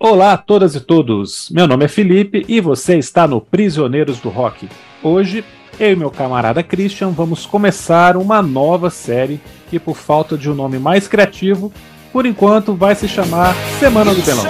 Olá 0.00 0.34
a 0.34 0.36
todas 0.36 0.76
e 0.76 0.80
todos, 0.80 1.50
meu 1.50 1.66
nome 1.66 1.84
é 1.84 1.88
Felipe 1.88 2.44
e 2.46 2.60
você 2.60 2.96
está 2.96 3.26
no 3.26 3.40
Prisioneiros 3.40 4.20
do 4.20 4.28
Rock. 4.28 4.68
Hoje, 5.02 5.44
eu 5.80 5.92
e 5.92 5.96
meu 5.96 6.08
camarada 6.08 6.62
Christian 6.62 7.10
vamos 7.10 7.44
começar 7.44 8.16
uma 8.16 8.40
nova 8.40 8.90
série 8.90 9.40
que, 9.68 9.76
por 9.76 9.96
falta 9.96 10.38
de 10.38 10.48
um 10.48 10.54
nome 10.54 10.78
mais 10.78 11.08
criativo, 11.08 11.72
por 12.12 12.26
enquanto 12.26 12.74
vai 12.74 12.94
se 12.94 13.08
chamar 13.08 13.56
Semana 13.80 14.14
do 14.14 14.22
Belão. 14.22 14.46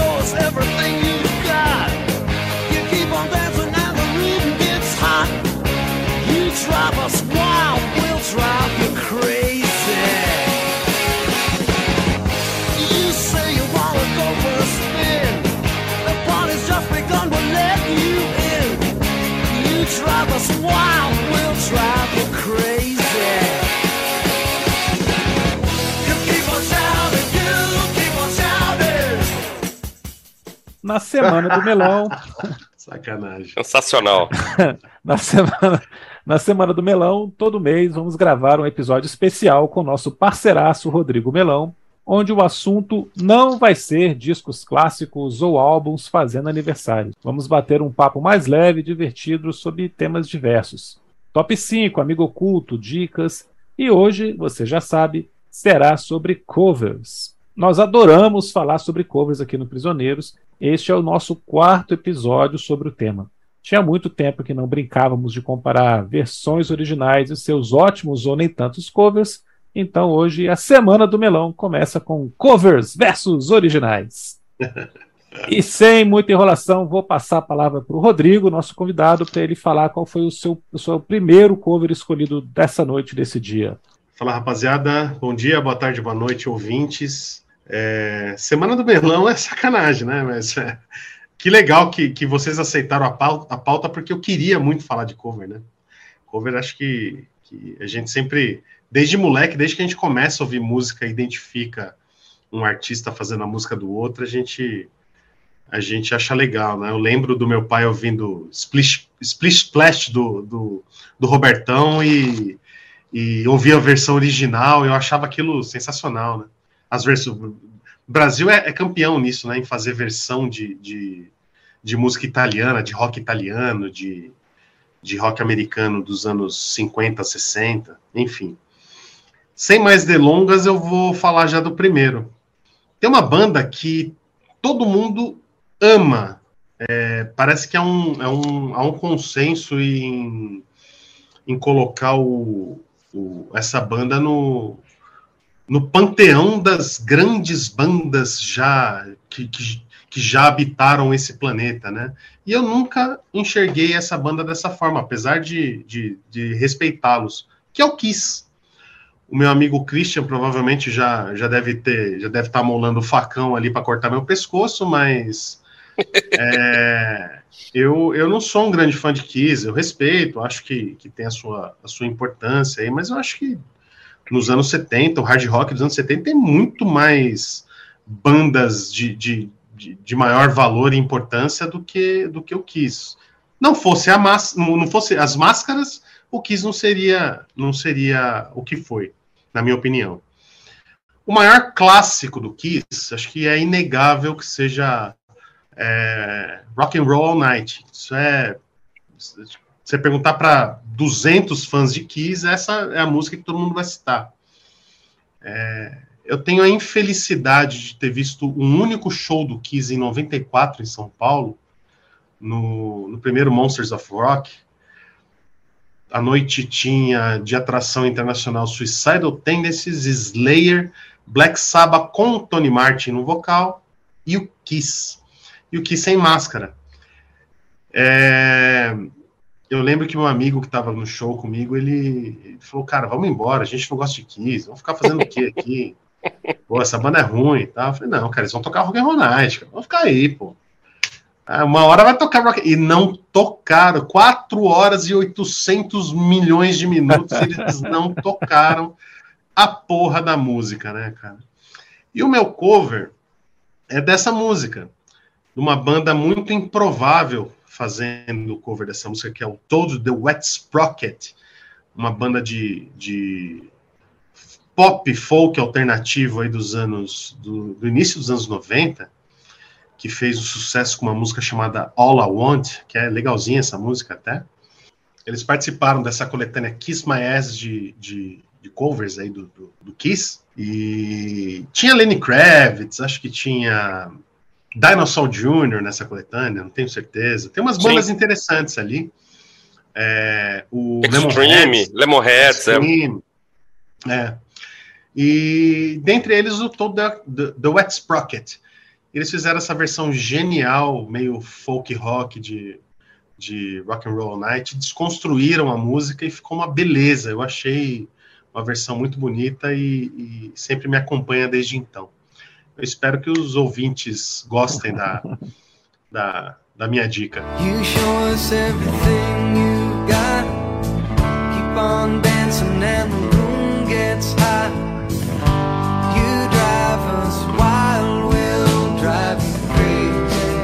Na 30.88 30.98
semana 30.98 31.51
do 31.51 31.62
melão. 31.62 32.09
Sacanagem. 32.74 33.52
Sensacional. 33.52 34.30
na, 35.05 35.19
semana, 35.19 35.83
na 36.24 36.38
semana 36.38 36.73
do 36.73 36.83
melão, 36.83 37.30
todo 37.37 37.61
mês 37.61 37.95
vamos 37.95 38.16
gravar 38.16 38.59
um 38.59 38.64
episódio 38.64 39.06
especial 39.06 39.69
com 39.69 39.80
o 39.80 39.84
nosso 39.84 40.11
parceiraço 40.11 40.88
Rodrigo 40.88 41.30
Melão, 41.30 41.74
onde 42.06 42.33
o 42.33 42.42
assunto 42.42 43.06
não 43.14 43.59
vai 43.59 43.74
ser 43.74 44.14
discos 44.14 44.64
clássicos 44.64 45.42
ou 45.42 45.59
álbuns 45.59 46.09
fazendo 46.09 46.48
aniversário. 46.48 47.12
Vamos 47.23 47.47
bater 47.47 47.83
um 47.83 47.92
papo 47.92 48.19
mais 48.19 48.47
leve 48.47 48.80
e 48.80 48.83
divertido 48.84 49.53
sobre 49.53 49.91
temas 49.91 50.27
diversos. 50.27 50.98
Top 51.34 51.55
5, 51.55 52.00
amigo 52.00 52.22
oculto, 52.22 52.78
dicas, 52.78 53.47
e 53.77 53.91
hoje, 53.91 54.33
você 54.33 54.64
já 54.64 54.81
sabe, 54.81 55.28
será 55.50 55.98
sobre 55.98 56.34
covers. 56.47 57.36
Nós 57.55 57.78
adoramos 57.78 58.53
falar 58.53 58.78
sobre 58.78 59.05
covers 59.05 59.41
aqui 59.41 59.59
no 59.59 59.66
Prisioneiros. 59.66 60.34
Este 60.61 60.91
é 60.91 60.95
o 60.95 61.03
nosso 61.03 61.37
quarto 61.37 61.95
episódio 61.95 62.59
sobre 62.59 62.89
o 62.89 62.92
tema. 62.92 63.31
Tinha 63.62 63.81
muito 63.81 64.11
tempo 64.11 64.42
que 64.42 64.53
não 64.53 64.67
brincávamos 64.67 65.33
de 65.33 65.41
comparar 65.41 66.05
versões 66.05 66.70
originais 66.70 67.31
e 67.31 67.37
seus 67.37 67.73
ótimos 67.73 68.27
ou 68.27 68.34
nem 68.34 68.48
tantos 68.48 68.91
covers, 68.91 69.45
então 69.73 70.11
hoje 70.11 70.48
a 70.48 70.56
semana 70.56 71.06
do 71.06 71.19
melão 71.19 71.53
começa 71.53 72.00
com 72.00 72.31
covers 72.37 72.97
versus 72.97 73.50
originais. 73.50 74.41
e 75.48 75.62
sem 75.62 76.05
muita 76.05 76.33
enrolação, 76.33 76.89
vou 76.89 77.05
passar 77.05 77.39
a 77.39 77.43
palavra 77.43 77.81
para 77.81 77.95
o 77.95 78.00
Rodrigo, 78.00 78.50
nosso 78.50 78.75
convidado, 78.75 79.25
para 79.25 79.43
ele 79.43 79.55
falar 79.55 79.91
qual 79.91 80.06
foi 80.06 80.22
o 80.22 80.31
seu, 80.31 80.61
o 80.72 80.78
seu 80.78 80.98
primeiro 80.98 81.56
cover 81.56 81.93
escolhido 81.93 82.41
dessa 82.41 82.84
noite, 82.84 83.15
desse 83.15 83.39
dia. 83.39 83.78
Fala 84.17 84.33
rapaziada, 84.33 85.17
bom 85.20 85.33
dia, 85.33 85.61
boa 85.61 85.77
tarde, 85.77 86.00
boa 86.00 86.15
noite, 86.15 86.48
ouvintes. 86.48 87.47
É, 87.69 88.34
Semana 88.38 88.74
do 88.74 88.84
Melão 88.84 89.28
é 89.28 89.36
sacanagem, 89.36 90.06
né? 90.06 90.22
Mas 90.22 90.56
é, 90.56 90.78
que 91.36 91.50
legal 91.50 91.91
que, 91.91 92.10
que 92.10 92.27
vocês 92.27 92.58
aceitaram 92.58 93.05
a 93.05 93.10
pauta, 93.10 93.55
a 93.55 93.58
pauta, 93.58 93.88
porque 93.88 94.12
eu 94.12 94.20
queria 94.20 94.58
muito 94.58 94.84
falar 94.84 95.05
de 95.05 95.14
cover, 95.14 95.48
né? 95.48 95.60
Cover, 96.27 96.55
acho 96.56 96.77
que, 96.77 97.25
que 97.44 97.77
a 97.80 97.86
gente 97.86 98.10
sempre, 98.10 98.62
desde 98.91 99.16
moleque, 99.16 99.56
desde 99.56 99.77
que 99.77 99.83
a 99.83 99.86
gente 99.86 99.97
começa 99.97 100.42
a 100.42 100.47
ouvir 100.47 100.60
música, 100.60 101.06
identifica 101.06 101.94
um 102.50 102.64
artista 102.64 103.12
fazendo 103.12 103.44
a 103.44 103.47
música 103.47 103.77
do 103.77 103.91
outro, 103.91 104.25
a 104.25 104.27
gente 104.27 104.88
a 105.70 105.80
gente 105.80 106.14
acha 106.14 106.34
legal, 106.34 106.80
né? 106.80 106.88
Eu 106.88 106.97
lembro 106.97 107.36
do 107.36 107.47
meu 107.47 107.64
pai 107.64 107.84
ouvindo 107.84 108.48
Splish, 108.50 109.06
Splish 109.20 109.64
Splash 109.64 110.08
do, 110.08 110.41
do, 110.41 110.84
do 111.20 111.27
Robertão 111.27 112.03
e, 112.03 112.58
e 113.12 113.47
ouvia 113.47 113.76
a 113.76 113.81
versão 113.81 114.14
original, 114.14 114.87
eu 114.87 114.94
achava 114.94 115.26
aquilo 115.26 115.62
sensacional, 115.62 116.38
né? 116.38 116.44
As 116.91 117.04
versões. 117.04 117.54
Brasil 118.06 118.49
é, 118.49 118.69
é, 118.69 118.72
campeão 118.72 119.19
nisso, 119.19 119.47
né? 119.49 119.59
Em 119.59 119.65
fazer 119.65 119.93
versão 119.93 120.49
de, 120.49 120.75
de, 120.76 121.31
de, 121.82 121.97
música 121.97 122.25
italiana, 122.25 122.82
de 122.82 122.93
rock 122.93 123.21
italiano, 123.21 123.91
de, 123.91 124.32
de 125.03 125.16
rock 125.16 125.43
americano 125.43 126.03
dos 126.03 126.26
anos 126.26 126.75
50, 126.75 127.22
60, 127.22 128.00
enfim. 128.15 128.56
Sem 129.54 129.78
mais 129.78 130.04
delongas, 130.04 130.65
eu 130.65 130.78
vou 130.78 131.12
falar 131.12 131.47
já 131.49 131.60
do 131.60 131.72
primeiro. 131.72 132.32
Tem 132.99 133.10
uma 133.10 133.22
banda 133.22 133.66
que 133.66 134.15
todo 134.62 134.87
mundo 134.87 135.38
ama. 135.81 136.41
É, 136.78 137.25
parece 137.25 137.69
que 137.69 137.76
há 137.76 137.82
um, 137.82 138.22
é 138.22 138.28
um, 138.28 138.75
há 138.75 138.82
um 138.82 138.93
consenso 138.93 139.81
em, 139.81 140.62
em 141.47 141.59
colocar 141.59 142.15
o, 142.16 142.81
o, 143.12 143.49
essa 143.53 143.81
banda 143.81 144.20
no, 144.20 144.78
no 145.69 145.87
panteão 145.87 146.59
das 146.59 146.99
grandes 146.99 147.69
bandas 147.69 148.41
já 148.41 149.06
que, 149.29 149.47
que, 149.47 149.83
que, 150.09 150.21
já 150.21 150.47
habitaram 150.47 151.12
esse 151.12 151.34
planeta, 151.34 151.91
né? 151.91 152.12
E 152.47 152.53
eu 152.53 152.62
nunca 152.62 153.21
enxerguei 153.34 153.93
essa 153.93 154.17
banda 154.17 154.43
dessa 154.43 154.71
forma, 154.71 155.01
apesar 155.01 155.41
de, 155.41 155.84
de, 155.84 156.19
de 156.31 156.55
respeitá-los, 156.55 157.47
que 157.73 157.83
o 157.83 157.95
Kiss. 157.95 158.49
O 159.29 159.37
meu 159.37 159.51
amigo 159.51 159.84
Christian 159.84 160.25
provavelmente 160.25 160.91
já, 160.91 161.34
já 161.34 161.47
deve 161.47 161.75
ter, 161.75 162.19
já 162.19 162.29
deve 162.29 162.49
estar 162.49 162.61
tá 162.61 162.65
molando 162.65 163.00
o 163.00 163.03
facão 163.03 163.55
ali 163.55 163.71
para 163.71 163.83
cortar 163.83 164.09
meu 164.09 164.25
pescoço, 164.25 164.87
mas 164.87 165.61
é, 166.33 167.41
eu, 167.75 168.15
eu 168.15 168.27
não 168.27 168.41
sou 168.41 168.67
um 168.67 168.71
grande 168.71 168.97
fã 168.97 169.12
de 169.12 169.23
Kiss, 169.23 169.67
eu 169.67 169.75
respeito, 169.75 170.41
acho 170.41 170.65
que, 170.65 170.95
que 170.95 171.11
tem 171.11 171.27
a 171.27 171.31
sua, 171.31 171.77
a 171.85 171.89
sua 171.89 172.06
importância 172.06 172.83
aí, 172.83 172.91
mas 172.91 173.11
eu 173.11 173.19
acho 173.19 173.39
que 173.39 173.59
nos 174.31 174.50
anos 174.50 174.71
70, 174.71 175.21
o 175.21 175.25
hard 175.25 175.44
rock 175.47 175.72
dos 175.72 175.83
anos 175.83 175.94
70 175.94 176.25
tem 176.25 176.34
muito 176.34 176.84
mais 176.84 177.66
bandas 178.06 178.93
de, 178.93 179.15
de, 179.15 179.50
de, 179.75 179.94
de 179.94 180.16
maior 180.16 180.50
valor 180.50 180.93
e 180.93 180.97
importância 180.97 181.66
do 181.66 181.83
que, 181.83 182.27
do 182.28 182.43
que 182.43 182.55
o 182.55 182.62
Kiss. 182.62 183.17
Não 183.61 183.75
fosse, 183.75 184.11
a 184.11 184.19
mas, 184.19 184.55
não 184.56 184.87
fosse 184.87 185.17
as 185.17 185.34
máscaras, 185.37 186.03
o 186.31 186.41
Kiss 186.41 186.65
não 186.65 186.72
seria, 186.72 187.44
não 187.56 187.72
seria 187.72 188.50
o 188.55 188.62
que 188.62 188.77
foi, 188.77 189.12
na 189.53 189.62
minha 189.62 189.75
opinião. 189.75 190.21
O 191.27 191.33
maior 191.33 191.72
clássico 191.75 192.41
do 192.41 192.55
Kiss, 192.55 193.12
acho 193.12 193.31
que 193.31 193.47
é 193.47 193.59
inegável 193.59 194.34
que 194.34 194.47
seja 194.47 195.15
é, 195.77 196.62
Rock 196.77 196.99
and 196.99 197.05
Roll 197.05 197.25
All 197.25 197.38
Night. 197.38 197.84
Isso 197.93 198.15
é 198.15 198.56
você 199.88 199.97
perguntar 199.97 200.34
para 200.34 200.81
200 200.84 201.65
fãs 201.65 201.94
de 201.94 202.04
Kiss, 202.04 202.47
essa 202.47 202.91
é 202.93 203.00
a 203.00 203.06
música 203.06 203.38
que 203.38 203.43
todo 203.43 203.59
mundo 203.59 203.72
vai 203.75 203.84
citar. 203.84 204.31
É, 205.41 205.97
eu 206.26 206.37
tenho 206.37 206.62
a 206.62 206.69
infelicidade 206.69 207.81
de 207.81 207.94
ter 207.94 208.10
visto 208.10 208.47
um 208.50 208.82
único 208.82 209.10
show 209.10 209.47
do 209.47 209.59
Kiss 209.59 209.94
em 209.94 209.97
94 209.97 210.82
em 210.82 210.84
São 210.84 211.09
Paulo, 211.09 211.56
no, 212.38 213.09
no 213.09 213.19
primeiro 213.19 213.50
Monsters 213.50 213.91
of 213.91 214.06
Rock. 214.12 214.53
A 216.10 216.20
noite 216.20 216.66
tinha 216.66 217.38
de 217.38 217.56
atração 217.56 218.05
internacional 218.05 218.66
Suicidal 218.66 219.32
Tendencies, 219.32 220.05
Slayer, 220.05 220.93
Black 221.26 221.59
Sabbath 221.59 222.12
com 222.12 222.41
Tony 222.41 222.69
Martin 222.69 223.12
no 223.12 223.25
vocal 223.25 223.82
e 224.26 224.37
o 224.37 224.50
Kiss. 224.66 225.16
E 225.72 225.78
o 225.78 225.82
Kiss 225.82 226.03
sem 226.03 226.19
máscara. 226.19 226.76
É, 227.91 228.94
eu 229.71 229.83
lembro 229.83 230.06
que 230.06 230.17
meu 230.17 230.27
amigo 230.27 230.61
que 230.61 230.67
estava 230.67 230.93
no 230.93 231.06
show 231.06 231.37
comigo, 231.37 231.77
ele, 231.77 232.39
ele, 232.45 232.59
falou, 232.61 232.87
cara, 232.87 233.06
vamos 233.06 233.29
embora, 233.29 233.62
a 233.62 233.67
gente 233.67 233.91
não 233.91 233.99
gosta 233.99 234.17
de 234.17 234.23
Kiss, 234.23 234.67
vamos 234.67 234.81
ficar 234.81 234.95
fazendo 234.95 235.23
o 235.23 235.29
quê 235.29 235.53
aqui? 235.56 235.97
Pô, 236.67 236.81
essa 236.81 236.99
banda 236.99 237.19
é 237.19 237.23
ruim, 237.23 237.67
tá? 237.67 237.89
Eu 237.89 237.95
falei, 237.95 238.09
não, 238.09 238.31
cara, 238.31 238.43
eles 238.43 238.53
vão 238.53 238.62
tocar 238.62 238.83
rock 238.83 238.99
and 238.99 239.03
roll 239.03 239.17
night, 239.17 239.65
vamos 239.71 239.84
ficar 239.87 240.01
aí, 240.01 240.29
pô. 240.29 240.56
Ah, 241.47 241.65
uma 241.65 241.85
hora 241.85 242.05
vai 242.05 242.17
tocar 242.17 242.44
rock 242.44 242.61
e 242.69 242.76
não 242.76 243.15
tocaram, 243.15 244.05
4 244.05 244.62
horas 244.65 245.09
e 245.09 245.15
800 245.15 246.12
milhões 246.12 246.76
de 246.76 246.87
minutos 246.87 247.32
eles 247.41 247.81
não 247.81 248.12
tocaram 248.12 248.94
a 249.56 249.67
porra 249.67 250.21
da 250.21 250.37
música, 250.37 250.93
né, 250.93 251.14
cara? 251.19 251.38
E 252.14 252.23
o 252.23 252.29
meu 252.29 252.47
cover 252.47 253.12
é 253.88 254.00
dessa 254.00 254.31
música, 254.31 254.91
de 255.55 255.61
uma 255.61 255.76
banda 255.76 256.14
muito 256.14 256.53
improvável 256.53 257.50
fazendo 257.78 258.54
o 258.54 258.58
cover 258.58 258.88
dessa 258.88 259.08
música, 259.08 259.30
que 259.30 259.44
é 259.44 259.46
o 259.46 259.56
Toad 259.69 260.00
The 260.00 260.10
Wet 260.10 260.44
Sprocket, 260.44 261.30
uma 261.94 262.10
banda 262.10 262.42
de, 262.42 262.88
de 262.96 263.62
pop 264.75 265.14
folk 265.14 265.60
alternativo 265.60 266.40
aí 266.40 266.48
dos 266.48 266.75
anos, 266.75 267.38
do, 267.40 267.75
do, 267.75 267.86
início 267.86 268.19
dos 268.19 268.32
anos 268.32 268.48
90, 268.48 269.08
que 269.96 270.08
fez 270.08 270.38
um 270.38 270.42
sucesso 270.42 270.98
com 270.98 271.06
uma 271.06 271.14
música 271.14 271.40
chamada 271.40 271.92
All 271.96 272.19
I 272.19 272.28
Want, 272.28 272.80
que 272.88 272.98
é 272.98 273.08
legalzinha 273.08 273.60
essa 273.60 273.78
música 273.78 274.14
até. 274.14 274.42
Eles 275.25 275.44
participaram 275.44 276.02
dessa 276.02 276.26
coletânea 276.26 276.75
Kiss 276.75 277.08
My 277.08 277.22
Ass 277.22 277.56
de, 277.56 277.92
de, 277.92 278.44
de 278.60 278.70
covers 278.70 279.20
aí 279.20 279.30
do, 279.30 279.46
do, 279.46 279.72
do, 279.80 279.92
Kiss, 279.92 280.40
e 280.56 281.64
tinha 281.72 281.94
Lenny 281.94 282.19
Kravitz, 282.19 283.00
acho 283.00 283.20
que 283.20 283.30
tinha 283.30 284.10
Dinosaur 284.78 285.28
Jr. 285.28 285.82
nessa 285.82 286.04
coletânea, 286.04 286.62
não 286.62 286.70
tenho 286.70 286.88
certeza. 286.88 287.50
Tem 287.50 287.62
umas 287.62 287.78
bandas 287.78 288.06
Sim. 288.06 288.12
interessantes 288.12 288.78
ali. 288.78 289.10
É, 289.94 290.64
o 290.70 291.00
Extreme, 291.04 291.88
Lemonheads, 291.92 292.66
Lemonheads 292.66 292.69
é. 292.69 294.12
é. 294.12 294.38
E 295.16 296.00
dentre 296.04 296.36
eles 296.36 296.60
o 296.60 296.69
todo 296.69 296.94
The, 296.94 297.52
The 297.60 297.69
Wet 297.69 297.92
Sprocket. 297.92 298.56
Eles 299.12 299.30
fizeram 299.30 299.56
essa 299.58 299.75
versão 299.75 300.12
genial, 300.12 301.08
meio 301.10 301.40
folk 301.40 301.92
rock 301.94 302.38
de, 302.38 302.78
de 303.36 303.80
Rock 303.80 304.08
and 304.08 304.12
Roll 304.12 304.38
Night, 304.38 304.76
desconstruíram 304.76 305.70
a 305.70 305.76
música 305.76 306.25
e 306.25 306.30
ficou 306.30 306.58
uma 306.58 306.69
beleza. 306.70 307.30
Eu 307.30 307.42
achei 307.42 308.06
uma 308.54 308.64
versão 308.64 308.96
muito 308.96 309.19
bonita 309.19 309.75
e, 309.75 310.04
e 310.16 310.52
sempre 310.54 310.86
me 310.86 310.96
acompanha 310.96 311.48
desde 311.48 311.76
então. 311.76 312.10
Eu 312.78 312.84
espero 312.84 313.20
que 313.20 313.28
os 313.28 313.56
ouvintes 313.56 314.46
gostem 314.48 314.94
da, 314.94 315.20
da, 316.12 316.56
da 316.76 316.86
minha 316.86 317.08
dica. 317.08 317.42
You 317.60 317.82
show 317.82 318.32
us 318.32 318.52
everything 318.52 319.56
you 319.58 320.06
got. 320.06 320.46
Keep 321.54 321.76
on 321.76 322.22
dancing 322.22 322.80
and 322.80 323.10
the 323.10 323.36
room 323.36 323.84
gets 323.88 324.32
hot. 324.34 324.70
You 326.14 326.48
drive 326.54 327.02
us 327.19 327.36
wild, 327.58 328.32
we'll 328.32 328.96
drive 329.00 329.42
you 329.42 329.58
crazy. 329.75 330.54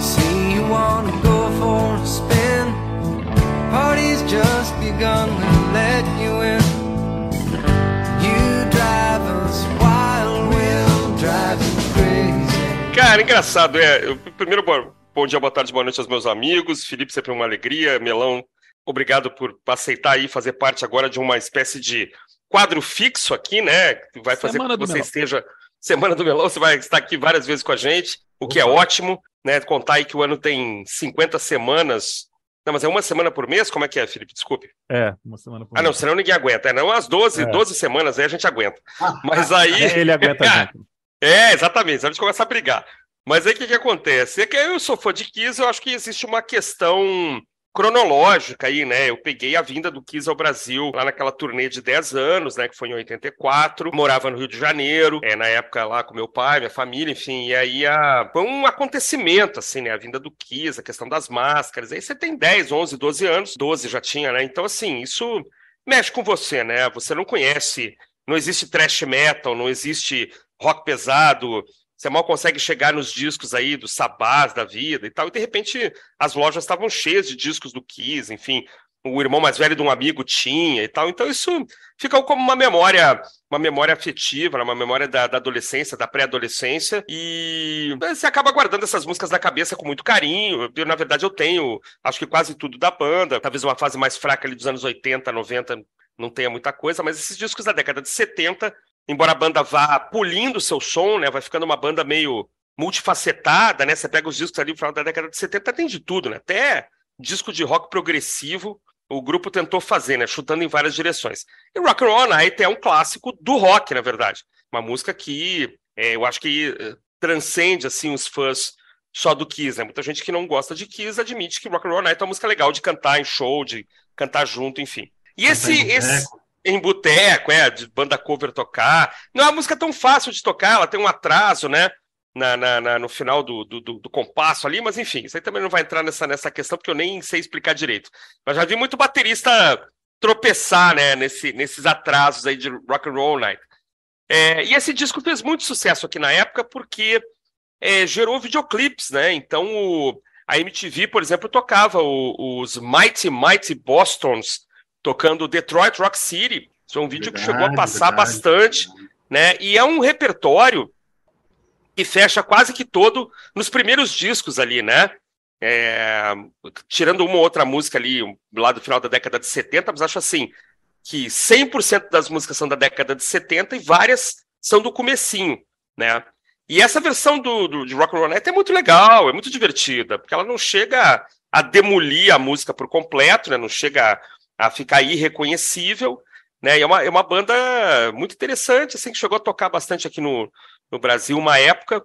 See 0.00 0.54
you 0.54 0.66
wanna 0.70 1.12
go 1.20 1.50
for 1.60 1.96
a 2.02 2.06
spin. 2.06 2.72
Party's 3.70 4.22
just 4.22 4.72
begun, 4.80 5.28
Cara, 13.14 13.22
engraçado. 13.22 13.78
É, 13.78 14.04
eu, 14.04 14.16
primeiro, 14.36 14.64
bom 15.14 15.24
dia, 15.24 15.38
boa 15.38 15.48
tarde, 15.48 15.72
boa 15.72 15.84
noite 15.84 16.00
aos 16.00 16.08
meus 16.08 16.26
amigos. 16.26 16.84
Felipe, 16.84 17.12
sempre 17.12 17.30
uma 17.30 17.44
alegria. 17.44 18.00
Melão, 18.00 18.44
obrigado 18.84 19.30
por 19.30 19.56
aceitar 19.68 20.14
aí 20.14 20.26
fazer 20.26 20.54
parte 20.54 20.84
agora 20.84 21.08
de 21.08 21.20
uma 21.20 21.38
espécie 21.38 21.78
de 21.80 22.10
quadro 22.48 22.82
fixo 22.82 23.32
aqui, 23.32 23.62
né? 23.62 23.94
Que 23.94 24.20
vai 24.20 24.34
fazer 24.34 24.58
com 24.58 24.66
que 24.66 24.76
você 24.78 24.94
Melão. 24.94 25.06
esteja. 25.06 25.44
Semana 25.80 26.16
do 26.16 26.24
Melão, 26.24 26.48
você 26.48 26.58
vai 26.58 26.74
estar 26.74 26.96
aqui 26.96 27.16
várias 27.16 27.46
vezes 27.46 27.62
com 27.62 27.70
a 27.70 27.76
gente, 27.76 28.18
o 28.40 28.48
que 28.48 28.58
é 28.58 28.64
ótimo, 28.64 29.22
né? 29.46 29.60
Contar 29.60 29.94
aí 29.94 30.04
que 30.04 30.16
o 30.16 30.22
ano 30.24 30.36
tem 30.36 30.82
50 30.84 31.38
semanas. 31.38 32.26
Não, 32.66 32.72
mas 32.72 32.82
é 32.82 32.88
uma 32.88 33.00
semana 33.00 33.30
por 33.30 33.46
mês? 33.46 33.70
Como 33.70 33.84
é 33.84 33.88
que 33.88 34.00
é, 34.00 34.08
Felipe? 34.08 34.34
Desculpe. 34.34 34.68
É, 34.90 35.14
uma 35.24 35.38
semana 35.38 35.64
por 35.64 35.74
mês. 35.74 35.80
Ah, 35.80 35.86
não, 35.86 35.92
senão 35.92 36.16
ninguém 36.16 36.34
aguenta. 36.34 36.70
É, 36.70 36.72
não, 36.72 36.90
as 36.90 37.06
12, 37.06 37.42
é. 37.42 37.46
12 37.46 37.76
semanas 37.76 38.18
aí 38.18 38.24
a 38.24 38.28
gente 38.28 38.44
aguenta. 38.44 38.82
Mas 39.22 39.52
aí. 39.52 39.84
Ele 39.94 40.10
aguenta 40.10 40.42
gente. 40.50 40.80
É, 41.22 41.52
exatamente. 41.52 42.04
A 42.04 42.08
gente 42.08 42.18
começa 42.18 42.42
a 42.42 42.46
brigar. 42.46 42.84
Mas 43.26 43.46
aí 43.46 43.54
o 43.54 43.56
que, 43.56 43.66
que 43.66 43.74
acontece? 43.74 44.42
É 44.42 44.46
que 44.46 44.56
eu 44.56 44.78
sou 44.78 44.96
fã 44.96 45.12
de 45.12 45.24
Kiss, 45.24 45.60
eu 45.60 45.68
acho 45.68 45.80
que 45.80 45.92
existe 45.92 46.26
uma 46.26 46.42
questão 46.42 47.40
cronológica 47.74 48.68
aí, 48.68 48.84
né? 48.84 49.10
Eu 49.10 49.16
peguei 49.16 49.56
a 49.56 49.62
vinda 49.62 49.90
do 49.90 50.00
Kiss 50.00 50.28
ao 50.28 50.36
Brasil 50.36 50.92
lá 50.94 51.04
naquela 51.04 51.32
turnê 51.32 51.68
de 51.68 51.82
10 51.82 52.14
anos, 52.14 52.56
né? 52.56 52.68
Que 52.68 52.76
foi 52.76 52.88
em 52.88 52.94
84. 52.94 53.90
Morava 53.92 54.30
no 54.30 54.38
Rio 54.38 54.46
de 54.46 54.56
Janeiro, 54.56 55.20
é, 55.24 55.34
na 55.34 55.48
época 55.48 55.84
lá 55.84 56.04
com 56.04 56.14
meu 56.14 56.28
pai, 56.28 56.60
minha 56.60 56.70
família, 56.70 57.10
enfim. 57.10 57.48
E 57.48 57.54
aí 57.54 57.84
a... 57.84 58.30
foi 58.32 58.42
um 58.42 58.64
acontecimento, 58.64 59.58
assim, 59.58 59.80
né? 59.80 59.90
A 59.90 59.96
vinda 59.96 60.20
do 60.20 60.30
Kiss, 60.30 60.78
a 60.78 60.84
questão 60.84 61.08
das 61.08 61.28
máscaras. 61.28 61.90
Aí 61.90 62.00
você 62.00 62.14
tem 62.14 62.36
10, 62.36 62.70
11, 62.70 62.96
12 62.96 63.26
anos. 63.26 63.54
12 63.56 63.88
já 63.88 64.00
tinha, 64.00 64.30
né? 64.30 64.44
Então, 64.44 64.64
assim, 64.64 65.00
isso 65.00 65.44
mexe 65.84 66.12
com 66.12 66.22
você, 66.22 66.62
né? 66.62 66.88
Você 66.90 67.12
não 67.12 67.24
conhece, 67.24 67.96
não 68.28 68.36
existe 68.36 68.70
thrash 68.70 69.02
metal, 69.02 69.56
não 69.56 69.68
existe 69.68 70.30
rock 70.62 70.84
pesado, 70.84 71.64
você 71.96 72.10
mal 72.10 72.24
consegue 72.24 72.58
chegar 72.58 72.92
nos 72.92 73.12
discos 73.12 73.54
aí 73.54 73.76
dos 73.76 73.92
sabás 73.92 74.52
da 74.52 74.64
vida 74.64 75.06
e 75.06 75.10
tal, 75.10 75.28
e 75.28 75.30
de 75.30 75.38
repente 75.38 75.92
as 76.18 76.34
lojas 76.34 76.64
estavam 76.64 76.88
cheias 76.88 77.28
de 77.28 77.36
discos 77.36 77.72
do 77.72 77.82
Kiss, 77.82 78.32
enfim, 78.32 78.64
o 79.06 79.20
irmão 79.20 79.40
mais 79.40 79.58
velho 79.58 79.76
de 79.76 79.82
um 79.82 79.90
amigo 79.90 80.24
tinha 80.24 80.82
e 80.82 80.88
tal, 80.88 81.10
então 81.10 81.28
isso 81.28 81.50
fica 81.98 82.20
como 82.22 82.42
uma 82.42 82.56
memória, 82.56 83.20
uma 83.50 83.58
memória 83.58 83.92
afetiva, 83.92 84.62
uma 84.62 84.74
memória 84.74 85.06
da, 85.06 85.26
da 85.26 85.36
adolescência, 85.36 85.96
da 85.96 86.06
pré-adolescência, 86.06 87.04
e 87.06 87.94
você 88.00 88.26
acaba 88.26 88.50
guardando 88.50 88.82
essas 88.82 89.04
músicas 89.04 89.30
na 89.30 89.38
cabeça 89.38 89.76
com 89.76 89.86
muito 89.86 90.02
carinho, 90.02 90.72
eu, 90.74 90.86
na 90.86 90.94
verdade 90.94 91.24
eu 91.24 91.30
tenho, 91.30 91.78
acho 92.02 92.18
que 92.18 92.26
quase 92.26 92.54
tudo 92.54 92.78
da 92.78 92.90
banda, 92.90 93.38
talvez 93.38 93.62
uma 93.62 93.76
fase 93.76 93.98
mais 93.98 94.16
fraca 94.16 94.48
ali 94.48 94.56
dos 94.56 94.66
anos 94.66 94.84
80, 94.84 95.30
90, 95.30 95.84
não 96.18 96.30
tenha 96.30 96.48
muita 96.48 96.72
coisa, 96.72 97.02
mas 97.02 97.18
esses 97.18 97.36
discos 97.36 97.66
da 97.66 97.72
década 97.72 98.00
de 98.00 98.08
70 98.08 98.74
embora 99.08 99.32
a 99.32 99.34
banda 99.34 99.62
vá 99.62 99.98
polindo 99.98 100.58
o 100.58 100.60
seu 100.60 100.80
som, 100.80 101.18
né? 101.18 101.30
Vai 101.30 101.42
ficando 101.42 101.64
uma 101.64 101.76
banda 101.76 102.04
meio 102.04 102.48
multifacetada, 102.78 103.84
né? 103.84 103.94
Você 103.94 104.08
pega 104.08 104.28
os 104.28 104.36
discos 104.36 104.58
ali 104.58 104.72
no 104.72 104.76
final 104.76 104.92
da 104.92 105.02
década 105.02 105.28
de 105.28 105.36
70, 105.36 105.72
tem 105.72 105.86
de 105.86 106.00
tudo, 106.00 106.30
né? 106.30 106.36
Até 106.36 106.88
disco 107.18 107.52
de 107.52 107.62
rock 107.62 107.88
progressivo 107.90 108.80
o 109.08 109.22
grupo 109.22 109.50
tentou 109.50 109.80
fazer, 109.80 110.16
né? 110.16 110.26
Chutando 110.26 110.64
em 110.64 110.68
várias 110.68 110.94
direções. 110.94 111.44
E 111.74 111.80
Rock 111.80 112.04
and 112.04 112.08
Roll 112.08 112.28
Night 112.28 112.62
é 112.62 112.68
um 112.68 112.74
clássico 112.74 113.32
do 113.40 113.56
rock, 113.56 113.92
na 113.94 114.00
verdade. 114.00 114.42
Uma 114.72 114.82
música 114.82 115.12
que 115.12 115.78
é, 115.96 116.16
eu 116.16 116.24
acho 116.24 116.40
que 116.40 116.74
eh, 116.78 116.96
transcende, 117.20 117.86
assim, 117.86 118.12
os 118.12 118.26
fãs 118.26 118.72
só 119.12 119.34
do 119.34 119.46
Kiss, 119.46 119.78
né? 119.78 119.84
Muita 119.84 120.02
gente 120.02 120.24
que 120.24 120.32
não 120.32 120.46
gosta 120.46 120.74
de 120.74 120.86
Kiss 120.86 121.20
admite 121.20 121.60
que 121.60 121.68
Rock 121.68 121.86
and 121.86 121.90
Roll 121.90 122.02
Night 122.02 122.20
é 122.20 122.24
uma 122.24 122.28
música 122.28 122.48
legal 122.48 122.72
de 122.72 122.80
cantar 122.80 123.20
em 123.20 123.24
show, 123.24 123.64
de 123.64 123.86
cantar 124.16 124.46
junto, 124.46 124.80
enfim. 124.80 125.08
E 125.36 125.46
esse, 125.46 125.72
esse, 125.72 126.26
em 126.64 126.80
boteco, 126.80 127.52
é, 127.52 127.68
de 127.70 127.86
banda 127.88 128.16
cover 128.16 128.50
tocar. 128.52 129.14
Não 129.34 129.44
é 129.44 129.46
uma 129.48 129.56
música 129.56 129.76
tão 129.76 129.92
fácil 129.92 130.32
de 130.32 130.42
tocar, 130.42 130.76
ela 130.76 130.86
tem 130.86 130.98
um 130.98 131.06
atraso, 131.06 131.68
né? 131.68 131.90
Na, 132.34 132.56
na, 132.56 132.80
na 132.80 132.98
no 132.98 133.08
final 133.08 133.44
do, 133.44 133.64
do, 133.64 133.80
do, 133.80 134.10
compasso 134.10 134.66
ali, 134.66 134.80
mas 134.80 134.98
enfim, 134.98 135.24
isso 135.24 135.36
aí 135.36 135.40
também 135.40 135.62
não 135.62 135.70
vai 135.70 135.82
entrar 135.82 136.02
nessa, 136.02 136.26
nessa 136.26 136.50
questão, 136.50 136.76
porque 136.76 136.90
eu 136.90 136.94
nem 136.94 137.22
sei 137.22 137.38
explicar 137.38 137.74
direito. 137.74 138.10
Mas 138.44 138.56
já 138.56 138.64
vi 138.64 138.74
muito 138.74 138.96
baterista 138.96 139.88
tropeçar, 140.18 140.96
né, 140.96 141.14
nesse, 141.14 141.52
nesses 141.52 141.86
atrasos 141.86 142.44
aí 142.44 142.56
de 142.56 142.70
rock 142.88 143.08
and 143.08 143.12
roll 143.12 143.38
night. 143.38 143.62
É, 144.28 144.64
e 144.64 144.74
esse 144.74 144.92
disco 144.92 145.20
fez 145.20 145.42
muito 145.42 145.62
sucesso 145.62 146.06
aqui 146.06 146.18
na 146.18 146.32
época 146.32 146.64
porque 146.64 147.22
é, 147.80 148.04
gerou 148.04 148.40
videoclipes, 148.40 149.10
né? 149.10 149.32
Então 149.32 149.72
o, 149.72 150.20
a 150.48 150.58
MTV, 150.58 151.06
por 151.08 151.22
exemplo, 151.22 151.48
tocava 151.48 152.02
o, 152.02 152.60
os 152.60 152.76
Mighty 152.78 153.30
Mighty 153.30 153.74
Bostons 153.76 154.66
tocando 155.04 155.46
Detroit 155.46 156.00
Rock 156.00 156.18
City. 156.18 156.70
Isso 156.88 156.98
é 156.98 157.02
um 157.02 157.08
vídeo 157.08 157.30
verdade, 157.30 157.46
que 157.46 157.52
chegou 157.52 157.66
a 157.66 157.76
passar 157.76 158.10
verdade. 158.10 158.16
bastante, 158.16 158.88
né? 159.28 159.54
E 159.60 159.76
é 159.76 159.84
um 159.84 160.00
repertório 160.00 160.90
que 161.94 162.04
fecha 162.04 162.42
quase 162.42 162.72
que 162.72 162.84
todo 162.84 163.30
nos 163.54 163.68
primeiros 163.68 164.10
discos 164.10 164.58
ali, 164.58 164.82
né? 164.82 165.10
É, 165.60 166.34
tirando 166.88 167.24
uma 167.24 167.36
ou 167.36 167.42
outra 167.42 167.64
música 167.64 167.98
ali 167.98 168.20
lá 168.54 168.72
do 168.72 168.80
final 168.80 168.98
da 168.98 169.08
década 169.08 169.38
de 169.38 169.46
70, 169.46 169.92
mas 169.92 170.02
acho 170.02 170.18
assim 170.18 170.50
que 171.02 171.26
100% 171.26 172.08
das 172.10 172.30
músicas 172.30 172.56
são 172.56 172.66
da 172.66 172.74
década 172.74 173.14
de 173.14 173.22
70 173.22 173.76
e 173.76 173.78
várias 173.80 174.36
são 174.58 174.80
do 174.80 174.90
comecinho, 174.90 175.60
né? 175.96 176.24
E 176.66 176.80
essa 176.80 176.98
versão 176.98 177.38
do, 177.38 177.68
do 177.68 177.84
de 177.84 177.94
Rock 177.94 178.16
and 178.16 178.20
Roll 178.20 178.32
é 178.32 178.52
muito 178.52 178.72
legal, 178.72 179.28
é 179.28 179.32
muito 179.34 179.50
divertida, 179.50 180.18
porque 180.18 180.32
ela 180.32 180.44
não 180.44 180.56
chega 180.56 181.24
a 181.52 181.60
demolir 181.60 182.34
a 182.34 182.38
música 182.38 182.72
por 182.72 182.88
completo, 182.88 183.50
né? 183.50 183.58
Não 183.58 183.68
chega 183.68 184.18
a 184.58 184.70
ficar 184.70 185.02
irreconhecível, 185.02 186.20
né? 186.62 186.78
E 186.78 186.82
é 186.82 186.86
uma, 186.86 187.02
é 187.02 187.10
uma 187.10 187.22
banda 187.22 187.54
muito 188.12 188.34
interessante, 188.34 188.96
assim, 188.96 189.12
que 189.12 189.18
chegou 189.18 189.36
a 189.36 189.40
tocar 189.40 189.68
bastante 189.68 190.06
aqui 190.06 190.20
no, 190.20 190.50
no 190.90 190.98
Brasil 190.98 191.36
uma 191.36 191.58
época. 191.58 192.02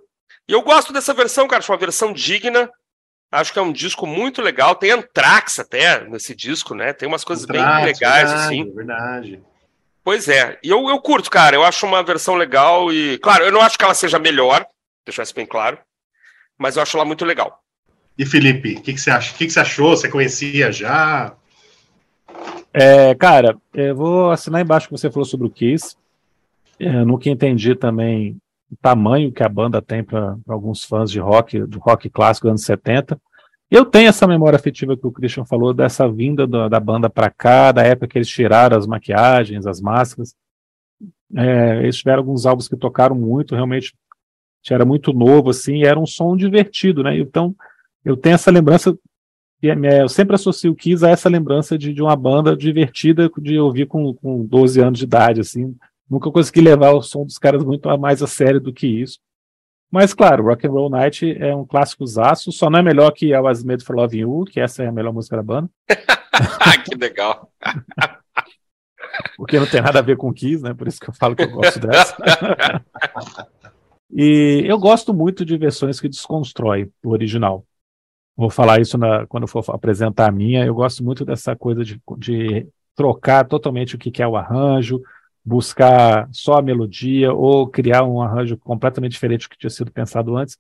E 0.48 0.52
eu 0.52 0.62
gosto 0.62 0.92
dessa 0.92 1.14
versão, 1.14 1.48
cara, 1.48 1.60
acho 1.60 1.72
uma 1.72 1.78
versão 1.78 2.12
digna. 2.12 2.70
Acho 3.32 3.54
que 3.54 3.60
é 3.60 3.62
um 3.62 3.72
disco 3.72 4.08
muito 4.08 4.42
legal. 4.42 4.76
Tem 4.76 4.92
Anthrax 4.92 5.60
até 5.60 6.04
nesse 6.06 6.36
disco, 6.36 6.74
né? 6.74 6.94
Tem 6.94 7.08
umas 7.08 7.24
coisas 7.24 7.46
Anthrax, 7.46 7.76
bem 7.76 7.86
legais, 7.86 8.30
verdade, 8.30 8.46
assim. 8.46 8.74
Verdade. 8.74 9.44
Pois 10.04 10.28
é. 10.28 10.58
E 10.64 10.70
eu, 10.70 10.90
eu 10.90 11.00
curto, 11.00 11.30
cara. 11.30 11.56
Eu 11.56 11.64
acho 11.64 11.86
uma 11.86 12.02
versão 12.02 12.36
legal 12.36 12.92
e, 12.92 13.20
claro, 13.20 13.46
eu 13.46 13.52
não 13.52 13.62
acho 13.62 13.78
que 13.78 13.84
ela 13.84 13.94
seja 13.94 14.18
melhor, 14.18 14.66
deixar 15.06 15.22
isso 15.24 15.36
bem 15.36 15.46
claro, 15.46 15.78
mas 16.58 16.76
eu 16.76 16.82
acho 16.82 16.98
ela 16.98 17.06
muito 17.06 17.24
legal. 17.24 17.62
E 18.18 18.26
Felipe, 18.26 18.74
o 18.74 18.82
que, 18.82 18.94
que, 18.94 19.00
você 19.00 19.12
acha? 19.12 19.34
O 19.34 19.38
que, 19.38 19.46
que 19.46 19.54
você 19.54 19.60
achou? 19.60 19.96
Você 19.96 20.10
conhecia 20.10 20.72
já? 20.72 21.36
É, 22.74 23.16
cara, 23.16 23.58
eu 23.74 23.96
vou 23.96 24.32
assinar 24.32 24.62
embaixo 24.62 24.88
que 24.88 24.92
você 24.92 25.10
falou 25.10 25.26
sobre 25.26 25.48
o 25.48 25.50
Kiss. 25.50 25.96
Eu 26.80 27.06
nunca 27.06 27.30
entendi 27.30 27.76
também 27.76 28.38
o 28.72 28.76
tamanho 28.78 29.32
que 29.32 29.44
a 29.44 29.50
banda 29.50 29.82
tem 29.82 30.04
para 30.04 30.38
alguns 30.48 30.84
fãs 30.84 31.10
de 31.10 31.20
rock, 31.20 31.66
de 31.68 31.78
rock 31.78 32.10
clássico 32.10 32.46
dos 32.46 32.52
anos 32.52 32.66
70. 32.66 33.20
Eu 33.72 33.86
tenho 33.86 34.10
essa 34.10 34.28
memória 34.28 34.56
afetiva 34.56 34.98
que 34.98 35.06
o 35.06 35.12
Christian 35.12 35.46
falou, 35.46 35.74
dessa 35.74 36.10
vinda 36.10 36.48
da, 36.48 36.68
da 36.68 36.80
banda 36.80 37.10
para 37.10 37.30
cá, 37.30 37.72
da 37.72 37.84
época 37.84 38.08
que 38.08 38.18
eles 38.18 38.28
tiraram 38.28 38.78
as 38.78 38.88
maquiagens, 38.88 39.68
as 39.68 39.82
máscaras. 39.82 40.36
É, 41.36 41.78
eles 41.84 41.98
tiveram 41.98 42.20
alguns 42.20 42.46
álbuns 42.46 42.68
que 42.68 42.76
tocaram 42.76 43.16
muito, 43.16 43.56
realmente 43.56 43.94
era 44.70 44.86
muito 44.86 45.14
novo, 45.14 45.50
assim, 45.50 45.84
era 45.84 46.00
um 46.00 46.06
som 46.06 46.36
divertido, 46.36 47.02
né? 47.02 47.18
Então, 47.18 47.56
eu 48.06 48.16
tenho 48.16 48.36
essa 48.36 48.52
lembrança 48.52 48.92
é, 48.92 48.98
eu 49.62 50.08
sempre 50.08 50.36
associo 50.36 50.72
o 50.72 50.76
Kiss 50.76 51.06
a 51.06 51.10
essa 51.10 51.28
lembrança 51.28 51.78
de, 51.78 51.94
de 51.94 52.02
uma 52.02 52.16
banda 52.16 52.56
divertida 52.56 53.30
de 53.38 53.60
ouvir 53.60 53.88
com, 53.88 54.14
com 54.14 54.46
12 54.46 54.80
anos 54.82 55.00
de 55.00 55.06
idade, 55.06 55.42
assim. 55.42 55.76
nunca 56.10 56.32
consegui 56.32 56.62
levar 56.62 56.92
o 56.92 57.02
som 57.02 57.26
dos 57.26 57.38
caras 57.38 57.64
muito 57.64 57.90
mais 57.98 58.24
a 58.24 58.28
sério 58.28 58.60
do 58.60 58.74
que 58.74 58.88
isso. 58.88 59.20
Mas, 59.92 60.14
claro, 60.14 60.44
Rock 60.44 60.68
and 60.68 60.72
Roll 60.72 60.90
Night 60.90 61.36
é 61.40 61.54
um 61.54 61.66
clássico 61.66 62.06
zaço, 62.06 62.52
só 62.52 62.70
não 62.70 62.80
é 62.80 62.84
melhor 62.84 63.12
que 63.12 63.34
I 63.34 63.40
Was 63.40 63.64
Made 63.64 63.84
for 63.84 63.96
Loving 63.96 64.20
You, 64.20 64.46
que 64.46 64.60
essa 64.60 64.84
é 64.84 64.88
a 64.88 64.92
melhor 64.92 65.12
música 65.12 65.36
da 65.36 65.44
banda. 65.44 65.70
que 66.86 66.96
legal. 66.96 67.52
Porque 69.36 69.60
não 69.60 69.66
tem 69.66 69.82
nada 69.82 70.00
a 70.00 70.04
ver 70.04 70.16
com 70.16 70.32
Kiss, 70.32 70.64
né? 70.64 70.74
Por 70.76 70.88
isso 70.88 71.00
que 71.00 71.10
eu 71.10 71.14
falo 71.14 71.36
que 71.36 71.42
eu 71.42 71.50
gosto 71.50 71.80
dessa. 71.80 72.16
e 74.14 74.64
eu 74.66 74.78
gosto 74.78 75.12
muito 75.12 75.44
de 75.44 75.58
versões 75.58 76.00
que 76.00 76.08
desconstroem 76.08 76.92
o 77.04 77.10
original. 77.10 77.66
Vou 78.40 78.50
falar 78.50 78.80
isso 78.80 78.98
na, 78.98 79.28
quando 79.28 79.46
for 79.46 79.62
apresentar 79.68 80.30
a 80.30 80.32
minha. 80.32 80.66
Eu 80.66 80.74
gosto 80.74 81.04
muito 81.04 81.26
dessa 81.26 81.58
coisa 81.58 81.84
de, 81.84 82.02
de 82.18 82.66
trocar 82.96 83.46
totalmente 83.46 83.96
o 83.96 84.00
que 84.00 84.24
é 84.24 84.26
o 84.26 84.38
arranjo, 84.38 85.02
buscar 85.44 86.26
só 86.32 86.54
a 86.54 86.62
melodia 86.62 87.34
ou 87.34 87.68
criar 87.68 88.06
um 88.06 88.22
arranjo 88.22 88.56
completamente 88.56 89.12
diferente 89.12 89.42
do 89.42 89.50
que 89.50 89.58
tinha 89.58 89.70
sido 89.70 89.92
pensado 89.92 90.38
antes. 90.38 90.58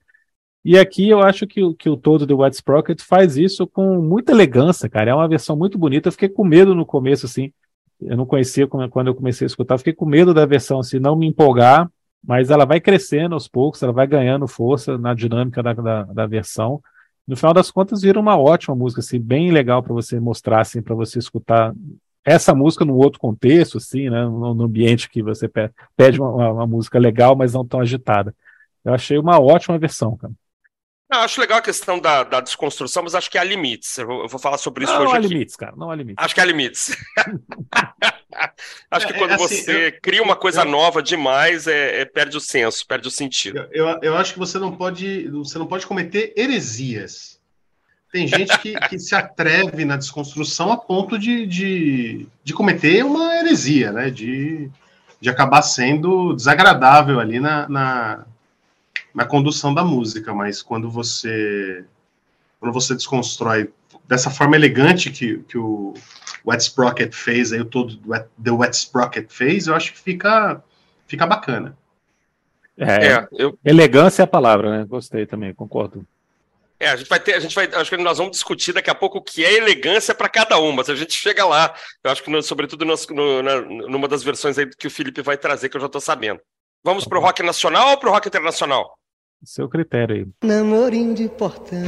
E 0.65 0.77
aqui 0.77 1.07
eu 1.07 1.21
acho 1.21 1.47
que, 1.47 1.73
que 1.75 1.89
o 1.89 1.95
todo 1.95 2.25
do 2.25 2.41
White 2.41 2.57
Sprocket 2.57 3.01
faz 3.01 3.37
isso 3.37 3.65
com 3.65 4.01
muita 4.01 4.33
elegância, 4.33 4.89
cara. 4.89 5.11
É 5.11 5.15
uma 5.15 5.29
versão 5.29 5.55
muito 5.55 5.77
bonita. 5.77 6.09
Eu 6.09 6.11
fiquei 6.11 6.27
com 6.27 6.43
medo 6.43 6.75
no 6.75 6.85
começo, 6.85 7.27
assim. 7.27 7.53
Eu 8.01 8.17
não 8.17 8.25
conhecia 8.25 8.67
quando 8.67 9.07
eu 9.07 9.15
comecei 9.15 9.45
a 9.45 9.47
escutar. 9.47 9.77
fiquei 9.77 9.93
com 9.93 10.05
medo 10.05 10.33
da 10.33 10.45
versão, 10.45 10.79
assim, 10.79 10.99
não 10.99 11.15
me 11.15 11.27
empolgar. 11.27 11.89
Mas 12.21 12.49
ela 12.49 12.65
vai 12.65 12.81
crescendo 12.81 13.35
aos 13.35 13.47
poucos, 13.47 13.81
ela 13.81 13.93
vai 13.93 14.05
ganhando 14.05 14.49
força 14.49 14.97
na 14.97 15.13
dinâmica 15.13 15.63
da, 15.63 15.71
da, 15.71 16.03
da 16.03 16.27
versão. 16.27 16.81
No 17.29 17.35
final 17.35 17.53
das 17.53 17.69
contas, 17.69 18.01
vira 18.01 18.19
uma 18.19 18.35
ótima 18.35 18.75
música, 18.75 19.01
assim, 19.01 19.19
bem 19.19 19.51
legal 19.51 19.83
para 19.83 19.93
você 19.93 20.19
mostrar, 20.19 20.61
assim, 20.61 20.81
para 20.81 20.95
você 20.95 21.19
escutar 21.19 21.75
essa 22.25 22.55
música 22.55 22.83
num 22.83 22.95
outro 22.95 23.19
contexto, 23.19 23.77
assim, 23.77 24.09
né, 24.09 24.23
no, 24.25 24.55
no 24.55 24.63
ambiente 24.63 25.07
que 25.07 25.21
você 25.21 25.47
pede, 25.47 25.71
pede 25.95 26.19
uma, 26.19 26.51
uma, 26.53 26.65
música 26.65 26.97
legal, 26.97 27.35
mas 27.35 27.53
não 27.53 27.63
tão 27.63 27.81
agitada. 27.81 28.33
Eu 28.83 28.95
achei 28.95 29.19
uma 29.19 29.39
ótima 29.39 29.77
versão, 29.77 30.17
cara. 30.17 30.33
Eu 31.11 31.19
acho 31.21 31.41
legal 31.41 31.57
a 31.57 31.61
questão 31.61 31.99
da, 31.99 32.23
da 32.23 32.39
desconstrução, 32.39 33.01
mas 33.01 33.15
acho 33.15 33.31
que 33.31 33.37
há 33.37 33.43
limites. 33.43 33.97
Eu 33.97 34.05
vou, 34.05 34.21
eu 34.21 34.27
vou 34.27 34.39
falar 34.39 34.59
sobre 34.59 34.83
isso 34.83 34.93
não, 34.93 35.01
hoje. 35.01 35.07
Não 35.07 35.15
há 35.15 35.19
aqui. 35.19 35.27
limites, 35.27 35.55
cara. 35.55 35.73
Não 35.75 35.89
há 35.89 35.95
limites. 35.95 36.23
Acho 36.23 36.35
que 36.35 36.41
há 36.41 36.45
limites. 36.45 36.97
acho 38.91 39.07
que 39.07 39.13
é, 39.13 39.17
quando 39.17 39.31
é, 39.31 39.33
assim, 39.33 39.47
você 39.47 39.87
eu, 39.87 40.01
cria 40.01 40.21
uma 40.21 40.35
coisa 40.35 40.61
eu, 40.61 40.65
nova 40.65 41.01
demais, 41.01 41.65
é, 41.65 42.01
é, 42.01 42.05
perde 42.05 42.37
o 42.37 42.39
senso, 42.39 42.85
perde 42.85 43.07
o 43.07 43.11
sentido. 43.11 43.67
Eu, 43.71 43.87
eu, 44.03 44.15
acho 44.17 44.33
que 44.33 44.39
você 44.39 44.59
não 44.59 44.75
pode, 44.75 45.27
você 45.29 45.57
não 45.57 45.65
pode 45.65 45.87
cometer 45.87 46.31
heresias. 46.37 47.39
Tem 48.11 48.27
gente 48.27 48.55
que, 48.59 48.79
que 48.87 48.99
se 48.99 49.15
atreve 49.15 49.85
na 49.85 49.97
desconstrução 49.97 50.71
a 50.71 50.77
ponto 50.77 51.17
de, 51.17 51.47
de, 51.47 52.27
de 52.43 52.53
cometer 52.53 53.03
uma 53.03 53.35
heresia, 53.35 53.91
né? 53.91 54.11
De, 54.11 54.69
de 55.19 55.29
acabar 55.29 55.63
sendo 55.63 56.35
desagradável 56.35 57.19
ali 57.19 57.39
na, 57.39 57.67
na, 57.67 58.25
na 59.13 59.25
condução 59.25 59.73
da 59.73 59.83
música. 59.83 60.33
Mas 60.33 60.61
quando 60.61 60.89
você 60.89 61.85
quando 62.59 62.73
você 62.73 62.93
desconstrói 62.93 63.71
dessa 64.07 64.29
forma 64.29 64.55
elegante 64.55 65.09
que, 65.11 65.37
que 65.43 65.57
o 65.57 65.93
Wet 66.45 66.61
Sprocket 66.63 67.13
fez, 67.13 67.53
aí 67.53 67.61
o 67.61 67.65
todo 67.65 67.97
The 68.43 68.51
Wet 68.51 68.75
Sprocket 68.75 69.29
fez, 69.29 69.67
eu 69.67 69.75
acho 69.75 69.93
que 69.93 69.99
fica, 69.99 70.63
fica 71.07 71.25
bacana. 71.25 71.77
É, 72.77 73.07
é 73.07 73.27
eu... 73.31 73.57
elegância 73.63 74.23
é 74.23 74.25
a 74.25 74.27
palavra, 74.27 74.79
né? 74.79 74.85
Gostei 74.85 75.25
também, 75.25 75.53
concordo. 75.53 76.05
É, 76.79 76.89
a 76.89 76.95
gente 76.95 77.09
vai 77.09 77.19
ter, 77.19 77.33
a 77.33 77.39
gente 77.39 77.53
vai, 77.53 77.65
acho 77.65 77.89
que 77.89 77.97
nós 77.97 78.17
vamos 78.17 78.31
discutir 78.31 78.71
daqui 78.71 78.89
a 78.89 78.95
pouco 78.95 79.17
o 79.17 79.21
que 79.21 79.43
é 79.43 79.53
elegância 79.53 80.15
para 80.15 80.29
cada 80.29 80.57
uma. 80.57 80.83
Se 80.83 80.91
a 80.91 80.95
gente 80.95 81.13
chega 81.13 81.45
lá, 81.45 81.73
eu 82.01 82.09
acho 82.09 82.23
que 82.23 82.31
no, 82.31 82.41
sobretudo 82.41 82.85
no, 82.85 82.95
no, 83.09 83.43
na, 83.43 83.61
numa 83.61 84.07
das 84.07 84.23
versões 84.23 84.57
aí 84.57 84.65
que 84.65 84.87
o 84.87 84.91
Felipe 84.91 85.21
vai 85.21 85.37
trazer, 85.37 85.67
que 85.67 85.75
eu 85.75 85.81
já 85.81 85.87
estou 85.87 85.99
sabendo. 85.99 86.39
Vamos 86.81 87.05
para 87.05 87.19
o 87.19 87.21
rock 87.21 87.43
nacional 87.43 87.89
ou 87.89 87.97
para 87.97 88.09
o 88.09 88.13
rock 88.13 88.29
internacional? 88.29 88.97
Seu 89.43 89.69
critério 89.69 90.15
aí. 90.15 90.27
Namorinho 90.43 91.15
de 91.15 91.29
portão, 91.29 91.81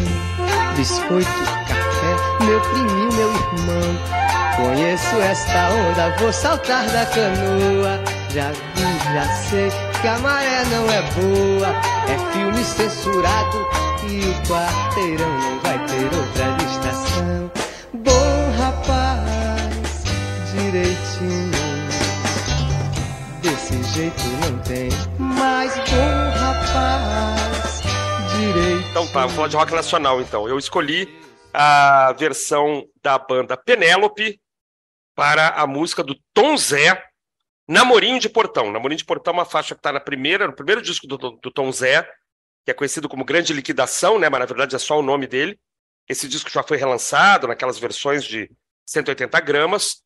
biscoito, 0.77 1.27
café, 1.67 2.45
meu 2.45 2.61
priminho, 2.61 3.13
meu 3.13 3.29
irmão. 3.29 4.21
Conheço 4.55 5.15
esta 5.17 5.69
onda, 5.69 6.15
vou 6.17 6.31
saltar 6.31 6.85
da 6.91 7.05
canoa. 7.07 7.99
Já 8.33 8.51
vi, 8.51 9.13
já 9.13 9.25
sei 9.49 9.69
que 10.01 10.07
a 10.07 10.17
maré 10.19 10.63
não 10.65 10.89
é 10.89 11.01
boa. 11.13 11.67
É 12.07 12.31
filme 12.31 12.63
censurado 12.63 13.57
e 14.07 14.19
o 14.19 14.33
quarteirão 14.47 15.37
não 15.39 15.59
vai 15.59 15.85
ter 15.87 16.05
outra 16.05 16.55
distração. 16.57 17.51
Bom 17.93 18.51
rapaz, 18.57 20.03
direitinho. 20.53 21.51
Desse 23.41 23.83
jeito 23.93 24.23
não 24.41 24.57
tem 24.59 24.89
mais 25.19 25.73
bom 25.75 26.39
rapaz. 26.39 27.30
Então 28.91 29.07
tá, 29.07 29.25
vou 29.25 29.29
falar 29.33 29.47
de 29.47 29.55
rock 29.55 29.71
nacional 29.71 30.19
então. 30.19 30.49
Eu 30.49 30.59
escolhi 30.59 31.07
a 31.53 32.11
versão 32.11 32.85
da 33.01 33.17
banda 33.17 33.55
Penélope 33.55 34.37
para 35.15 35.47
a 35.47 35.65
música 35.65 36.03
do 36.03 36.13
Tom 36.33 36.57
Zé, 36.57 37.01
Namorinho 37.65 38.19
de 38.19 38.27
Portão. 38.27 38.69
Namorinho 38.69 38.97
de 38.97 39.05
Portão 39.05 39.31
é 39.31 39.37
uma 39.37 39.45
faixa 39.45 39.73
que 39.73 39.79
está 39.79 39.93
na 39.93 40.01
primeira, 40.01 40.45
no 40.45 40.53
primeiro 40.53 40.81
disco 40.81 41.07
do, 41.07 41.17
do, 41.17 41.51
Tom 41.51 41.71
Zé, 41.71 42.03
que 42.65 42.71
é 42.71 42.73
conhecido 42.73 43.07
como 43.07 43.23
Grande 43.23 43.53
Liquidação, 43.53 44.19
né? 44.19 44.27
Mas 44.27 44.41
na 44.41 44.45
verdade 44.45 44.75
é 44.75 44.79
só 44.79 44.99
o 44.99 45.01
nome 45.01 45.25
dele. 45.25 45.57
Esse 46.09 46.27
disco 46.27 46.49
já 46.49 46.61
foi 46.61 46.75
relançado 46.75 47.47
naquelas 47.47 47.79
versões 47.79 48.25
de 48.25 48.51
180 48.85 49.39
gramas. 49.39 50.03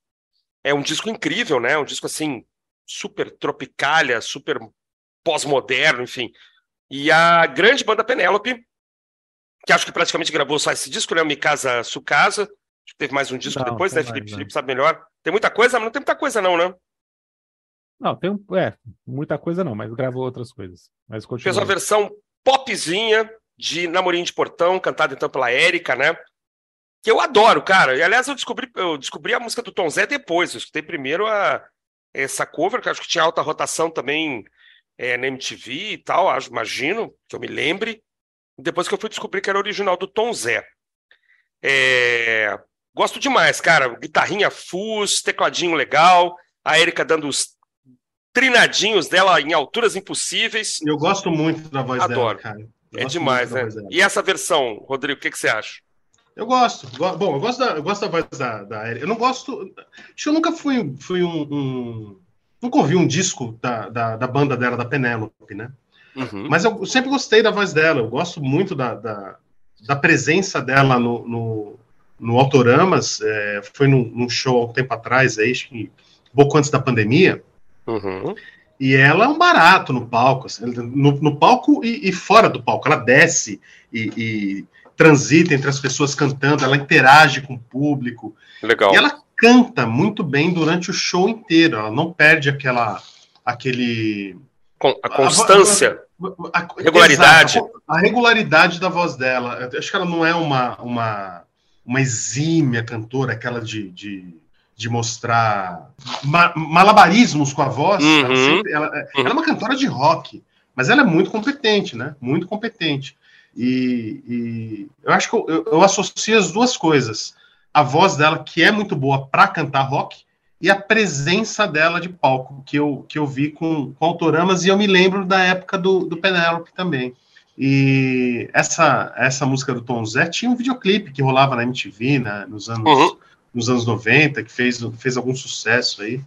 É 0.64 0.76
um 0.76 0.84
disco 0.84 1.10
incrível, 1.10 1.60
né? 1.60 1.76
Um 1.76 1.86
disco 1.86 2.06
assim 2.06 2.46
super 2.86 3.36
tropicalha, 3.36 4.22
super 4.22 4.60
pós-moderno, 5.24 6.04
enfim. 6.04 6.32
E 6.88 7.10
a 7.12 7.48
grande 7.48 7.84
banda 7.84 8.04
Penélope, 8.04 8.64
que 9.66 9.74
acho 9.74 9.86
que 9.86 9.92
praticamente 9.92 10.32
gravou 10.32 10.60
só 10.60 10.72
esse 10.72 10.90
disco, 10.90 11.16
né? 11.16 11.22
O 11.22 11.26
Mikasa 11.26 11.84
Sukasa. 11.84 12.50
Teve 12.98 13.14
mais 13.14 13.32
um 13.32 13.38
disco 13.38 13.60
não, 13.60 13.72
depois, 13.72 13.94
né, 13.94 14.04
Felipe? 14.04 14.22
Mais, 14.22 14.32
Felipe 14.32 14.54
sabe 14.54 14.68
melhor. 14.68 15.04
Tem 15.24 15.32
muita 15.32 15.50
coisa, 15.50 15.80
mas 15.80 15.86
não 15.86 15.92
tem 15.92 16.00
muita 16.00 16.16
coisa, 16.16 16.42
não, 16.42 16.56
né? 16.56 16.74
Não, 18.00 18.16
tem 18.16 18.32
é, 18.58 18.74
muita 19.06 19.38
coisa 19.38 19.64
não, 19.64 19.74
mas 19.74 19.92
gravou 19.94 20.24
outras 20.24 20.52
coisas. 20.52 20.92
Mas 21.08 21.26
continua. 21.26 21.44
Fez 21.44 21.58
uma 21.58 21.66
versão 21.66 22.12
popzinha 22.44 23.30
de 23.58 23.88
Namorinho 23.88 24.26
de 24.26 24.34
Portão, 24.34 24.80
cantada 24.80 25.14
então 25.14 25.30
pela 25.30 25.50
Érica, 25.50 25.96
né? 25.96 26.16
Que 27.02 27.10
eu 27.10 27.20
adoro, 27.20 27.64
cara. 27.64 27.96
E 27.98 28.04
aliás, 28.04 28.28
eu 28.28 28.36
descobri, 28.36 28.70
eu 28.76 28.98
descobri 28.98 29.34
a 29.34 29.40
música 29.40 29.62
do 29.62 29.72
Tom 29.72 29.90
Zé 29.90 30.06
depois. 30.06 30.54
Eu 30.54 30.60
escutei 30.60 30.82
primeiro 30.82 31.26
a, 31.26 31.66
essa 32.14 32.46
cover, 32.46 32.82
que 32.82 32.90
acho 32.90 33.02
que 33.02 33.08
tinha 33.08 33.24
alta 33.24 33.42
rotação 33.42 33.90
também 33.90 34.46
é, 34.98 35.18
na 35.18 35.28
MTV 35.28 35.74
e 35.94 35.98
tal, 35.98 36.30
acho, 36.30 36.50
imagino, 36.50 37.14
que 37.28 37.36
eu 37.36 37.40
me 37.40 37.48
lembre. 37.48 38.04
Depois 38.58 38.88
que 38.88 38.94
eu 38.94 38.98
fui 38.98 39.10
descobrir 39.10 39.42
que 39.42 39.50
era 39.50 39.60
original 39.60 39.98
do 39.98 40.08
Tom 40.08 40.34
Zé. 40.34 40.66
É... 41.62 42.58
Gosto 42.94 43.20
demais, 43.20 43.60
cara. 43.60 43.90
Guitarrinha 43.90 44.50
fuzz, 44.50 45.22
tecladinho 45.22 45.76
legal, 45.76 46.36
a 46.64 46.80
Erika 46.80 47.04
dando 47.04 47.28
os 47.28 47.56
trinadinhos 48.32 49.08
dela 49.08 49.40
em 49.42 49.54
alturas 49.54 49.96
impossíveis. 49.96 50.80
Eu 50.86 50.98
gosto 50.98 51.30
muito 51.30 51.70
da 51.70 51.82
voz 51.82 52.02
Adoro. 52.02 52.38
dela, 52.38 52.56
cara. 52.56 52.68
Eu 52.92 53.02
é 53.02 53.06
demais, 53.06 53.52
né? 53.52 53.68
E 53.90 54.02
essa 54.02 54.22
versão, 54.22 54.84
Rodrigo, 54.88 55.18
o 55.18 55.22
que, 55.22 55.32
que 55.32 55.38
você 55.38 55.50
acha? 55.50 55.82
Eu 56.36 56.46
gosto. 56.46 56.88
Bom, 57.18 57.36
eu 57.36 57.40
gosto 57.40 57.60
da, 57.60 57.72
eu 57.72 57.84
gosto 57.84 58.02
da 58.02 58.08
voz 58.08 58.26
da, 58.38 58.64
da 58.64 58.90
Erika. 58.90 59.06
Eu 59.06 59.08
não 59.10 59.16
gosto. 59.16 59.74
Acho 60.14 60.24
que 60.24 60.30
eu 60.30 60.34
nunca 60.34 60.52
fui, 60.52 60.96
fui 61.00 61.24
um, 61.24 61.42
um. 61.50 62.20
Nunca 62.62 62.78
ouvi 62.78 62.96
um 62.96 63.08
disco 63.08 63.58
da, 63.62 63.90
da, 63.90 64.18
da 64.18 64.28
banda 64.28 64.58
dela, 64.58 64.76
da 64.76 64.86
Penélope, 64.86 65.56
né? 65.56 65.72
Uhum. 66.16 66.48
Mas 66.50 66.64
eu 66.64 66.86
sempre 66.86 67.10
gostei 67.10 67.44
da 67.44 67.52
voz 67.52 67.74
dela. 67.74 68.00
Eu 68.00 68.08
gosto 68.08 68.42
muito 68.42 68.74
da, 68.74 68.96
da, 68.96 69.36
da 69.86 69.96
presença 69.96 70.62
dela 70.62 70.98
no, 70.98 71.28
no, 71.28 71.80
no 72.20 72.40
Autoramas. 72.40 73.20
É, 73.22 73.62
foi 73.74 73.88
num, 73.88 74.10
num, 74.14 74.30
show 74.30 74.62
há 74.62 74.66
um 74.66 74.74
tempo 74.74 74.94
atrás, 74.94 75.38
aí, 75.38 75.52
acho 75.52 75.68
que 75.70 75.92
pouco 76.34 76.58
antes 76.58 76.70
da 76.70 76.80
pandemia. 76.80 77.44
Uhum. 77.86 78.36
E 78.80 78.94
ela 78.94 79.26
é 79.26 79.28
um 79.28 79.38
barato 79.38 79.94
no 79.94 80.06
palco, 80.06 80.48
assim, 80.48 80.66
no, 80.66 81.14
no, 81.14 81.38
palco 81.38 81.84
e, 81.84 82.10
e, 82.10 82.12
fora 82.12 82.50
do 82.50 82.62
palco. 82.62 82.88
Ela 82.88 82.98
desce 82.98 83.62
e, 83.92 84.12
e, 84.18 84.66
transita 84.98 85.54
entre 85.54 85.70
as 85.70 85.80
pessoas 85.80 86.14
cantando, 86.14 86.64
ela 86.64 86.76
interage 86.76 87.42
com 87.42 87.54
o 87.54 87.60
público. 87.60 88.36
Legal. 88.62 88.94
E 88.94 88.98
ela 88.98 89.22
canta 89.38 89.86
muito 89.86 90.24
bem 90.24 90.54
durante 90.54 90.90
o 90.90 90.94
show 90.94 91.30
inteiro. 91.30 91.78
Ela 91.78 91.92
não 91.92 92.12
perde 92.12 92.50
aquela, 92.50 93.02
aquele 93.46 94.38
a 95.02 95.10
constância, 95.10 96.00
a, 96.54 96.68
regularidade. 96.78 97.58
Exato, 97.58 97.82
a, 97.88 98.00
regularidade 98.00 98.80
da 98.80 98.90
voz 98.90 99.16
dela. 99.16 99.70
Eu 99.72 99.80
acho 99.80 99.90
que 99.90 99.96
ela 99.96 100.06
não 100.06 100.26
é 100.26 100.34
uma, 100.34 100.82
uma, 100.82 101.44
uma 101.86 102.02
exímia 102.02 102.84
cantora, 102.84 103.34
aquela 103.34 103.62
de, 103.62 103.90
de 103.92 104.34
de 104.76 104.90
mostrar 104.90 105.90
ma 106.24 106.54
malabarismos 106.56 107.54
com 107.54 107.62
a 107.62 107.70
voz. 107.70 108.04
Uhum. 108.04 108.20
Ela, 108.20 108.36
sempre, 108.36 108.72
ela, 108.74 108.88
uhum. 108.88 109.22
ela, 109.22 109.30
é 109.30 109.32
uma 109.32 109.44
cantora 109.44 109.76
de 109.76 109.86
rock, 109.86 110.44
mas 110.76 110.90
ela 110.90 111.02
é 111.02 111.06
muito 111.06 111.32
competente, 111.32 111.96
né? 111.96 112.16
Muito 112.20 112.46
competente. 112.46 113.16
E, 113.56 114.22
e 114.28 114.88
eu 115.04 115.14
acho 115.14 115.30
que 115.30 115.36
eu, 115.36 115.46
eu, 115.48 115.66
eu, 115.72 115.82
associo 115.82 116.38
as 116.38 116.52
duas 116.52 116.76
coisas. 116.76 117.34
A 117.74 117.82
voz 117.82 118.18
dela, 118.18 118.44
que 118.44 118.62
é 118.62 118.72
muito 118.72 118.96
boa 118.96 119.28
para 119.28 119.48
cantar 119.48 119.84
rock, 119.84 120.25
e 120.66 120.70
a 120.72 120.76
presença 120.76 121.68
dela 121.68 122.02
de 122.02 122.10
palco, 122.10 122.64
que 122.66 122.76
eu, 122.76 123.06
que 123.08 123.20
eu 123.20 123.28
vi 123.28 123.52
com, 123.52 123.94
com 123.94 124.04
autoramas, 124.04 124.66
e 124.66 124.70
eu 124.70 124.76
me 124.76 124.88
lembro 124.88 125.24
da 125.24 125.40
época 125.40 125.78
do, 125.78 126.00
do 126.00 126.18
Penélope 126.18 126.74
também. 126.74 127.14
E 127.56 128.50
essa, 128.52 129.14
essa 129.16 129.46
música 129.46 129.76
do 129.76 129.82
Tom 129.82 130.04
Zé 130.04 130.26
tinha 130.26 130.50
um 130.50 130.56
videoclipe 130.56 131.12
que 131.12 131.22
rolava 131.22 131.56
na 131.56 131.62
MTV 131.62 132.18
né, 132.18 132.48
nos, 132.50 132.68
anos, 132.68 132.84
uhum. 132.84 133.16
nos 133.54 133.70
anos 133.70 133.86
90, 133.86 134.42
que 134.42 134.52
fez, 134.52 134.84
fez 134.98 135.16
algum 135.18 135.36
sucesso 135.36 136.02
aí. 136.02 136.20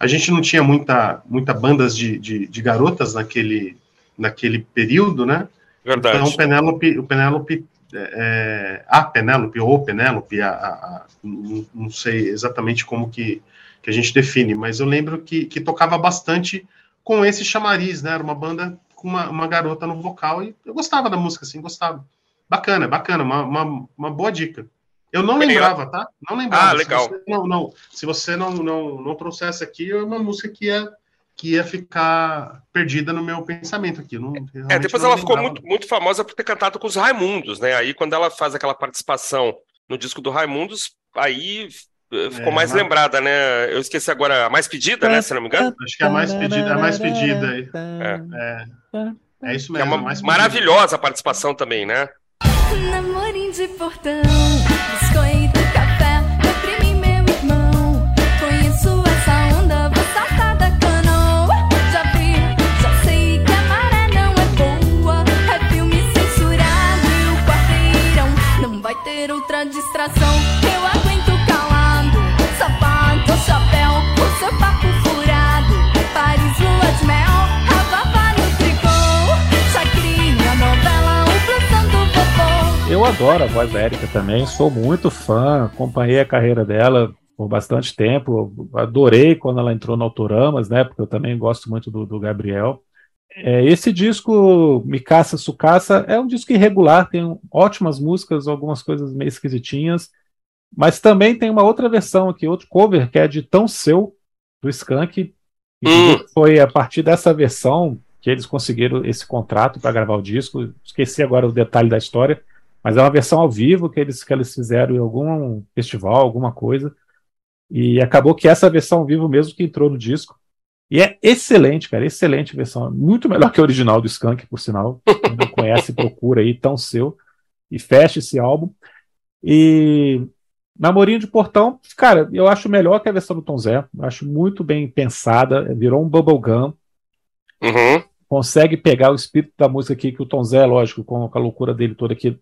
A 0.00 0.08
gente 0.08 0.28
não 0.32 0.40
tinha 0.40 0.64
muita, 0.64 1.22
muita 1.24 1.54
bandas 1.54 1.96
de, 1.96 2.18
de, 2.18 2.48
de 2.48 2.62
garotas 2.62 3.14
naquele, 3.14 3.76
naquele 4.18 4.66
período, 4.74 5.24
né? 5.24 5.46
Verdade. 5.84 6.16
Então 6.16 6.28
o 6.30 6.36
Penélope, 6.36 6.98
o 6.98 7.04
Penélope 7.04 7.64
é, 7.94 8.84
a 8.88 9.04
Penélope 9.04 9.60
ou 9.60 9.84
Penélope, 9.84 10.40
a, 10.40 10.50
a, 10.50 10.68
a, 10.68 11.06
não, 11.22 11.64
não 11.72 11.90
sei 11.90 12.28
exatamente 12.28 12.84
como 12.84 13.08
que, 13.08 13.40
que 13.84 13.90
a 13.90 13.92
gente 13.92 14.14
define, 14.14 14.54
mas 14.54 14.80
eu 14.80 14.86
lembro 14.86 15.20
que, 15.20 15.44
que 15.44 15.60
tocava 15.60 15.98
bastante 15.98 16.66
com 17.04 17.22
esse 17.22 17.44
chamariz, 17.44 18.02
né? 18.02 18.12
Era 18.12 18.22
uma 18.22 18.34
banda 18.34 18.80
com 18.96 19.06
uma, 19.06 19.28
uma 19.28 19.46
garota 19.46 19.86
no 19.86 20.00
vocal 20.00 20.42
e 20.42 20.56
eu 20.64 20.72
gostava 20.72 21.10
da 21.10 21.18
música, 21.18 21.44
assim, 21.44 21.60
gostava. 21.60 22.02
Bacana, 22.48 22.88
bacana, 22.88 23.22
uma, 23.22 23.42
uma, 23.42 23.86
uma 23.96 24.10
boa 24.10 24.32
dica. 24.32 24.66
Eu 25.12 25.22
não 25.22 25.36
lembrava, 25.36 25.86
tá? 25.86 26.08
Não 26.28 26.34
lembrava. 26.34 26.70
Ah, 26.70 26.72
legal. 26.72 27.02
Se 27.04 27.10
você 27.10 27.22
não, 27.28 27.46
não, 27.46 27.72
se 27.92 28.06
você 28.06 28.36
não, 28.36 28.50
não, 28.52 29.02
não 29.02 29.14
trouxesse 29.14 29.62
aqui, 29.62 29.92
é 29.92 30.02
uma 30.02 30.18
música 30.18 30.48
que 30.48 30.64
ia, 30.64 30.90
que 31.36 31.50
ia 31.50 31.62
ficar 31.62 32.62
perdida 32.72 33.12
no 33.12 33.22
meu 33.22 33.42
pensamento 33.42 34.00
aqui. 34.00 34.18
Não, 34.18 34.32
é, 34.70 34.78
depois 34.78 35.04
ela 35.04 35.18
ficou 35.18 35.36
muito, 35.36 35.62
muito 35.62 35.86
famosa 35.86 36.24
por 36.24 36.34
ter 36.34 36.42
cantado 36.42 36.78
com 36.78 36.86
os 36.86 36.96
Raimundos, 36.96 37.60
né? 37.60 37.74
Aí 37.74 37.92
quando 37.92 38.14
ela 38.14 38.30
faz 38.30 38.54
aquela 38.54 38.74
participação 38.74 39.54
no 39.86 39.98
disco 39.98 40.22
do 40.22 40.30
Raimundos, 40.30 40.96
aí 41.14 41.68
ficou 42.30 42.52
é, 42.52 42.54
mais 42.54 42.70
mas... 42.70 42.82
lembrada, 42.82 43.20
né? 43.20 43.72
Eu 43.72 43.80
esqueci 43.80 44.10
agora, 44.10 44.46
a 44.46 44.50
mais 44.50 44.68
pedida, 44.68 45.08
né? 45.08 45.20
Se 45.22 45.34
não 45.34 45.40
me 45.40 45.48
engano. 45.48 45.74
Acho 45.84 45.96
que 45.96 46.02
é 46.02 46.06
a 46.06 46.10
mais 46.10 46.32
pedida, 46.32 46.74
a 46.74 46.78
mais 46.78 46.98
pedida 46.98 47.48
aí. 47.48 47.68
É. 47.74 48.20
é. 48.94 49.50
é 49.50 49.54
isso 49.54 49.72
mesmo. 49.72 49.94
É 49.94 49.96
uma 49.96 50.14
maravilhosa 50.22 50.98
participação 50.98 51.54
também, 51.54 51.84
né? 51.86 52.08
Namorinho 52.90 53.52
de 53.52 53.68
portão, 53.68 54.22
biscoito, 54.22 55.60
café, 55.72 56.20
meu 56.42 56.54
primo 56.62 56.84
e 56.84 56.94
meu 56.94 57.34
irmão. 57.34 58.14
Conheço 58.40 59.02
essa 59.06 59.56
onda, 59.56 59.88
vou 59.90 60.04
saltar 60.12 60.56
da 60.56 60.70
canoa. 60.78 61.54
Já 61.92 62.02
vi, 62.12 62.34
já 62.82 63.04
sei 63.04 63.44
que 63.44 63.52
a 63.52 63.62
maré 63.62 64.08
não 64.12 64.32
é 64.32 64.46
boa. 64.56 65.24
É 65.54 65.68
filme 65.72 66.02
censurado 66.14 67.06
e 67.06 67.28
o 67.30 67.36
quarteirão 67.46 68.28
não 68.62 68.82
vai 68.82 68.94
ter 69.02 69.30
outra 69.30 69.64
distração. 69.64 70.53
Eu 83.04 83.08
adoro 83.08 83.44
a 83.44 83.46
voz 83.46 83.70
da 83.70 83.84
Erika 83.84 84.06
também, 84.06 84.46
sou 84.46 84.70
muito 84.70 85.10
fã, 85.10 85.66
acompanhei 85.66 86.20
a 86.20 86.24
carreira 86.24 86.64
dela 86.64 87.14
por 87.36 87.46
bastante 87.46 87.94
tempo, 87.94 88.70
adorei 88.74 89.34
quando 89.34 89.60
ela 89.60 89.74
entrou 89.74 89.94
no 89.94 90.04
Autoramas, 90.04 90.70
né, 90.70 90.84
porque 90.84 91.02
eu 91.02 91.06
também 91.06 91.36
gosto 91.36 91.68
muito 91.68 91.90
do, 91.90 92.06
do 92.06 92.18
Gabriel. 92.18 92.82
É, 93.36 93.62
esse 93.62 93.92
disco, 93.92 94.82
Mikasa 94.86 95.36
Sukasa, 95.36 96.06
é 96.08 96.18
um 96.18 96.26
disco 96.26 96.50
irregular, 96.54 97.10
tem 97.10 97.38
ótimas 97.52 98.00
músicas, 98.00 98.48
algumas 98.48 98.82
coisas 98.82 99.12
meio 99.12 99.28
esquisitinhas, 99.28 100.08
mas 100.74 100.98
também 100.98 101.38
tem 101.38 101.50
uma 101.50 101.62
outra 101.62 101.90
versão 101.90 102.30
aqui, 102.30 102.48
outro 102.48 102.66
cover, 102.70 103.10
que 103.10 103.18
é 103.18 103.28
de 103.28 103.42
Tão 103.42 103.68
Seu, 103.68 104.16
do 104.62 104.70
Skank, 104.70 105.34
e 105.82 105.86
Hum. 105.86 106.24
foi 106.32 106.58
a 106.58 106.66
partir 106.66 107.02
dessa 107.02 107.34
versão 107.34 107.98
que 108.22 108.30
eles 108.30 108.46
conseguiram 108.46 109.04
esse 109.04 109.26
contrato 109.26 109.78
para 109.78 109.92
gravar 109.92 110.16
o 110.16 110.22
disco. 110.22 110.72
Esqueci 110.82 111.22
agora 111.22 111.46
o 111.46 111.52
detalhe 111.52 111.90
da 111.90 111.98
história, 111.98 112.42
mas 112.84 112.98
é 112.98 113.00
uma 113.00 113.10
versão 113.10 113.40
ao 113.40 113.50
vivo 113.50 113.88
que 113.88 113.98
eles, 113.98 114.22
que 114.22 114.30
eles 114.30 114.52
fizeram 114.52 114.94
em 114.94 114.98
algum 114.98 115.62
festival, 115.74 116.16
alguma 116.16 116.52
coisa. 116.52 116.94
E 117.70 117.98
acabou 117.98 118.34
que 118.34 118.46
essa 118.46 118.68
versão 118.68 118.98
ao 118.98 119.06
vivo 119.06 119.26
mesmo 119.26 119.56
que 119.56 119.64
entrou 119.64 119.88
no 119.88 119.96
disco. 119.96 120.38
E 120.90 121.00
é 121.00 121.18
excelente, 121.22 121.88
cara, 121.88 122.04
excelente 122.04 122.54
versão. 122.54 122.90
Muito 122.90 123.26
melhor 123.26 123.50
que 123.50 123.58
a 123.58 123.62
original 123.62 124.02
do 124.02 124.06
Skank, 124.06 124.46
por 124.46 124.60
sinal. 124.60 125.00
Quem 125.06 125.34
não 125.34 125.46
conhece, 125.48 125.94
procura 125.94 126.42
aí, 126.42 126.52
tão 126.52 126.76
seu. 126.76 127.16
E 127.70 127.78
fecha 127.78 128.18
esse 128.18 128.38
álbum. 128.38 128.70
E 129.42 130.20
Namorinho 130.78 131.18
de 131.18 131.26
Portão, 131.26 131.80
cara, 131.96 132.28
eu 132.34 132.46
acho 132.46 132.68
melhor 132.68 133.00
que 133.00 133.08
a 133.08 133.12
versão 133.12 133.34
do 133.34 133.42
Tom 133.42 133.56
Zé. 133.56 133.78
Eu 133.96 134.04
Acho 134.04 134.26
muito 134.26 134.62
bem 134.62 134.86
pensada. 134.86 135.74
Virou 135.74 136.04
um 136.04 136.08
bubblegum. 136.08 136.74
Uhum. 137.62 138.04
Consegue 138.28 138.76
pegar 138.76 139.10
o 139.10 139.14
espírito 139.14 139.54
da 139.56 139.68
música 139.68 139.94
aqui, 139.94 140.12
que 140.12 140.22
o 140.22 140.26
Tom 140.26 140.44
Zé, 140.44 140.66
lógico, 140.66 141.02
com 141.02 141.30
a 141.32 141.38
loucura 141.38 141.72
dele 141.72 141.94
toda 141.94 142.12
aqui, 142.12 142.38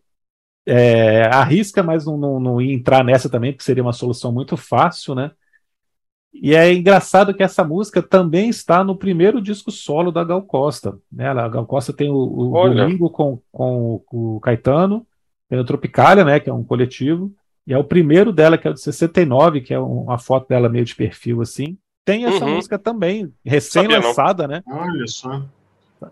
é, 0.66 1.22
arrisca, 1.26 1.82
mas 1.82 2.06
não, 2.06 2.16
não, 2.16 2.40
não 2.40 2.60
ia 2.60 2.72
entrar 2.72 3.04
nessa 3.04 3.28
também, 3.28 3.52
porque 3.52 3.64
seria 3.64 3.82
uma 3.82 3.92
solução 3.92 4.32
muito 4.32 4.56
fácil, 4.56 5.14
né? 5.14 5.30
E 6.32 6.54
é 6.54 6.72
engraçado 6.72 7.34
que 7.34 7.42
essa 7.42 7.62
música 7.62 8.02
também 8.02 8.48
está 8.48 8.82
no 8.82 8.96
primeiro 8.96 9.40
disco 9.40 9.70
solo 9.70 10.10
da 10.10 10.24
Gal 10.24 10.42
Costa. 10.42 10.98
Né? 11.10 11.28
A 11.28 11.48
Gal 11.48 11.66
Costa 11.66 11.92
tem 11.92 12.10
o, 12.10 12.14
o 12.14 12.52
Olha. 12.52 12.84
Domingo 12.84 13.10
com, 13.10 13.38
com 13.52 14.02
o 14.10 14.40
Caetano, 14.40 15.06
tem 15.48 15.58
o 15.58 15.64
Tropicália, 15.64 16.24
né, 16.24 16.40
que 16.40 16.48
é 16.48 16.52
um 16.52 16.64
coletivo, 16.64 17.30
e 17.66 17.74
é 17.74 17.78
o 17.78 17.84
primeiro 17.84 18.32
dela, 18.32 18.56
que 18.56 18.66
é 18.66 18.70
o 18.70 18.74
de 18.74 18.80
69, 18.80 19.60
que 19.60 19.74
é 19.74 19.78
um- 19.78 20.04
uma 20.04 20.18
foto 20.18 20.48
dela 20.48 20.68
meio 20.70 20.84
de 20.86 20.94
perfil 20.96 21.42
assim. 21.42 21.76
Tem 22.04 22.24
essa 22.24 22.44
Uhum. 22.44 22.54
música 22.56 22.78
também, 22.78 23.30
recém-lançada, 23.44 24.48
né? 24.48 24.62
Olha 24.66 25.06
só. 25.06 25.42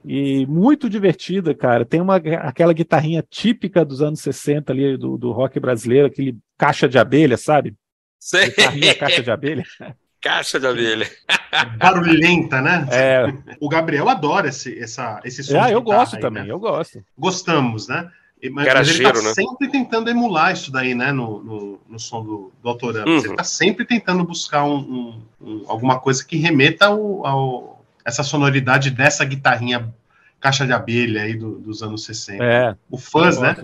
E 0.05 0.46
muito 0.46 0.88
divertida, 0.88 1.55
cara. 1.55 1.85
Tem 1.85 2.00
uma, 2.00 2.16
aquela 2.16 2.72
guitarrinha 2.72 3.24
típica 3.29 3.85
dos 3.85 4.00
anos 4.03 4.20
60 4.20 4.72
ali, 4.72 4.96
do, 4.96 5.16
do 5.16 5.33
rock 5.33 5.59
brasileiro, 5.59 6.07
aquele 6.07 6.37
caixa 6.59 6.88
de 6.88 6.98
abelha, 6.98 7.37
sabe? 7.37 7.74
Sei. 8.18 8.46
Guitarrinha 8.48 8.94
caixa 8.94 9.22
de 9.22 9.31
abelha. 9.31 9.64
Caixa 10.22 10.61
de 10.61 10.66
abelha. 10.66 11.11
Barulhenta, 11.79 12.61
né? 12.61 12.87
É, 12.92 13.33
O 13.59 13.70
Gabriel 13.70 14.07
adora 14.07 14.48
esse, 14.48 14.79
essa, 14.79 15.18
esse 15.24 15.42
som. 15.42 15.59
ah, 15.59 15.68
de 15.68 15.72
eu 15.72 15.81
gosto 15.81 16.16
aí, 16.16 16.20
também, 16.20 16.42
né? 16.44 16.53
eu 16.53 16.59
gosto. 16.61 17.03
Gostamos, 17.16 17.88
né? 17.88 18.11
Mas, 18.42 18.53
mas 18.53 18.64
ele 18.66 18.66
Garageiro, 19.03 19.12
tá 19.14 19.22
né? 19.22 19.35
sempre 19.35 19.68
tentando 19.70 20.11
emular 20.11 20.53
isso 20.53 20.70
daí, 20.70 20.94
né? 20.94 21.11
No, 21.11 21.42
no, 21.42 21.81
no 21.88 21.98
som 21.98 22.22
do, 22.22 22.53
do 22.62 22.68
Autorama. 22.68 23.07
Uhum. 23.11 23.18
Ele 23.18 23.35
tá 23.35 23.44
sempre 23.44 23.85
tentando 23.87 24.22
buscar 24.24 24.64
um, 24.64 24.76
um- 24.76 25.22
um- 25.40 25.64
alguma 25.66 25.98
coisa 25.98 26.22
que 26.22 26.37
remeta 26.37 26.87
ao, 26.87 27.26
ao- 27.26 27.80
essa 28.11 28.23
sonoridade 28.23 28.90
dessa 28.90 29.25
guitarrinha 29.25 29.92
caixa 30.38 30.66
de 30.66 30.73
abelha 30.73 31.23
aí 31.23 31.35
do- 31.35 31.59
dos 31.59 31.83
anos 31.83 32.05
60. 32.05 32.42
É, 32.44 32.75
O 32.90 32.96
fãs, 32.99 33.38
né? 33.40 33.55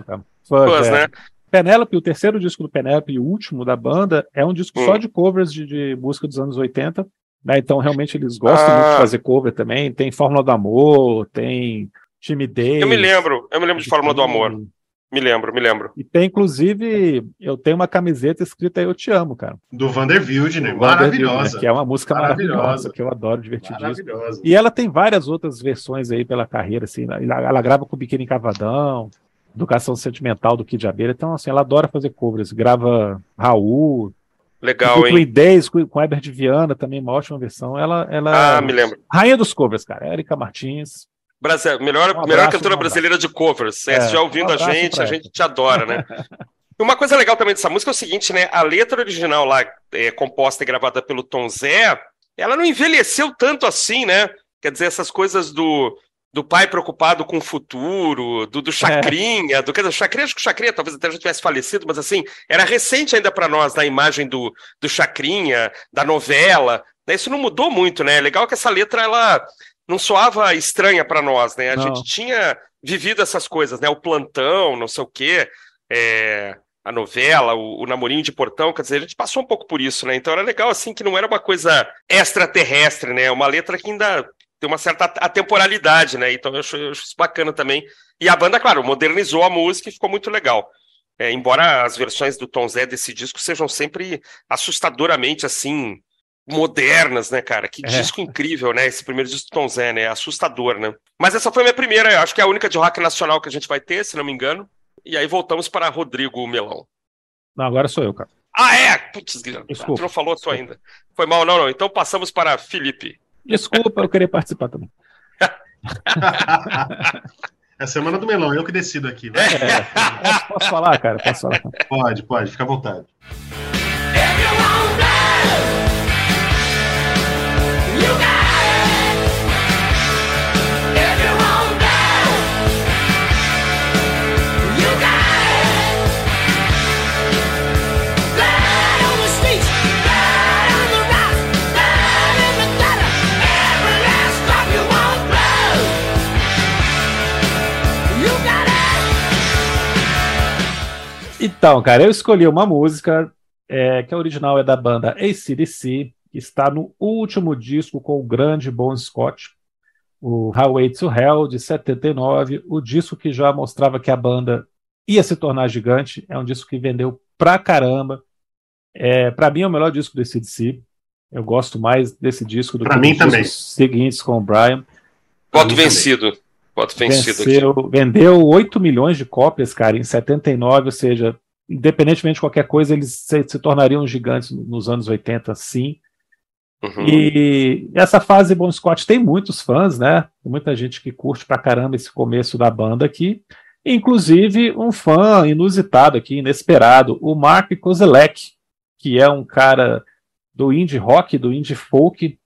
Fuzz, 0.43 0.71
Fuzz, 0.71 0.87
é. 0.87 0.91
né? 0.91 1.07
Penélope, 1.49 1.95
o 1.95 2.01
terceiro 2.01 2.39
disco 2.39 2.63
do 2.63 2.69
Penélope 2.69 3.13
e 3.13 3.19
o 3.19 3.23
último 3.23 3.63
da 3.63 3.75
banda, 3.75 4.27
é 4.33 4.45
um 4.45 4.53
disco 4.53 4.79
Hum. 4.79 4.85
só 4.85 4.97
de 4.97 5.07
covers 5.07 5.51
de, 5.51 5.65
de 5.65 5.95
música 5.95 6.27
dos 6.27 6.37
anos 6.39 6.57
80. 6.57 7.07
Né? 7.43 7.57
Então, 7.59 7.77
realmente, 7.77 8.17
eles 8.17 8.37
gostam 8.37 8.67
Ah. 8.69 8.77
muito 8.79 8.91
de 8.91 8.97
fazer 8.97 9.19
cover 9.19 9.53
também. 9.53 9.91
Tem 9.93 10.11
Fórmula 10.11 10.43
do 10.43 10.51
Amor, 10.51 11.27
tem 11.31 11.89
Timidez. 12.19 12.81
Eu 12.81 12.87
me 12.87 12.97
lembro, 12.97 13.47
eu 13.51 13.59
me 13.61 13.65
lembro 13.65 13.81
de 13.81 13.87
Fórmula 13.89 14.13
do 14.13 14.21
Amor. 14.21 14.61
Me 15.11 15.21
lembro, 15.21 15.53
me 15.53 15.59
lembro. 15.61 15.91
E 15.95 16.03
tem, 16.03 16.25
inclusive, 16.25 17.25
eu 17.39 17.55
tenho 17.57 17.77
uma 17.77 17.87
camiseta 17.87 18.43
escrita 18.43 18.81
Eu 18.81 18.93
Te 18.93 19.09
Amo, 19.09 19.35
cara. 19.37 19.55
Do 19.71 19.89
Vander 19.89 20.21
Wildner. 20.21 20.73
Do 20.73 20.79
Vander 20.79 21.03
Wildner, 21.03 21.27
Maravilhosa. 21.29 21.59
Que 21.59 21.65
é 21.65 21.71
uma 21.71 21.85
música 21.85 22.13
maravilhosa, 22.13 22.57
Maravilhosa. 22.57 22.89
que 22.91 23.01
eu 23.01 23.09
adoro, 23.09 23.41
divertidíssima. 23.41 23.87
Maravilhosa. 23.89 24.41
E 24.43 24.53
ela 24.53 24.69
tem 24.69 24.89
várias 24.89 25.29
outras 25.29 25.61
versões 25.61 26.11
aí 26.11 26.25
pela 26.25 26.45
carreira, 26.45 26.83
assim. 26.83 27.05
Ela, 27.09 27.41
ela 27.41 27.61
grava 27.61 27.85
com 27.85 27.95
o 27.95 27.99
Biquíni 27.99 28.25
Cavadão, 28.27 29.09
Educação 29.55 29.95
Sentimental 29.95 30.57
do 30.57 30.65
Kid 30.65 30.81
de 30.81 30.87
Abelha. 30.87 31.11
Então, 31.11 31.33
assim, 31.33 31.49
ela 31.49 31.61
adora 31.61 31.87
fazer 31.87 32.09
covers. 32.09 32.51
Grava 32.51 33.21
Raul, 33.37 34.11
Legal, 34.61 34.99
com 35.01 35.07
hein? 35.07 35.25
Days, 35.25 35.69
com, 35.69 35.87
com 35.87 36.01
Herbert 36.01 36.29
Viana, 36.31 36.75
também 36.75 36.99
uma 36.99 37.13
ótima 37.13 37.39
versão. 37.39 37.77
Ela, 37.77 38.07
ela 38.11 38.57
Ah, 38.57 38.61
me 38.61 38.73
lembro. 38.73 38.99
Rainha 39.09 39.37
dos 39.37 39.53
covers, 39.53 39.85
cara. 39.85 40.05
Érica 40.07 40.35
Martins. 40.35 41.07
Brasil, 41.39 41.79
melhor, 41.79 42.15
Um 42.17 42.27
melhor 42.27 42.49
cantora 42.49 42.75
um 42.75 42.79
brasileira 42.79 43.17
de 43.17 43.29
covers. 43.29 43.87
É, 43.87 43.95
É, 43.95 44.01
se 44.01 44.11
já 44.11 44.21
ouvindo 44.21 44.49
um 44.49 44.53
a 44.53 44.57
gente, 44.57 45.01
a 45.01 45.05
gente 45.05 45.29
te 45.29 45.41
adora, 45.41 45.85
né? 45.85 46.03
Uma 46.79 46.95
coisa 46.95 47.17
legal 47.17 47.35
também 47.35 47.55
dessa 47.55 47.69
música 47.69 47.89
é 47.89 47.93
o 47.93 47.95
seguinte, 47.95 48.31
né? 48.31 48.47
A 48.51 48.61
letra 48.61 49.01
original 49.01 49.45
lá, 49.45 49.65
é, 49.91 50.11
composta 50.11 50.63
e 50.63 50.65
gravada 50.65 51.01
pelo 51.01 51.23
Tom 51.23 51.49
Zé, 51.49 51.99
ela 52.37 52.55
não 52.55 52.63
envelheceu 52.63 53.33
tanto 53.35 53.65
assim, 53.65 54.05
né? 54.05 54.29
Quer 54.61 54.71
dizer, 54.71 54.85
essas 54.85 55.09
coisas 55.09 55.51
do, 55.51 55.97
do 56.31 56.43
pai 56.43 56.67
preocupado 56.67 57.25
com 57.25 57.37
o 57.37 57.41
futuro, 57.41 58.45
do, 58.45 58.61
do 58.61 58.71
Chacrinha, 58.71 59.61
do, 59.63 59.73
quer 59.73 59.81
dizer, 59.81 59.89
o 59.89 59.97
Chacrinha, 59.97 60.25
acho 60.25 60.35
que 60.35 60.41
o 60.41 60.43
Chacrinha 60.43 60.71
talvez 60.71 60.95
até 60.95 61.09
já 61.09 61.17
tivesse 61.17 61.41
falecido, 61.41 61.85
mas 61.87 61.97
assim, 61.97 62.23
era 62.47 62.63
recente 62.63 63.15
ainda 63.15 63.31
para 63.31 63.47
nós 63.47 63.73
na 63.73 63.83
imagem 63.83 64.27
do, 64.27 64.53
do 64.79 64.87
Chacrinha, 64.87 65.71
da 65.91 66.05
novela. 66.05 66.83
né? 67.07 67.15
Isso 67.15 67.31
não 67.31 67.39
mudou 67.39 67.71
muito, 67.71 68.03
né? 68.03 68.17
É 68.17 68.21
legal 68.21 68.45
que 68.47 68.53
essa 68.53 68.69
letra, 68.69 69.01
ela 69.01 69.43
não 69.87 69.97
soava 69.97 70.53
estranha 70.53 71.05
para 71.05 71.21
nós, 71.21 71.55
né? 71.55 71.71
A 71.71 71.75
Não. 71.75 71.83
gente 71.83 72.03
tinha 72.03 72.57
vivido 72.83 73.21
essas 73.21 73.47
coisas, 73.47 73.79
né? 73.79 73.89
O 73.89 73.95
plantão, 73.99 74.75
não 74.75 74.87
sei 74.87 75.03
o 75.03 75.07
quê. 75.07 75.49
É, 75.89 76.57
a 76.83 76.91
novela, 76.91 77.53
o, 77.53 77.83
o 77.83 77.85
Namorinho 77.85 78.23
de 78.23 78.31
Portão, 78.31 78.73
quer 78.73 78.81
dizer, 78.81 78.97
a 78.97 78.99
gente 79.01 79.15
passou 79.15 79.43
um 79.43 79.45
pouco 79.45 79.65
por 79.67 79.81
isso, 79.81 80.05
né? 80.05 80.15
Então 80.15 80.33
era 80.33 80.41
legal, 80.41 80.69
assim, 80.69 80.93
que 80.93 81.03
não 81.03 81.17
era 81.17 81.27
uma 81.27 81.39
coisa 81.39 81.87
extraterrestre, 82.09 83.13
né? 83.13 83.29
Uma 83.31 83.47
letra 83.47 83.77
que 83.77 83.89
ainda 83.89 84.27
tem 84.59 84.67
uma 84.67 84.77
certa 84.77 85.05
atemporalidade, 85.05 86.17
né? 86.17 86.31
Então 86.33 86.53
eu 86.53 86.59
acho, 86.59 86.75
eu 86.77 86.91
acho 86.91 87.03
isso 87.03 87.15
bacana 87.17 87.53
também. 87.53 87.83
E 88.19 88.27
a 88.27 88.35
banda, 88.35 88.59
claro, 88.59 88.83
modernizou 88.83 89.43
a 89.43 89.49
música 89.49 89.89
e 89.89 89.91
ficou 89.91 90.09
muito 90.09 90.29
legal. 90.29 90.69
É, 91.19 91.31
embora 91.31 91.83
as 91.83 91.97
versões 91.97 92.37
do 92.37 92.47
Tom 92.47 92.67
Zé 92.67 92.85
desse 92.85 93.13
disco 93.13 93.39
sejam 93.39 93.67
sempre 93.67 94.21
assustadoramente, 94.49 95.45
assim, 95.45 95.97
modernas, 96.47 97.31
né, 97.31 97.41
cara? 97.41 97.67
Que 97.67 97.81
É. 97.85 97.89
disco 97.89 98.21
incrível, 98.21 98.73
né? 98.73 98.85
Esse 98.85 99.03
primeiro 99.03 99.29
disco 99.29 99.47
do 99.49 99.53
Tom 99.53 99.67
Zé, 99.67 99.91
né? 99.93 100.07
Assustador, 100.07 100.79
né? 100.79 100.93
Mas 101.19 101.35
essa 101.35 101.51
foi 101.51 101.63
a 101.63 101.65
minha 101.65 101.73
primeira, 101.73 102.11
eu 102.13 102.19
acho 102.19 102.33
que 102.33 102.41
é 102.41 102.43
a 102.43 102.47
única 102.47 102.69
de 102.69 102.77
rock 102.77 102.99
nacional 102.99 103.41
que 103.41 103.49
a 103.49 103.51
gente 103.51 103.67
vai 103.67 103.79
ter, 103.79 104.03
se 104.05 104.15
não 104.15 104.23
me 104.23 104.31
engano. 104.31 104.69
E 105.05 105.17
aí 105.17 105.27
voltamos 105.27 105.67
para 105.67 105.89
Rodrigo 105.89 106.45
Melão. 106.47 106.85
Não, 107.55 107.65
agora 107.65 107.87
sou 107.87 108.03
eu, 108.03 108.13
cara. 108.13 108.29
Ah, 108.55 108.75
é! 108.75 108.97
Putz, 108.97 109.41
Guilherme, 109.41 109.67
Desculpa. 109.67 109.95
tu 109.95 110.01
não 110.01 110.09
falou 110.09 110.35
tu 110.35 110.49
ainda. 110.49 110.79
Foi 111.15 111.25
mal, 111.25 111.45
não, 111.45 111.57
não. 111.57 111.69
Então 111.69 111.89
passamos 111.89 112.31
para 112.31 112.57
Felipe. 112.57 113.19
Desculpa, 113.45 114.01
eu 114.01 114.09
queria 114.09 114.27
participar 114.27 114.69
também. 114.69 114.89
É 117.79 117.83
a 117.83 117.87
semana 117.87 118.17
do 118.17 118.25
melão, 118.25 118.51
eu 118.55 118.63
que 118.63 118.71
decido 118.71 119.07
aqui. 119.07 119.29
Vai. 119.29 119.45
É, 119.45 119.81
posso, 119.83 120.47
posso 120.47 120.69
falar, 120.71 120.97
cara? 120.97 121.19
Posso 121.19 121.41
falar? 121.41 121.61
Pode, 121.87 122.23
pode, 122.23 122.49
fica 122.51 122.63
à 122.63 122.65
vontade. 122.65 123.05
Então, 151.47 151.81
cara, 151.81 152.03
eu 152.03 152.09
escolhi 152.09 152.45
uma 152.45 152.65
música 152.65 153.31
é, 153.69 154.03
que 154.03 154.13
a 154.13 154.17
original 154.17 154.59
é 154.59 154.63
da 154.63 154.75
banda 154.75 155.11
ACDC, 155.11 156.13
que 156.29 156.37
está 156.37 156.69
no 156.69 156.93
último 156.99 157.55
disco 157.55 158.01
com 158.01 158.19
o 158.19 158.23
grande 158.23 158.69
Bon 158.69 158.95
Scott, 158.97 159.51
o 160.19 160.49
Highway 160.49 160.91
to 160.91 161.09
Hell, 161.09 161.47
de 161.47 161.57
79, 161.57 162.63
o 162.67 162.81
disco 162.81 163.15
que 163.15 163.31
já 163.31 163.53
mostrava 163.53 163.97
que 163.99 164.11
a 164.11 164.15
banda 164.17 164.67
ia 165.07 165.23
se 165.23 165.37
tornar 165.37 165.69
gigante, 165.69 166.25
é 166.27 166.37
um 166.37 166.43
disco 166.43 166.69
que 166.69 166.77
vendeu 166.77 167.21
pra 167.37 167.57
caramba. 167.57 168.21
É, 168.93 169.31
para 169.31 169.49
mim 169.49 169.61
é 169.61 169.67
o 169.67 169.71
melhor 169.71 169.91
disco 169.91 170.15
do 170.15 170.21
ACDC, 170.21 170.81
eu 171.31 171.43
gosto 171.43 171.79
mais 171.79 172.11
desse 172.11 172.43
disco 172.43 172.77
do 172.77 172.83
Pra 172.83 172.95
que 172.95 172.99
mim 172.99 173.11
dos 173.11 173.19
também. 173.19 173.43
seguintes 173.45 174.21
com 174.21 174.37
o 174.37 174.41
Brian. 174.41 174.83
Voto 175.53 175.69
também. 175.69 176.46
Voto 176.77 176.95
vencido 176.95 177.41
aqui. 177.41 177.53
Venceu, 177.53 177.89
vendeu 177.89 178.45
8 178.45 178.79
milhões 178.79 179.17
de 179.17 179.25
cópias, 179.25 179.73
cara, 179.73 179.97
em 179.97 180.03
79, 180.03 180.85
ou 180.85 180.91
seja, 180.91 181.35
independentemente 181.67 182.35
de 182.35 182.41
qualquer 182.41 182.67
coisa, 182.67 182.93
eles 182.93 183.13
se, 183.13 183.43
se 183.47 183.57
tornariam 183.57 184.05
gigantes 184.05 184.51
nos 184.51 184.87
anos 184.87 185.07
80, 185.07 185.55
sim. 185.55 185.97
Uhum. 186.83 187.07
E 187.07 187.89
essa 187.95 188.19
fase 188.19 188.53
Bon 188.53 188.71
Scott 188.71 189.07
tem 189.07 189.17
muitos 189.17 189.59
fãs, 189.59 189.97
né? 189.97 190.27
Muita 190.45 190.75
gente 190.75 191.01
que 191.01 191.11
curte 191.11 191.47
pra 191.47 191.57
caramba 191.57 191.95
esse 191.95 192.11
começo 192.13 192.59
da 192.59 192.69
banda 192.69 193.07
aqui. 193.07 193.41
Inclusive 193.83 194.71
um 194.77 194.91
fã 194.91 195.47
inusitado 195.47 196.15
aqui, 196.15 196.37
inesperado, 196.37 197.17
o 197.19 197.33
Mark 197.33 197.71
Kozelek, 197.79 198.51
que 198.99 199.19
é 199.19 199.27
um 199.27 199.43
cara 199.43 200.03
do 200.53 200.71
indie 200.71 200.99
rock, 200.99 201.39
do 201.39 201.51
indie 201.51 201.73
folk, 201.73 202.37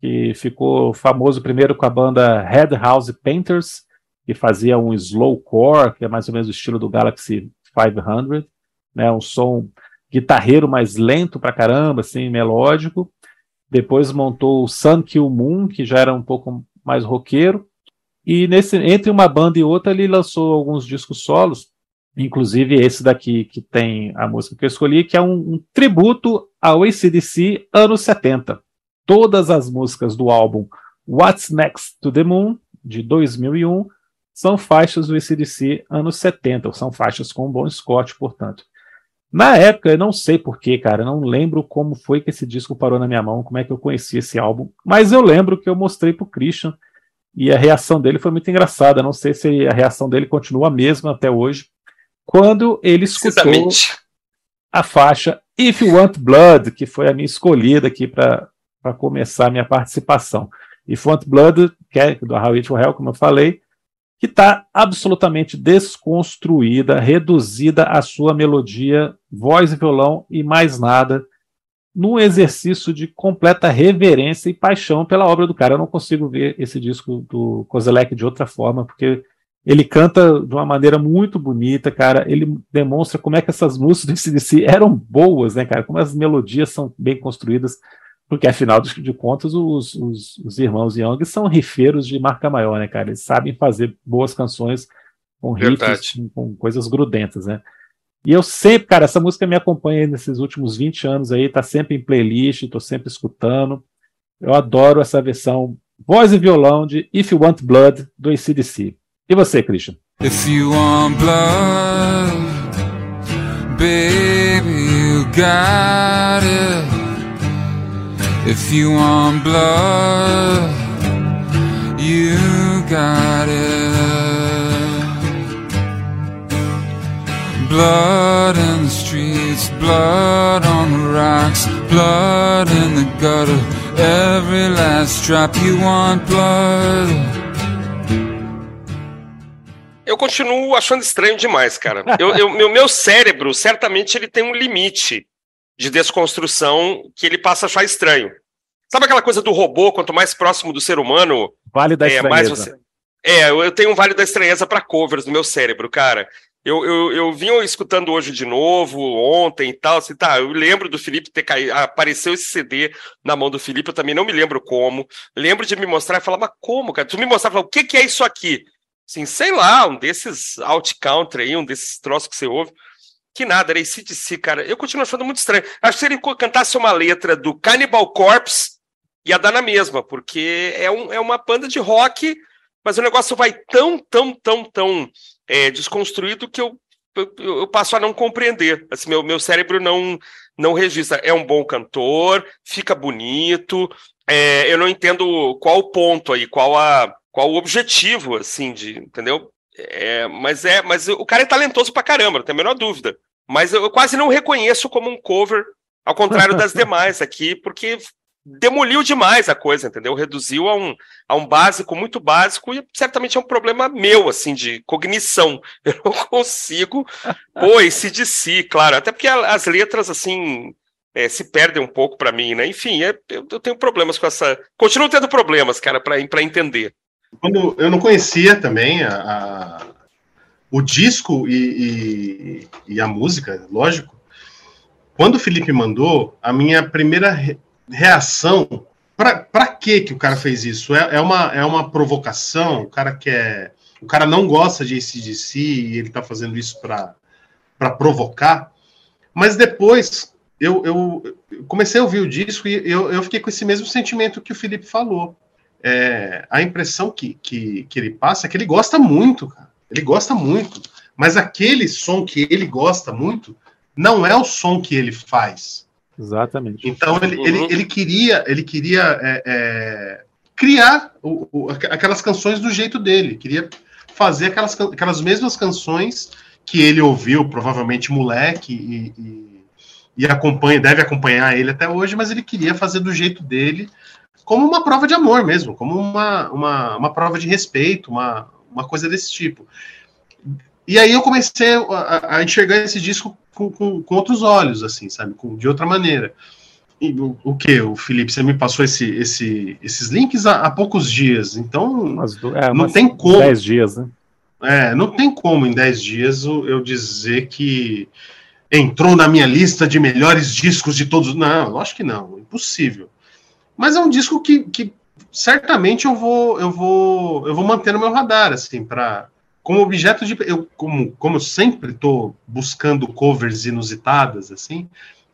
que 0.00 0.32
ficou 0.34 0.94
famoso 0.94 1.42
primeiro 1.42 1.74
com 1.74 1.84
a 1.84 1.90
banda 1.90 2.42
Red 2.42 2.76
House 2.76 3.12
Painters, 3.22 3.82
que 4.24 4.32
fazia 4.32 4.78
um 4.78 4.94
slowcore, 4.94 5.94
que 5.94 6.04
é 6.04 6.08
mais 6.08 6.26
ou 6.28 6.32
menos 6.32 6.48
o 6.48 6.52
estilo 6.52 6.78
do 6.78 6.88
Galaxy 6.88 7.50
500, 7.74 8.48
né? 8.94 9.12
Um 9.12 9.20
som 9.20 9.68
guitarreiro 10.10 10.66
mais 10.66 10.96
lento 10.96 11.38
pra 11.38 11.52
caramba, 11.52 12.00
assim, 12.00 12.30
melódico. 12.30 13.12
Depois 13.70 14.10
montou 14.10 14.64
o 14.64 14.68
Sun 14.68 15.02
Kill 15.02 15.28
Moon, 15.28 15.68
que 15.68 15.84
já 15.84 15.98
era 15.98 16.14
um 16.14 16.22
pouco 16.22 16.64
mais 16.84 17.04
roqueiro. 17.04 17.66
E 18.26 18.48
nesse, 18.48 18.76
entre 18.76 19.10
uma 19.10 19.28
banda 19.28 19.58
e 19.58 19.64
outra, 19.64 19.92
ele 19.92 20.08
lançou 20.08 20.52
alguns 20.52 20.86
discos 20.86 21.22
solos, 21.22 21.68
inclusive 22.16 22.74
esse 22.74 23.02
daqui, 23.02 23.44
que 23.44 23.60
tem 23.60 24.12
a 24.16 24.26
música 24.26 24.56
que 24.56 24.64
eu 24.64 24.68
escolhi, 24.68 25.04
que 25.04 25.16
é 25.16 25.20
um, 25.20 25.54
um 25.54 25.64
tributo 25.72 26.48
ao 26.60 26.82
ACDC 26.82 27.68
anos 27.72 28.00
70. 28.00 28.60
Todas 29.10 29.50
as 29.50 29.68
músicas 29.68 30.14
do 30.14 30.30
álbum 30.30 30.68
What's 31.04 31.50
Next 31.50 31.96
to 32.00 32.12
the 32.12 32.22
Moon, 32.22 32.56
de 32.84 33.02
2001, 33.02 33.88
são 34.32 34.56
faixas 34.56 35.08
do 35.08 35.16
ACDC 35.16 35.84
anos 35.90 36.14
70, 36.14 36.68
ou 36.68 36.72
são 36.72 36.92
faixas 36.92 37.32
com 37.32 37.50
Bon 37.50 37.68
Scott, 37.68 38.16
portanto. 38.16 38.62
Na 39.32 39.56
época, 39.56 39.90
eu 39.90 39.98
não 39.98 40.12
sei 40.12 40.38
porquê, 40.38 40.78
cara, 40.78 41.04
não 41.04 41.24
lembro 41.24 41.64
como 41.64 41.96
foi 41.96 42.20
que 42.20 42.30
esse 42.30 42.46
disco 42.46 42.76
parou 42.76 43.00
na 43.00 43.08
minha 43.08 43.20
mão, 43.20 43.42
como 43.42 43.58
é 43.58 43.64
que 43.64 43.72
eu 43.72 43.78
conheci 43.78 44.18
esse 44.18 44.38
álbum, 44.38 44.70
mas 44.86 45.10
eu 45.10 45.20
lembro 45.20 45.60
que 45.60 45.68
eu 45.68 45.74
mostrei 45.74 46.12
pro 46.12 46.24
Christian 46.24 46.78
e 47.34 47.50
a 47.50 47.58
reação 47.58 48.00
dele 48.00 48.20
foi 48.20 48.30
muito 48.30 48.48
engraçada. 48.48 49.02
Não 49.02 49.12
sei 49.12 49.34
se 49.34 49.66
a 49.66 49.72
reação 49.72 50.08
dele 50.08 50.26
continua 50.26 50.68
a 50.68 50.70
mesma 50.70 51.10
até 51.10 51.28
hoje. 51.28 51.66
Quando 52.24 52.78
ele 52.80 53.06
escutou 53.06 53.68
a 54.70 54.84
faixa 54.84 55.40
If 55.58 55.82
You 55.82 55.96
Want 55.96 56.16
Blood, 56.16 56.70
que 56.70 56.86
foi 56.86 57.08
a 57.08 57.12
minha 57.12 57.26
escolhida 57.26 57.88
aqui 57.88 58.06
para 58.06 58.48
começar 58.98 59.46
a 59.46 59.50
minha 59.50 59.64
participação. 59.64 60.48
You 60.86 60.96
Want 61.04 61.24
Blood, 61.26 61.72
que 61.90 62.00
é 62.00 62.14
do 62.16 62.34
How 62.34 62.54
It 62.54 62.72
Hell, 62.72 62.94
como 62.94 63.10
eu 63.10 63.14
falei, 63.14 63.60
que 64.18 64.26
está 64.26 64.66
absolutamente 64.74 65.56
desconstruída, 65.56 67.00
reduzida 67.00 67.84
à 67.84 68.02
sua 68.02 68.34
melodia, 68.34 69.14
voz 69.30 69.72
e 69.72 69.76
violão 69.76 70.26
e 70.28 70.42
mais 70.42 70.78
nada, 70.78 71.24
num 71.94 72.18
exercício 72.18 72.92
de 72.92 73.06
completa 73.06 73.68
reverência 73.68 74.50
e 74.50 74.54
paixão 74.54 75.04
pela 75.04 75.26
obra 75.26 75.46
do 75.46 75.54
cara. 75.54 75.74
Eu 75.74 75.78
não 75.78 75.86
consigo 75.86 76.28
ver 76.28 76.54
esse 76.58 76.78
disco 76.78 77.24
do 77.28 77.64
Kozelek 77.68 78.14
de 78.14 78.24
outra 78.24 78.46
forma, 78.46 78.84
porque 78.84 79.22
ele 79.64 79.84
canta 79.84 80.40
de 80.40 80.54
uma 80.54 80.64
maneira 80.64 80.98
muito 80.98 81.38
bonita, 81.38 81.90
cara. 81.90 82.30
Ele 82.30 82.58
demonstra 82.72 83.18
como 83.18 83.36
é 83.36 83.42
que 83.42 83.50
essas 83.50 83.76
músicas 83.76 84.14
do 84.14 84.18
CDC 84.18 84.64
eram 84.64 84.94
boas, 84.94 85.54
né, 85.54 85.64
cara? 85.64 85.82
Como 85.82 85.98
as 85.98 86.14
melodias 86.14 86.70
são 86.70 86.92
bem 86.98 87.18
construídas, 87.18 87.78
porque 88.30 88.46
afinal 88.46 88.80
de, 88.80 89.12
contas 89.12 89.54
os, 89.54 89.92
os, 89.96 90.38
os 90.38 90.58
irmãos 90.60 90.96
Young 90.96 91.24
são 91.24 91.48
rifeiros 91.48 92.06
de 92.06 92.16
marca 92.20 92.48
maior, 92.48 92.78
né, 92.78 92.86
cara? 92.86 93.08
Eles 93.08 93.24
sabem 93.24 93.56
fazer 93.56 93.98
boas 94.06 94.32
canções 94.32 94.86
com 95.40 95.52
riffs, 95.52 96.12
com, 96.12 96.28
com 96.28 96.54
coisas 96.54 96.86
grudentas, 96.86 97.46
né? 97.46 97.60
E 98.24 98.30
eu 98.30 98.40
sempre, 98.40 98.86
cara, 98.86 99.06
essa 99.06 99.18
música 99.18 99.48
me 99.48 99.56
acompanha 99.56 100.06
nesses 100.06 100.38
últimos 100.38 100.76
20 100.76 101.08
anos 101.08 101.32
aí, 101.32 101.48
tá 101.48 101.60
sempre 101.60 101.96
em 101.96 102.04
playlist, 102.04 102.68
tô 102.68 102.78
sempre 102.78 103.08
escutando. 103.08 103.82
Eu 104.40 104.54
adoro 104.54 105.00
essa 105.00 105.20
versão 105.20 105.76
voz 106.06 106.32
e 106.32 106.38
violão 106.38 106.86
de 106.86 107.08
If 107.12 107.32
You 107.32 107.42
Want 107.42 107.62
Blood 107.62 108.06
do 108.16 108.30
ACDC. 108.30 108.94
E 109.28 109.34
você, 109.34 109.60
Christian? 109.60 109.96
If 110.22 110.46
you 110.46 110.70
want 110.70 111.18
blood, 111.18 112.30
baby, 113.76 114.70
you 114.70 115.24
got 115.34 116.44
it. 116.44 116.99
If 118.46 118.72
you 118.72 118.92
want 118.92 119.44
blood, 119.44 120.70
you 122.00 122.36
got 122.88 123.48
it. 123.48 123.90
Blood 127.68 128.56
in 128.56 128.84
the 128.84 128.90
streets, 128.90 129.68
blood 129.78 130.64
on 130.66 130.90
the 130.90 131.12
rocks, 131.12 131.66
blood 131.88 132.68
in 132.70 132.94
the 132.96 133.04
gutter. 133.20 133.60
Every 133.96 134.68
last 134.74 135.24
drop 135.26 135.54
you 135.62 135.78
want 135.80 136.26
blood. 136.26 137.08
Eu 140.04 140.16
continuo 140.16 140.74
achando 140.74 141.02
estranho 141.02 141.36
demais, 141.36 141.78
cara. 141.78 142.02
Eu, 142.18 142.34
eu- 142.34 142.50
meu, 142.50 142.68
meu 142.72 142.88
cérebro, 142.88 143.54
certamente, 143.54 144.16
ele 144.16 144.26
tem 144.26 144.42
um 144.42 144.52
limite 144.52 145.24
de 145.80 145.88
desconstrução 145.88 147.10
que 147.16 147.24
ele 147.24 147.38
passa 147.38 147.64
a 147.64 147.66
achar 147.66 147.82
estranho. 147.82 148.30
Sabe 148.92 149.06
aquela 149.06 149.22
coisa 149.22 149.40
do 149.40 149.50
robô, 149.50 149.90
quanto 149.90 150.12
mais 150.12 150.34
próximo 150.34 150.74
do 150.74 150.80
ser 150.80 150.98
humano, 150.98 151.50
Vale 151.72 151.96
da 151.96 152.06
é, 152.06 152.20
mais 152.20 152.48
estranheza. 152.48 152.76
você. 152.76 152.80
É, 153.24 153.48
eu 153.48 153.72
tenho 153.72 153.90
um 153.90 153.94
vale 153.94 154.12
da 154.12 154.22
estranheza 154.22 154.66
para 154.66 154.82
covers 154.82 155.24
no 155.24 155.32
meu 155.32 155.42
cérebro, 155.42 155.88
cara. 155.88 156.28
Eu, 156.62 156.84
eu, 156.84 157.12
eu 157.12 157.32
vim 157.32 157.50
escutando 157.62 158.12
hoje 158.12 158.30
de 158.30 158.44
novo, 158.44 159.00
ontem 159.00 159.70
e 159.70 159.72
tal, 159.72 159.96
assim, 159.96 160.14
tá, 160.14 160.38
eu 160.38 160.48
lembro 160.48 160.86
do 160.86 160.98
Felipe 160.98 161.30
ter 161.30 161.44
caído, 161.44 161.72
apareceu 161.72 162.34
esse 162.34 162.44
CD 162.44 162.94
na 163.24 163.34
mão 163.34 163.48
do 163.48 163.58
Felipe, 163.58 163.88
eu 163.88 163.94
também 163.94 164.14
não 164.14 164.26
me 164.26 164.32
lembro 164.32 164.60
como. 164.60 165.08
Lembro 165.34 165.64
de 165.64 165.76
me 165.76 165.86
mostrar 165.86 166.18
e 166.18 166.20
falar, 166.20 166.36
mas 166.36 166.50
como, 166.60 166.92
cara? 166.92 167.08
Tu 167.08 167.16
me 167.16 167.24
mostrava, 167.24 167.54
falar, 167.54 167.66
o 167.66 167.70
que, 167.70 167.84
que 167.84 167.96
é 167.96 168.04
isso 168.04 168.22
aqui? 168.22 168.64
Assim, 169.08 169.24
sei 169.24 169.50
lá, 169.50 169.86
um 169.86 169.96
desses 169.96 170.58
out 170.58 170.94
country 171.00 171.44
aí, 171.44 171.56
um 171.56 171.64
desses 171.64 171.98
troços 171.98 172.28
que 172.28 172.36
você 172.36 172.46
ouve. 172.46 172.70
Que 173.34 173.44
nada, 173.44 173.72
era 173.72 173.80
ACDC, 173.80 174.38
cara. 174.38 174.62
Eu 174.64 174.76
continuo 174.76 175.02
achando 175.02 175.24
muito 175.24 175.38
estranho. 175.38 175.64
Acho 175.80 175.98
que 175.98 176.00
se 176.00 176.06
ele 176.06 176.20
cantasse 176.38 176.76
uma 176.76 176.92
letra 176.92 177.36
do 177.36 177.54
Cannibal 177.54 178.12
Corpse, 178.12 178.72
ia 179.24 179.38
dar 179.38 179.52
na 179.52 179.62
mesma, 179.62 180.02
porque 180.02 180.74
é, 180.76 180.90
um, 180.90 181.12
é 181.12 181.20
uma 181.20 181.38
banda 181.38 181.68
de 181.68 181.78
rock, 181.78 182.36
mas 182.84 182.98
o 182.98 183.02
negócio 183.02 183.36
vai 183.36 183.52
tão, 183.52 183.98
tão, 183.98 184.34
tão, 184.34 184.64
tão 184.64 185.10
é, 185.46 185.70
desconstruído 185.70 186.50
que 186.50 186.60
eu, 186.60 186.78
eu, 187.14 187.34
eu 187.38 187.66
passo 187.68 187.96
a 187.96 188.00
não 188.00 188.12
compreender. 188.12 188.86
Assim, 188.90 189.08
meu, 189.08 189.22
meu 189.22 189.38
cérebro 189.38 189.78
não, 189.80 190.18
não 190.58 190.72
registra. 190.72 191.18
É 191.18 191.32
um 191.32 191.44
bom 191.44 191.64
cantor, 191.64 192.46
fica 192.64 192.94
bonito. 192.94 193.88
é, 194.26 194.72
eu 194.72 194.78
não 194.78 194.88
entendo 194.88 195.56
qual 195.60 195.78
o 195.78 195.90
ponto 195.90 196.32
aí, 196.32 196.46
qual, 196.46 196.76
a, 196.76 197.14
qual 197.30 197.50
o 197.50 197.56
objetivo, 197.56 198.36
assim, 198.36 198.72
de, 198.72 198.98
entendeu? 198.98 199.52
É, 199.76 200.26
mas 200.26 200.64
é, 200.64 200.82
mas 200.82 201.08
o 201.08 201.24
cara 201.24 201.42
é 201.42 201.46
talentoso 201.46 201.92
pra 201.92 202.02
caramba, 202.02 202.38
não 202.38 202.44
tem 202.44 202.52
a 202.52 202.56
menor 202.56 202.74
dúvida. 202.74 203.16
Mas 203.48 203.72
eu 203.72 203.90
quase 203.90 204.16
não 204.16 204.28
reconheço 204.28 204.88
como 204.88 205.10
um 205.10 205.20
cover, 205.20 205.64
ao 206.04 206.14
contrário 206.14 206.56
das 206.56 206.72
demais 206.74 207.20
aqui, 207.22 207.54
porque 207.54 207.98
demoliu 208.44 209.02
demais 209.02 209.48
a 209.48 209.54
coisa, 209.54 209.88
entendeu? 209.88 210.14
Reduziu 210.14 210.68
a 210.68 210.74
um, 210.74 210.94
a 211.28 211.34
um 211.34 211.46
básico 211.46 211.94
muito 211.94 212.18
básico 212.18 212.74
e 212.74 212.86
certamente 212.94 213.36
é 213.36 213.40
um 213.40 213.46
problema 213.46 213.88
meu, 213.88 214.28
assim, 214.28 214.54
de 214.54 214.82
cognição. 214.86 215.60
Eu 215.84 216.00
não 216.04 216.12
consigo. 216.26 217.06
Pô, 217.54 217.80
esse 217.80 218.10
de 218.10 218.24
si, 218.24 218.62
claro. 218.64 218.96
Até 218.96 219.12
porque 219.12 219.28
as 219.28 219.66
letras, 219.66 220.08
assim, 220.08 220.74
é, 221.14 221.28
se 221.28 221.50
perdem 221.50 221.82
um 221.82 221.88
pouco 221.88 222.16
pra 222.16 222.32
mim, 222.32 222.54
né? 222.54 222.66
Enfim, 222.66 223.02
é- 223.02 223.18
eu, 223.28 223.46
eu 223.50 223.60
tenho 223.60 223.76
problemas 223.76 224.18
com 224.18 224.26
essa. 224.26 224.58
Continuo 224.76 225.08
tendo 225.08 225.28
problemas, 225.28 225.80
cara, 225.80 226.00
pra 226.00 226.42
entender. 226.42 226.94
Quando 227.38 227.74
eu 227.78 227.90
não 227.90 227.98
conhecia 227.98 228.56
também 228.60 229.02
a, 229.02 229.14
a- 229.14 229.86
o 230.70 230.80
disco 230.82 231.48
e, 231.48 231.54
e- 231.54 232.68
e 232.94 233.00
a 233.00 233.06
música, 233.08 233.66
lógico. 233.70 234.16
Quando 235.16 235.34
o 235.34 235.38
Felipe 235.38 235.72
mandou, 235.72 236.36
a 236.42 236.52
minha 236.52 236.88
primeira 236.88 237.30
re- 237.30 237.58
reação. 237.90 238.86
Pra 239.16 239.66
que 239.66 240.00
que 240.00 240.14
o 240.14 240.18
cara 240.18 240.34
fez 240.36 240.64
isso? 240.64 240.94
É, 240.94 241.16
é, 241.16 241.20
uma, 241.20 241.52
é 241.54 241.64
uma 241.64 241.90
provocação? 241.90 242.82
O 242.82 242.86
cara 242.88 243.14
quer. 243.14 243.74
O 244.00 244.06
cara 244.06 244.24
não 244.24 244.46
gosta 244.46 244.82
de 244.84 244.94
ACDC 244.96 245.58
e 245.58 245.98
ele 245.98 246.08
tá 246.08 246.22
fazendo 246.22 246.56
isso 246.56 246.80
pra 246.80 247.14
provocar. 247.98 248.72
Mas 249.34 249.56
depois 249.56 250.34
eu 250.58 250.82
eu 250.86 251.36
comecei 251.68 252.00
a 252.00 252.04
ouvir 252.04 252.20
o 252.20 252.28
disco 252.28 252.66
e 252.66 252.90
eu, 252.90 253.12
eu 253.12 253.22
fiquei 253.22 253.40
com 253.40 253.50
esse 253.50 253.64
mesmo 253.64 253.86
sentimento 253.86 254.40
que 254.40 254.52
o 254.52 254.54
Felipe 254.54 254.86
falou 254.86 255.36
é, 255.82 256.46
a 256.50 256.60
impressão 256.62 257.10
que, 257.10 257.38
que, 257.42 257.84
que 257.88 257.98
ele 257.98 258.10
passa 258.10 258.46
é 258.46 258.50
que 258.50 258.56
ele 258.56 258.66
gosta 258.66 258.98
muito, 258.98 259.48
cara. 259.48 259.70
Ele 259.90 260.02
gosta 260.02 260.34
muito. 260.34 260.80
Mas 261.16 261.36
aquele 261.36 261.86
som 261.88 262.24
que 262.24 262.46
ele 262.50 262.66
gosta 262.66 263.12
muito 263.12 263.56
não 263.96 264.24
é 264.24 264.34
o 264.34 264.44
som 264.44 264.80
que 264.80 264.94
ele 264.94 265.12
faz. 265.12 265.86
Exatamente. 266.18 266.88
Então 266.88 267.18
ele, 267.22 267.36
Uhum. 267.36 267.46
ele, 267.46 267.64
ele 267.72 267.84
queria, 267.84 268.44
ele 268.46 268.62
queria 268.62 269.18
é, 269.22 269.42
é, 269.46 270.24
criar 270.54 271.12
o- 271.22 271.48
o- 271.50 271.70
aqu- 271.70 271.86
aquelas 271.90 272.20
canções 272.22 272.60
do 272.60 272.70
jeito 272.70 272.98
dele. 272.98 273.36
Queria 273.36 273.68
fazer 274.14 274.46
aquelas, 274.46 274.78
aquelas 274.80 275.20
mesmas 275.20 275.56
canções 275.56 276.30
que 276.66 276.80
ele 276.82 277.00
ouviu, 277.00 277.48
provavelmente 277.48 278.12
moleque, 278.12 278.72
e, 278.74 279.20
e, 279.20 279.64
e 280.18 280.26
acompanha, 280.26 280.78
deve 280.78 281.00
acompanhar 281.02 281.58
ele 281.58 281.70
até 281.70 281.88
hoje, 281.88 282.14
mas 282.14 282.30
ele 282.30 282.42
queria 282.42 282.74
fazer 282.74 283.00
do 283.00 283.12
jeito 283.12 283.42
dele, 283.42 283.88
como 284.50 284.66
uma 284.66 284.82
prova 284.82 285.06
de 285.06 285.14
amor 285.14 285.46
mesmo, 285.46 285.76
como 285.76 285.96
uma, 285.96 286.50
uma, 286.50 286.96
uma 286.96 287.12
prova 287.14 287.38
de 287.38 287.46
respeito, 287.46 288.10
uma, 288.10 288.48
uma 288.68 288.82
coisa 288.82 289.08
desse 289.08 289.30
tipo. 289.30 289.64
E 290.88 290.98
aí 290.98 291.12
eu 291.12 291.22
comecei 291.22 291.72
a, 291.74 292.38
a 292.38 292.42
enxergar 292.42 292.78
esse 292.78 293.00
disco 293.00 293.38
com, 293.54 293.70
com, 293.70 294.02
com 294.02 294.14
outros 294.16 294.42
olhos, 294.42 294.82
assim, 294.82 295.08
sabe? 295.08 295.34
Com, 295.34 295.54
de 295.54 295.68
outra 295.68 295.86
maneira. 295.86 296.34
E 297.00 297.12
o, 297.12 297.36
o 297.44 297.54
que, 297.54 297.80
o 297.80 297.94
Felipe? 297.94 298.32
Você 298.32 298.42
me 298.42 298.52
passou 298.52 298.84
esse, 298.84 299.08
esse, 299.10 299.78
esses 299.80 300.08
links 300.08 300.44
há, 300.46 300.62
há 300.62 300.70
poucos 300.72 301.08
dias, 301.08 301.56
então 301.56 302.16
do- 302.40 302.56
é, 302.56 302.74
não 302.74 302.90
tem 302.90 303.06
como. 303.08 303.38
10 303.38 303.62
dias, 303.62 303.96
né? 303.98 304.08
É, 304.64 304.96
não 304.96 305.12
tem 305.12 305.32
como 305.32 305.64
em 305.64 305.72
10 305.72 306.02
dias 306.02 306.44
eu 306.44 306.68
eu 306.68 306.82
dizer 306.82 307.46
que 307.46 308.08
entrou 308.68 309.14
na 309.14 309.28
minha 309.28 309.46
lista 309.46 309.86
de 309.86 310.00
melhores 310.00 310.52
discos 310.52 310.96
de 310.96 311.06
todos. 311.06 311.36
Não, 311.36 311.68
lógico 311.68 311.98
que 311.98 312.02
não, 312.02 312.36
impossível. 312.36 313.08
Mas 313.80 313.96
é 313.96 314.00
um 314.00 314.10
disco 314.10 314.42
que, 314.42 314.64
que 314.64 314.92
certamente 315.32 316.04
eu 316.04 316.14
vou 316.14 316.60
eu 316.60 316.70
vou 316.70 317.48
eu 317.48 317.54
vou 317.54 317.66
manter 317.66 317.94
no 317.94 317.98
meu 317.98 318.12
radar 318.12 318.52
assim 318.52 318.84
para 318.84 319.28
como 319.62 319.80
objeto 319.80 320.26
de 320.26 320.36
eu 320.40 320.68
como 320.76 321.12
como 321.12 321.36
eu 321.36 321.40
sempre 321.40 321.92
estou 321.92 322.36
buscando 322.46 323.08
covers 323.08 323.64
inusitadas 323.64 324.52
assim, 324.52 324.86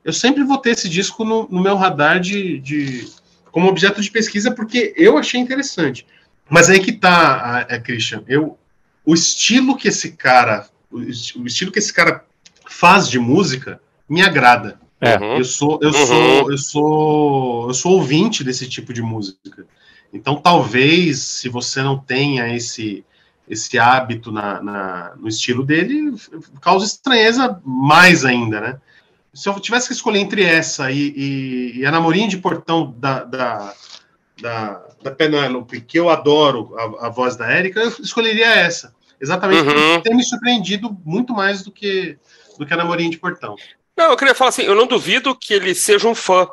eu 0.04 0.12
sempre 0.12 0.44
vou 0.44 0.58
ter 0.58 0.70
esse 0.70 0.88
disco 0.88 1.24
no, 1.24 1.48
no 1.50 1.60
meu 1.60 1.74
radar 1.74 2.20
de, 2.20 2.60
de 2.60 3.08
como 3.50 3.66
objeto 3.66 4.00
de 4.00 4.12
pesquisa 4.12 4.52
porque 4.52 4.94
eu 4.96 5.18
achei 5.18 5.40
interessante. 5.40 6.06
Mas 6.48 6.70
aí 6.70 6.78
que 6.78 6.92
tá, 6.92 7.34
a, 7.34 7.58
a 7.62 7.80
Christian, 7.80 8.22
eu 8.28 8.56
o 9.04 9.12
estilo 9.12 9.76
que 9.76 9.88
esse 9.88 10.12
cara, 10.12 10.68
o 10.88 11.00
estilo 11.00 11.72
que 11.72 11.80
esse 11.80 11.92
cara 11.92 12.24
faz 12.64 13.08
de 13.08 13.18
música 13.18 13.80
me 14.08 14.22
agrada. 14.22 14.78
É. 15.14 15.18
Uhum. 15.18 15.36
Eu 15.38 15.44
sou, 15.44 15.78
eu 15.82 15.88
Uhum. 15.90 16.06
sou, 16.06 16.50
eu 16.52 16.58
sou, 16.58 17.68
eu 17.68 17.74
sou 17.74 17.92
ouvinte 17.92 18.42
desse 18.44 18.68
tipo 18.68 18.92
de 18.92 19.02
música. 19.02 19.66
Então, 20.12 20.36
talvez, 20.36 21.18
se 21.20 21.48
você 21.48 21.82
não 21.82 21.98
tenha 21.98 22.54
esse 22.54 23.04
esse 23.48 23.78
hábito 23.78 24.32
na, 24.32 24.60
na- 24.60 25.12
no 25.20 25.28
estilo 25.28 25.62
dele, 25.64 26.12
causa 26.60 26.84
estranheza 26.84 27.60
mais 27.64 28.24
ainda, 28.24 28.60
né? 28.60 28.80
Se 29.32 29.48
eu 29.48 29.60
tivesse 29.60 29.86
que 29.86 29.94
escolher 29.94 30.18
entre 30.18 30.42
essa 30.42 30.90
e, 30.90 31.12
e, 31.16 31.78
e 31.78 31.86
a 31.86 31.92
Namorinha 31.92 32.26
de 32.26 32.38
Portão 32.38 32.92
da, 32.98 33.22
da, 33.22 33.72
da, 34.42 34.82
da 35.00 35.10
Penélope, 35.12 35.80
que 35.80 35.96
eu 35.96 36.10
adoro 36.10 36.74
a, 36.76 37.06
a 37.06 37.08
voz 37.08 37.36
da 37.36 37.48
Érica, 37.48 37.78
eu 37.78 37.88
escolheria 38.00 38.46
essa. 38.46 38.92
Exatamente 39.20 39.62
Uhum. 39.68 40.00
ter 40.00 40.12
me 40.12 40.24
surpreendido 40.24 40.96
muito 41.04 41.32
mais 41.32 41.62
do 41.62 41.70
que, 41.70 42.18
do 42.58 42.66
que 42.66 42.74
a 42.74 42.76
Namorinha 42.76 43.10
de 43.10 43.18
Portão. 43.18 43.54
Não, 43.96 44.10
eu 44.10 44.16
queria 44.16 44.34
falar 44.34 44.50
assim, 44.50 44.62
eu 44.62 44.74
não 44.74 44.86
duvido 44.86 45.36
que 45.36 45.54
ele 45.54 45.74
seja 45.74 46.06
um 46.06 46.14
fã. 46.14 46.48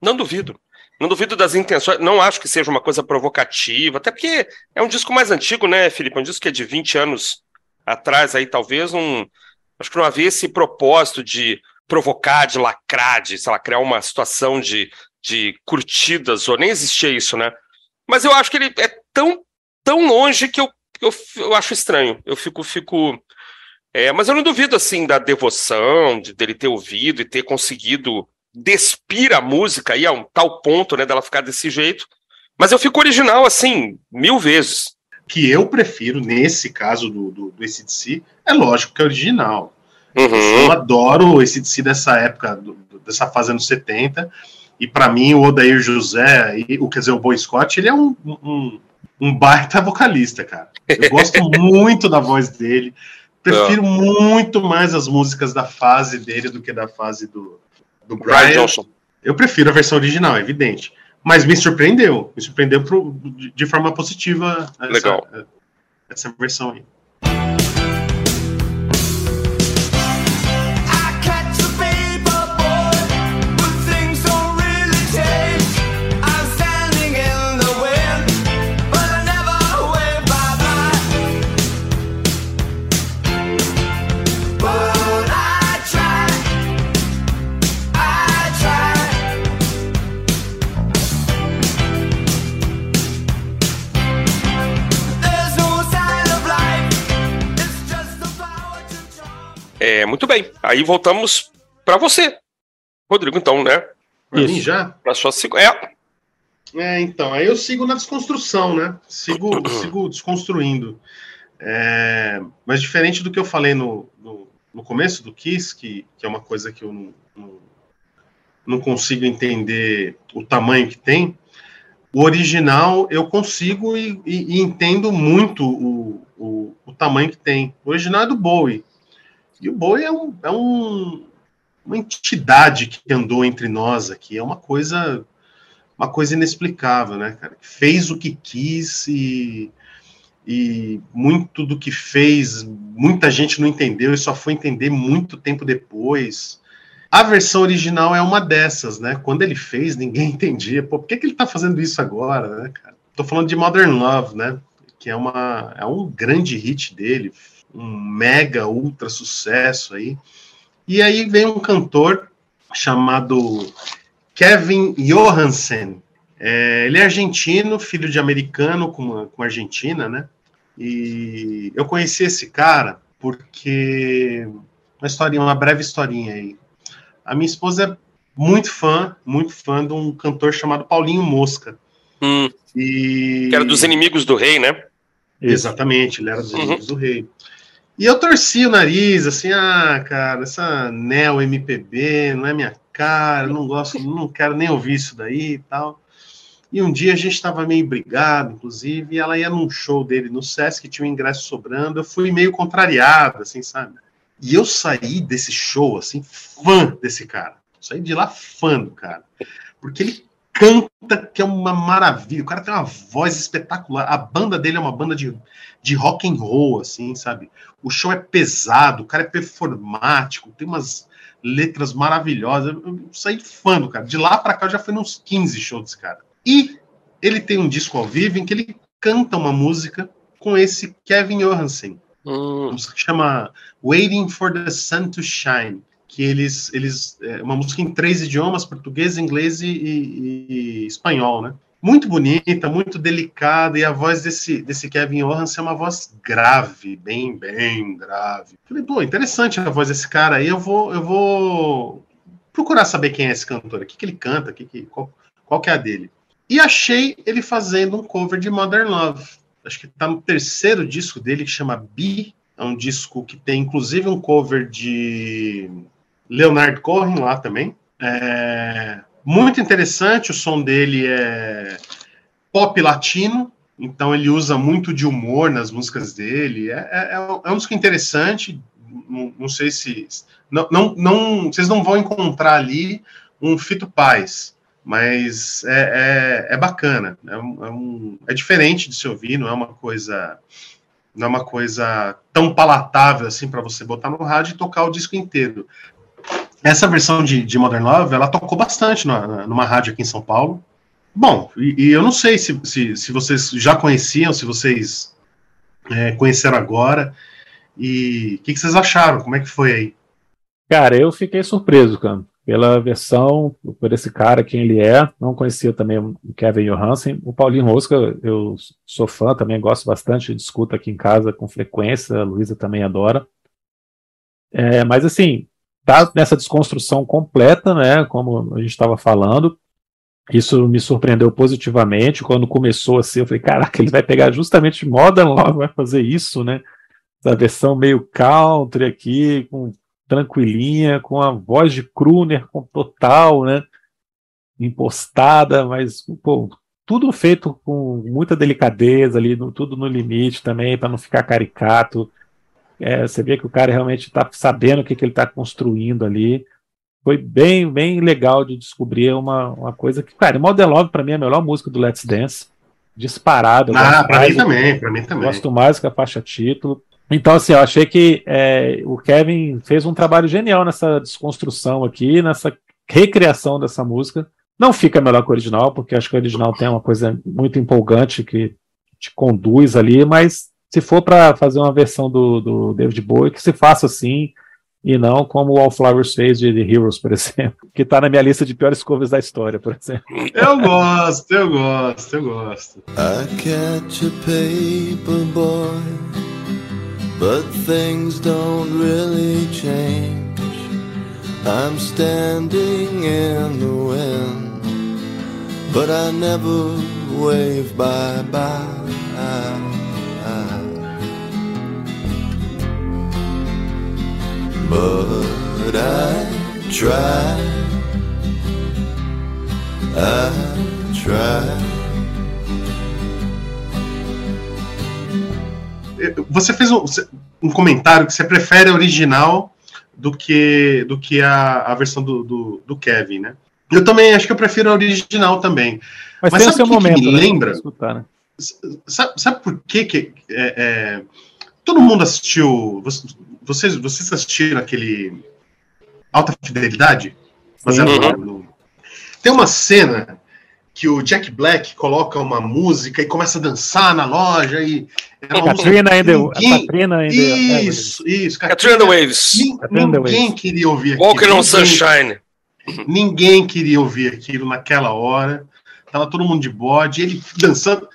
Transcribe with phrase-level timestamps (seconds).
[0.00, 0.58] Não duvido.
[1.00, 4.86] Não duvido das intenções, não acho que seja uma coisa provocativa, até porque é um
[4.86, 6.16] disco mais antigo, né, Felipe?
[6.16, 7.42] Um disco que é de 20 anos
[7.84, 9.26] atrás, aí talvez um.
[9.80, 14.00] Acho que não havia esse propósito de provocar, de lacrar, de, sei lá, criar uma
[14.00, 17.52] situação de, de curtidas, ou nem existia isso, né?
[18.08, 19.44] Mas eu acho que ele é tão,
[19.82, 22.20] tão longe que eu, eu, eu acho estranho.
[22.24, 23.20] Eu fico, fico
[23.94, 28.26] é, mas eu não duvido, assim, da devoção, de, dele ter ouvido e ter conseguido
[28.54, 32.06] despir a música aí a um tal ponto, né, dela ficar desse jeito.
[32.58, 34.94] Mas eu fico original, assim, mil vezes.
[35.28, 39.74] que eu prefiro, nesse caso do, do, do ACDC, é lógico que é original.
[40.14, 40.64] Uhum.
[40.64, 42.76] Eu adoro o ACDC dessa época, do-
[43.06, 44.30] dessa fase anos 70,
[44.78, 47.94] e para mim o Odair José, e, o, quer dizer, o Boy Scott, ele é
[47.94, 48.80] um, um,
[49.20, 50.68] um baita vocalista, cara.
[50.86, 52.92] Eu gosto muito da voz dele,
[53.42, 57.58] prefiro muito mais as músicas da fase dele do que da fase do,
[58.06, 58.60] do Brian Brian.
[58.60, 58.86] Johnson.
[59.22, 60.92] Eu prefiro a versão original, é evidente.
[61.24, 65.28] Mas me surpreendeu, me surpreendeu pro- de, de forma positiva essa, Legal.
[66.10, 66.84] essa versão aí.
[100.12, 100.50] Muito bem.
[100.62, 101.50] Aí voltamos
[101.86, 102.36] pra você,
[103.10, 103.78] Rodrigo, então, né?
[104.28, 104.52] Pra Isso.
[104.52, 104.90] mim já?
[105.02, 105.90] Pra sua É,
[106.74, 108.94] É, então, aí eu sigo na desconstrução, né?
[109.08, 109.48] Sigo,
[109.80, 111.00] sigo desconstruindo.
[111.58, 116.26] É, mas diferente do que eu falei no, no, no começo do Kiss, que, que
[116.26, 117.58] é uma coisa que eu não, não,
[118.66, 121.38] não consigo entender o tamanho que tem,
[122.12, 127.74] o original eu consigo e, e- e entendo muito o, o, o tamanho que tem.
[127.82, 128.84] O original é do Bowie.
[129.62, 131.24] E o Bowie é, um, é um,
[131.86, 134.36] uma entidade que andou entre nós aqui.
[134.36, 135.24] É uma coisa
[135.96, 137.56] uma coisa inexplicável, né, cara?
[137.60, 139.70] Fez o que quis e,
[140.44, 145.64] e muito do que fez, muita gente não entendeu e só foi entender muito tempo
[145.64, 146.60] depois.
[147.08, 149.14] A versão original é uma dessas, né?
[149.14, 150.82] Quando ele fez, ninguém entendia.
[150.82, 152.96] Pô, por que, que ele tá fazendo isso agora, né, cara?
[153.14, 154.58] Tô falando de Modern Love, né?
[154.98, 157.32] Que é, uma, é um grande hit dele,
[157.74, 160.16] um mega ultra sucesso aí.
[160.86, 162.28] E aí vem um cantor
[162.74, 163.72] chamado
[164.34, 166.02] Kevin Johansen.
[166.38, 170.28] É, ele é argentino, filho de americano com, uma- com argentina, né?
[170.76, 174.46] E eu conheci esse cara porque
[175.00, 176.56] uma historinha, uma breve historinha aí.
[177.24, 177.96] A minha esposa é
[178.36, 181.78] muito fã, muito fã de um cantor chamado Paulinho Mosca.
[182.20, 184.84] hum, E que era dos inimigos do rei, né?
[185.40, 186.58] Exatamente, ele era dos Uhum.
[186.60, 187.26] inimigos do rei.
[188.02, 193.46] E eu torci o nariz, assim, ah, cara, essa Neo MPB não é minha cara,
[193.46, 196.02] não gosto, não quero nem ouvir isso daí e tal.
[196.72, 200.28] E um dia a gente estava meio brigado, inclusive, e ela ia num show dele
[200.28, 203.94] no Sesc, tinha um ingresso sobrando, eu fui meio contrariado, assim, sabe?
[204.40, 207.58] E eu saí desse show, assim, fã desse cara.
[207.80, 209.22] Saí de lá fã do cara.
[209.80, 212.42] Porque ele canta, que é uma maravilha.
[212.42, 214.04] O cara tem uma voz espetacular.
[214.04, 215.36] A banda dele é uma banda de,
[215.82, 217.50] de rock and roll, assim, sabe?
[217.82, 221.08] O show é pesado, o cara é performático, tem umas
[221.42, 222.72] letras maravilhosas.
[222.72, 224.04] Eu, saí fã do cara.
[224.04, 226.18] De lá pra cá eu já fui uns 15 shows desse cara.
[226.46, 226.78] E
[227.20, 231.38] ele tem um disco ao vivo em que ele canta uma música com esse Kevin
[231.38, 232.00] Johansen.
[232.24, 233.50] Hum, Uma música que chama
[233.82, 235.82] Waiting for the Sun to Shine.
[236.14, 236.70] Que eles.
[236.74, 240.46] eles é uma música em três idiomas: português, inglês e, e-
[240.82, 241.54] e espanhol, né?
[241.80, 246.94] Muito bonita, muito delicada, e a voz desse, desse Kevin Johansen é uma voz grave,
[246.96, 248.54] bem, bem grave.
[248.64, 252.04] Falei, pô, interessante a voz desse cara aí, eu vou, eu vou
[252.52, 255.10] procurar saber quem é esse cantor, o que, que ele canta, que que, qual,
[255.44, 256.08] qual que é a dele.
[256.48, 259.24] E achei ele fazendo um cover de Modern Love.
[259.64, 262.32] Acho que tá no terceiro disco dele, que chama Be.
[262.56, 265.68] É um disco que tem inclusive um cover de
[266.36, 267.74] Leonard Cohen lá também.
[268.00, 271.76] É muito interessante, o som dele é
[272.52, 276.70] pop latino, então ele usa muito de humor nas músicas dele.
[276.70, 278.60] É, é, é um disco interessante,
[279.08, 280.06] não, não sei se.
[280.50, 283.02] Não, não, não, vocês não vão encontrar ali
[283.40, 287.16] um Fito Paz, mas é, é, é bacana.
[287.26, 290.38] É, é, um- é diferente de se ouvir, não é uma coisa.
[291.14, 294.90] Não é uma coisa tão palatável assim para você botar no rádio e tocar o
[294.90, 295.68] disco inteiro.
[296.62, 300.22] Essa versão de, de Modern Love, ela tocou bastante na- numa rádio aqui em São
[300.22, 300.62] Paulo.
[301.14, 305.14] Bom, e, e eu não sei se, se, se vocês já conheciam, se vocês
[305.90, 307.14] é, conheceram agora.
[307.76, 309.20] E o que, que vocês acharam?
[309.20, 309.94] Como é que foi aí?
[310.70, 315.08] Cara, eu fiquei surpreso, cara, pela versão, por esse cara, quem ele é.
[315.20, 317.20] Não conhecia também o Kevin Johansen.
[317.24, 322.18] O Paulinho Rosca, eu sou fã também, gosto bastante, discuto aqui em casa com frequência.
[322.18, 323.26] A Luísa também adora.
[324.50, 325.46] É, mas assim,
[325.84, 328.04] tá nessa desconstrução completa, né?
[328.04, 329.58] Como a gente estava falando.
[330.32, 332.22] Isso me surpreendeu positivamente.
[332.22, 336.44] Quando começou assim, eu falei, caraca, ele vai pegar justamente Modern Love, vai fazer isso,
[336.44, 336.60] né?
[337.24, 339.72] Essa versão meio country aqui, com
[340.08, 343.62] tranquilinha, com a voz de crooner com total, né?
[344.58, 346.48] Impostada, mas pô,
[346.86, 352.10] tudo feito com muita delicadeza ali, no- tudo no limite também, para não ficar caricato.
[352.80, 356.04] É, você vê que o cara realmente está sabendo o que, que ele está construindo
[356.04, 356.44] ali.
[357.04, 361.12] Foi bem, bem legal de descobrir uma, uma coisa que, cara, Model Love para mim
[361.12, 362.46] é a melhor música do Let's Dance,
[362.96, 363.72] disparado.
[363.74, 365.24] Ah, para mim também, para mim também.
[365.24, 366.82] Gosto mais que a faixa título.
[367.10, 372.22] Então, assim, eu achei que é, o Kevin fez um trabalho genial nessa desconstrução aqui,
[372.22, 372.56] nessa
[372.88, 374.26] recriação dessa música.
[374.58, 377.58] Não fica melhor que o original, porque acho que o original tem uma coisa muito
[377.58, 378.54] empolgante que
[378.98, 383.42] te conduz ali, mas se for para fazer uma versão do, do David Bowie, que
[383.42, 384.32] se faça assim,
[384.82, 388.22] e não como o Wallflowers fez de The Heroes, por exemplo, que está na minha
[388.22, 390.04] lista de piores covers da história, por exemplo.
[390.32, 392.82] Eu gosto, eu gosto, eu gosto.
[392.92, 395.78] I catch a paper boy
[397.20, 400.40] but things don't really change.
[401.44, 404.62] I'm standing in the wind,
[405.74, 406.80] but I never
[407.20, 408.22] wave bye
[414.72, 416.24] But I
[416.70, 417.36] try,
[419.94, 420.30] I
[420.94, 421.72] try.
[426.30, 426.84] Você fez um,
[427.42, 429.54] um comentário que você prefere a original
[429.94, 433.36] do que, do que a, a versão do, do, do Kevin, né?
[433.70, 435.80] Eu também acho que eu prefiro a original também.
[436.22, 437.52] Mas, Mas tem o sabe seu o que que momento, me né, lembra?
[437.52, 438.04] escutar, né?
[438.86, 441.02] Sabe, sabe por que, que é, é,
[441.64, 442.82] todo mundo assistiu?
[443.44, 445.22] Vocês, vocês assistiram aquele
[446.12, 447.16] Alta Fidelidade?
[447.64, 448.24] Baseado Uhum.
[448.24, 448.46] no-
[449.22, 450.18] Tem uma cena
[450.74, 454.86] que o Jack Black coloca uma música e começa a dançar na loja e
[455.20, 458.38] é uma Katrina and the, ninguém- a Katrina and the, Isso, isso.
[458.38, 459.32] Katrina Waves.
[459.60, 460.40] Katrina the Ninguém Waves.
[460.40, 461.06] queria ouvir aquilo.
[461.08, 462.18] Walking on Ninguém- Sunshine.
[462.88, 465.46] Ninguém queria ouvir aquilo naquela hora.
[465.90, 467.86] Tava todo mundo de bode, ele dançando.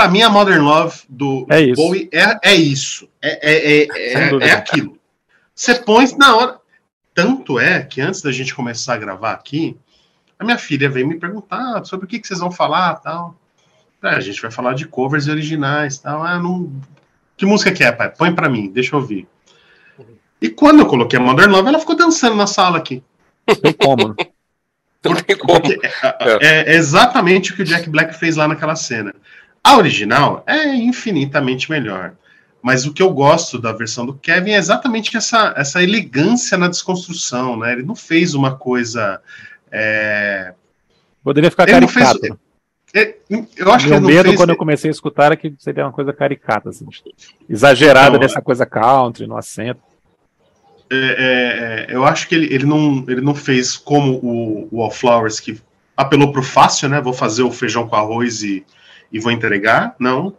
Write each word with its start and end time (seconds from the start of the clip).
Pra 0.00 0.08
mim, 0.08 0.22
a 0.22 0.30
Modern 0.30 0.64
Love 0.64 1.02
do 1.10 1.46
É 1.50 1.60
isso. 1.60 1.74
Bowie 1.76 2.08
é, 2.10 2.52
é 2.52 2.54
isso. 2.54 3.06
É, 3.20 3.52
é, 3.52 3.82
é, 3.82 3.88
é, 4.14 4.48
é 4.48 4.52
aquilo. 4.52 4.96
Você 5.54 5.74
põe 5.74 6.06
na 6.16 6.34
hora. 6.34 6.58
Tanto 7.14 7.60
é 7.60 7.82
que 7.82 8.00
antes 8.00 8.22
da 8.22 8.32
gente 8.32 8.54
começar 8.54 8.94
a 8.94 8.96
gravar 8.96 9.32
aqui, 9.32 9.76
a 10.38 10.44
minha 10.44 10.56
filha 10.56 10.88
veio 10.88 11.06
me 11.06 11.18
perguntar 11.18 11.84
sobre 11.84 12.06
o 12.06 12.08
que, 12.08 12.18
que 12.18 12.26
vocês 12.26 12.40
vão 12.40 12.50
falar 12.50 12.94
tal. 12.94 13.36
Ah, 14.00 14.16
a 14.16 14.20
gente 14.20 14.40
vai 14.40 14.50
falar 14.50 14.72
de 14.72 14.86
covers 14.86 15.26
e 15.26 15.30
originais 15.30 15.98
tal. 15.98 16.22
Ah, 16.24 16.38
não... 16.38 16.72
Que 17.36 17.44
música 17.44 17.70
que 17.70 17.84
é, 17.84 17.92
pai? 17.92 18.08
Põe 18.08 18.34
pra 18.34 18.48
mim, 18.48 18.70
deixa 18.72 18.96
eu 18.96 19.00
ouvir. 19.00 19.28
E 20.40 20.48
quando 20.48 20.78
eu 20.78 20.86
coloquei 20.86 21.18
a 21.18 21.22
Modern 21.22 21.52
Love, 21.52 21.68
ela 21.68 21.78
ficou 21.78 21.94
dançando 21.94 22.36
na 22.36 22.46
sala 22.46 22.78
aqui. 22.78 23.04
Tem 23.60 23.74
como, 23.74 24.08
né? 24.08 24.14
Não 25.04 25.14
tem 25.14 25.36
como. 25.36 25.60
Porque 25.60 25.78
é, 26.40 26.72
é 26.72 26.74
exatamente 26.74 27.52
o 27.52 27.56
que 27.56 27.62
o 27.62 27.66
Jack 27.66 27.88
Black 27.90 28.18
fez 28.18 28.36
lá 28.36 28.48
naquela 28.48 28.76
cena. 28.76 29.14
A 29.62 29.76
original 29.76 30.42
é 30.46 30.74
infinitamente 30.74 31.70
melhor. 31.70 32.14
Mas 32.62 32.84
o 32.84 32.92
que 32.92 33.02
eu 33.02 33.10
gosto 33.12 33.58
da 33.58 33.72
versão 33.72 34.04
do 34.04 34.12
Kevin 34.14 34.50
é 34.50 34.56
exatamente 34.56 35.16
essa, 35.16 35.54
essa 35.56 35.82
elegância 35.82 36.58
na 36.58 36.68
desconstrução, 36.68 37.56
né? 37.58 37.72
Ele 37.72 37.82
não 37.82 37.96
fez 37.96 38.34
uma 38.34 38.54
coisa. 38.54 39.20
é, 39.72 40.52
Poderia 41.24 41.50
ficar 41.50 41.68
Ele 41.68 41.80
não 41.80 41.88
fez- 41.88 42.06
caricato. 42.06 42.38
é, 42.94 43.16
eu 43.56 43.72
acho 43.72 43.84
que 43.86 43.90
Meu 43.90 43.98
ele 43.98 44.00
não 44.02 44.08
medo 44.10 44.24
fez. 44.28 44.36
quando 44.36 44.50
eu 44.50 44.56
comecei 44.56 44.90
a 44.90 44.92
escutar 44.92 45.24
era 45.26 45.36
que 45.36 45.54
seria 45.58 45.84
uma 45.86 45.92
coisa 45.92 46.12
caricata, 46.12 46.68
assim, 46.70 46.86
exagerada 47.48 48.18
dessa 48.18 48.42
coisa 48.42 48.66
country, 48.66 49.26
no 49.26 49.36
acento. 49.38 49.80
é, 50.90 50.96
é, 50.96 51.92
é, 51.92 51.94
eu 51.94 52.04
acho 52.04 52.28
que 52.28 52.34
ele, 52.34 52.52
ele, 52.52 52.66
não, 52.66 53.04
ele 53.08 53.20
não 53.22 53.34
fez 53.34 53.76
como 53.76 54.14
o, 54.22 54.68
o 54.70 54.80
Wallflowers, 54.80 55.40
que 55.40 55.58
apelou 55.96 56.30
pro 56.32 56.42
fácil, 56.42 56.88
né? 56.90 57.00
Vou 57.00 57.12
fazer 57.14 57.42
o 57.42 57.50
feijão 57.52 57.86
com 57.88 57.96
arroz 57.96 58.42
e, 58.42 58.64
e 59.12 59.20
vou 59.20 59.32
entregar. 59.32 59.94
Não. 59.98 60.36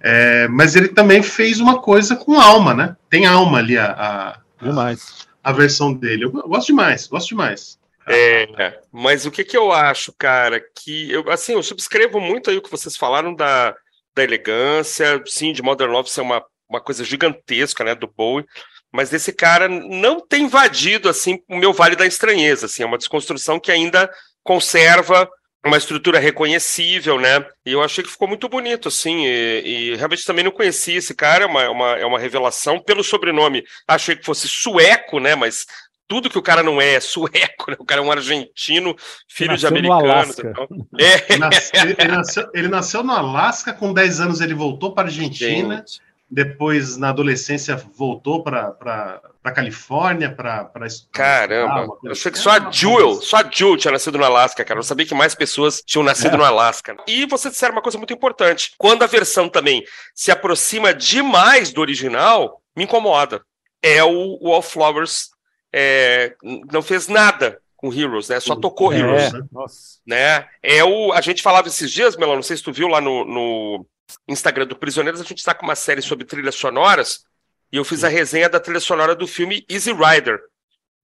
É, 0.00 0.46
mas 0.48 0.76
ele 0.76 0.88
também 0.88 1.22
fez 1.22 1.60
uma 1.60 1.80
coisa 1.80 2.14
com 2.14 2.38
alma, 2.40 2.74
né? 2.74 2.96
Tem 3.08 3.24
alma 3.24 3.58
ali 3.58 3.78
a, 3.78 3.86
a, 3.86 4.40
Demais. 4.60 5.26
a 5.42 5.52
versão 5.52 5.92
dele. 5.92 6.24
Eu 6.24 6.30
gosto 6.30 6.66
demais, 6.66 7.06
gosto 7.06 7.28
demais. 7.28 7.78
É, 8.06 8.80
mas 8.92 9.24
o 9.24 9.30
que 9.30 9.44
que 9.44 9.56
eu 9.56 9.72
acho, 9.72 10.12
cara, 10.12 10.60
que 10.60 11.10
eu, 11.10 11.30
assim, 11.30 11.54
eu 11.54 11.62
subscrevo 11.62 12.20
muito 12.20 12.50
aí 12.50 12.58
o 12.58 12.62
que 12.62 12.70
vocês 12.70 12.96
falaram 12.96 13.34
da, 13.34 13.74
da 14.14 14.22
elegância, 14.22 15.22
sim, 15.26 15.52
de 15.52 15.62
Modern 15.62 15.90
Love 15.90 16.10
ser 16.10 16.20
uma, 16.20 16.44
uma 16.68 16.80
coisa 16.80 17.02
gigantesca, 17.02 17.82
né, 17.82 17.94
do 17.94 18.06
Bowie, 18.06 18.44
mas 18.92 19.12
esse 19.12 19.32
cara 19.32 19.68
não 19.68 20.20
tem 20.20 20.44
invadido, 20.44 21.08
assim, 21.08 21.42
o 21.48 21.56
meu 21.56 21.72
Vale 21.72 21.96
da 21.96 22.06
Estranheza, 22.06 22.66
assim, 22.66 22.82
é 22.82 22.86
uma 22.86 22.98
desconstrução 22.98 23.58
que 23.58 23.72
ainda 23.72 24.10
conserva 24.42 25.28
uma 25.64 25.76
estrutura 25.76 26.18
reconhecível, 26.18 27.18
né, 27.18 27.44
e 27.64 27.72
eu 27.72 27.82
achei 27.82 28.04
que 28.04 28.10
ficou 28.10 28.28
muito 28.28 28.48
bonito, 28.48 28.88
assim, 28.88 29.24
e, 29.24 29.62
e 29.92 29.96
realmente 29.96 30.24
também 30.24 30.44
não 30.44 30.50
conhecia 30.50 30.98
esse 30.98 31.14
cara, 31.14 31.44
é 31.44 31.46
uma, 31.46 31.62
é 31.62 31.68
uma, 31.68 31.90
é 31.98 32.06
uma 32.06 32.18
revelação, 32.18 32.78
pelo 32.78 33.02
sobrenome, 33.02 33.64
achei 33.88 34.14
que 34.14 34.24
fosse 34.24 34.48
sueco, 34.48 35.18
né, 35.18 35.34
mas 35.34 35.66
tudo 36.06 36.28
que 36.28 36.38
o 36.38 36.42
cara 36.42 36.62
não 36.62 36.80
é 36.80 36.94
é 36.94 37.00
sueco, 37.00 37.70
né? 37.70 37.76
O 37.78 37.84
cara 37.84 38.00
é 38.00 38.04
um 38.04 38.12
argentino, 38.12 38.94
filho 39.28 39.56
de 39.56 39.64
Nasceu 39.64 39.82
no 39.82 39.92
americanos. 39.92 40.38
Então. 40.38 40.68
É, 41.00 41.32
ele, 41.32 41.96
ele 41.98 42.12
nasceu, 42.12 42.50
ele 42.54 42.68
nasceu 42.68 43.02
no 43.02 43.12
Alasca, 43.12 43.72
com 43.72 43.92
10 43.92 44.20
anos 44.20 44.40
ele 44.40 44.54
voltou 44.54 44.92
para 44.92 45.04
a 45.04 45.06
Argentina, 45.06 45.76
gente. 45.78 46.00
Depois 46.30 46.96
na 46.96 47.10
adolescência 47.10 47.76
voltou 47.76 48.42
para 48.42 49.20
a 49.44 49.52
Califórnia 49.52 50.34
para 50.34 50.70
Caramba, 51.12 51.86
eu 52.02 52.12
achei 52.12 52.32
que 52.32 52.38
só 52.38 52.50
a 52.50 52.70
Jewel, 52.70 53.20
só 53.20 53.36
a 53.38 53.50
Jewel 53.50 53.76
tinha 53.76 53.92
nascido 53.92 54.18
no 54.18 54.24
Alasca, 54.24 54.64
cara. 54.64 54.78
Eu 54.80 54.84
sabia 54.84 55.06
que 55.06 55.14
mais 55.14 55.34
pessoas 55.34 55.82
tinham 55.84 56.02
nascido 56.02 56.34
É. 56.34 56.36
no 56.36 56.44
Alasca. 56.44 56.96
E 57.06 57.26
você 57.26 57.50
disseram 57.50 57.74
uma 57.74 57.82
coisa 57.82 57.98
muito 57.98 58.12
importante. 58.12 58.72
Quando 58.78 59.02
a 59.02 59.06
versão 59.06 59.48
também 59.48 59.84
se 60.14 60.30
aproxima 60.30 60.92
demais 60.94 61.72
do 61.72 61.80
original, 61.80 62.60
me 62.76 62.84
incomoda. 62.84 63.42
É 63.82 64.02
o 64.02 64.38
Wallflowers 64.42 65.28
é, 65.72 66.34
não 66.72 66.80
fez 66.82 67.06
nada 67.06 67.60
com 67.76 67.92
Heroes, 67.92 68.30
né? 68.30 68.40
Só 68.40 68.56
tocou 68.56 68.92
É. 68.92 68.98
Heroes. 68.98 69.34
É, 69.34 69.40
nossa. 69.52 69.98
né? 70.06 70.46
É 70.62 70.82
o 70.82 71.12
a 71.12 71.20
gente 71.20 71.42
falava 71.42 71.68
esses 71.68 71.90
dias, 71.92 72.16
Melão, 72.16 72.34
não 72.36 72.42
sei 72.42 72.56
se 72.56 72.62
tu 72.62 72.72
viu 72.72 72.88
lá 72.88 73.00
no, 73.00 73.24
no 73.26 73.86
Instagram 74.28 74.66
do 74.66 74.76
Prisioneiros, 74.76 75.20
a 75.20 75.24
gente 75.24 75.38
está 75.38 75.54
com 75.54 75.64
uma 75.64 75.74
série 75.74 76.02
sobre 76.02 76.24
trilhas 76.24 76.54
sonoras 76.54 77.24
e 77.72 77.76
eu 77.76 77.84
fiz 77.84 78.04
a 78.04 78.08
resenha 78.08 78.48
da 78.48 78.60
trilha 78.60 78.80
sonora 78.80 79.14
do 79.14 79.26
filme 79.26 79.64
Easy 79.68 79.92
Rider, 79.92 80.40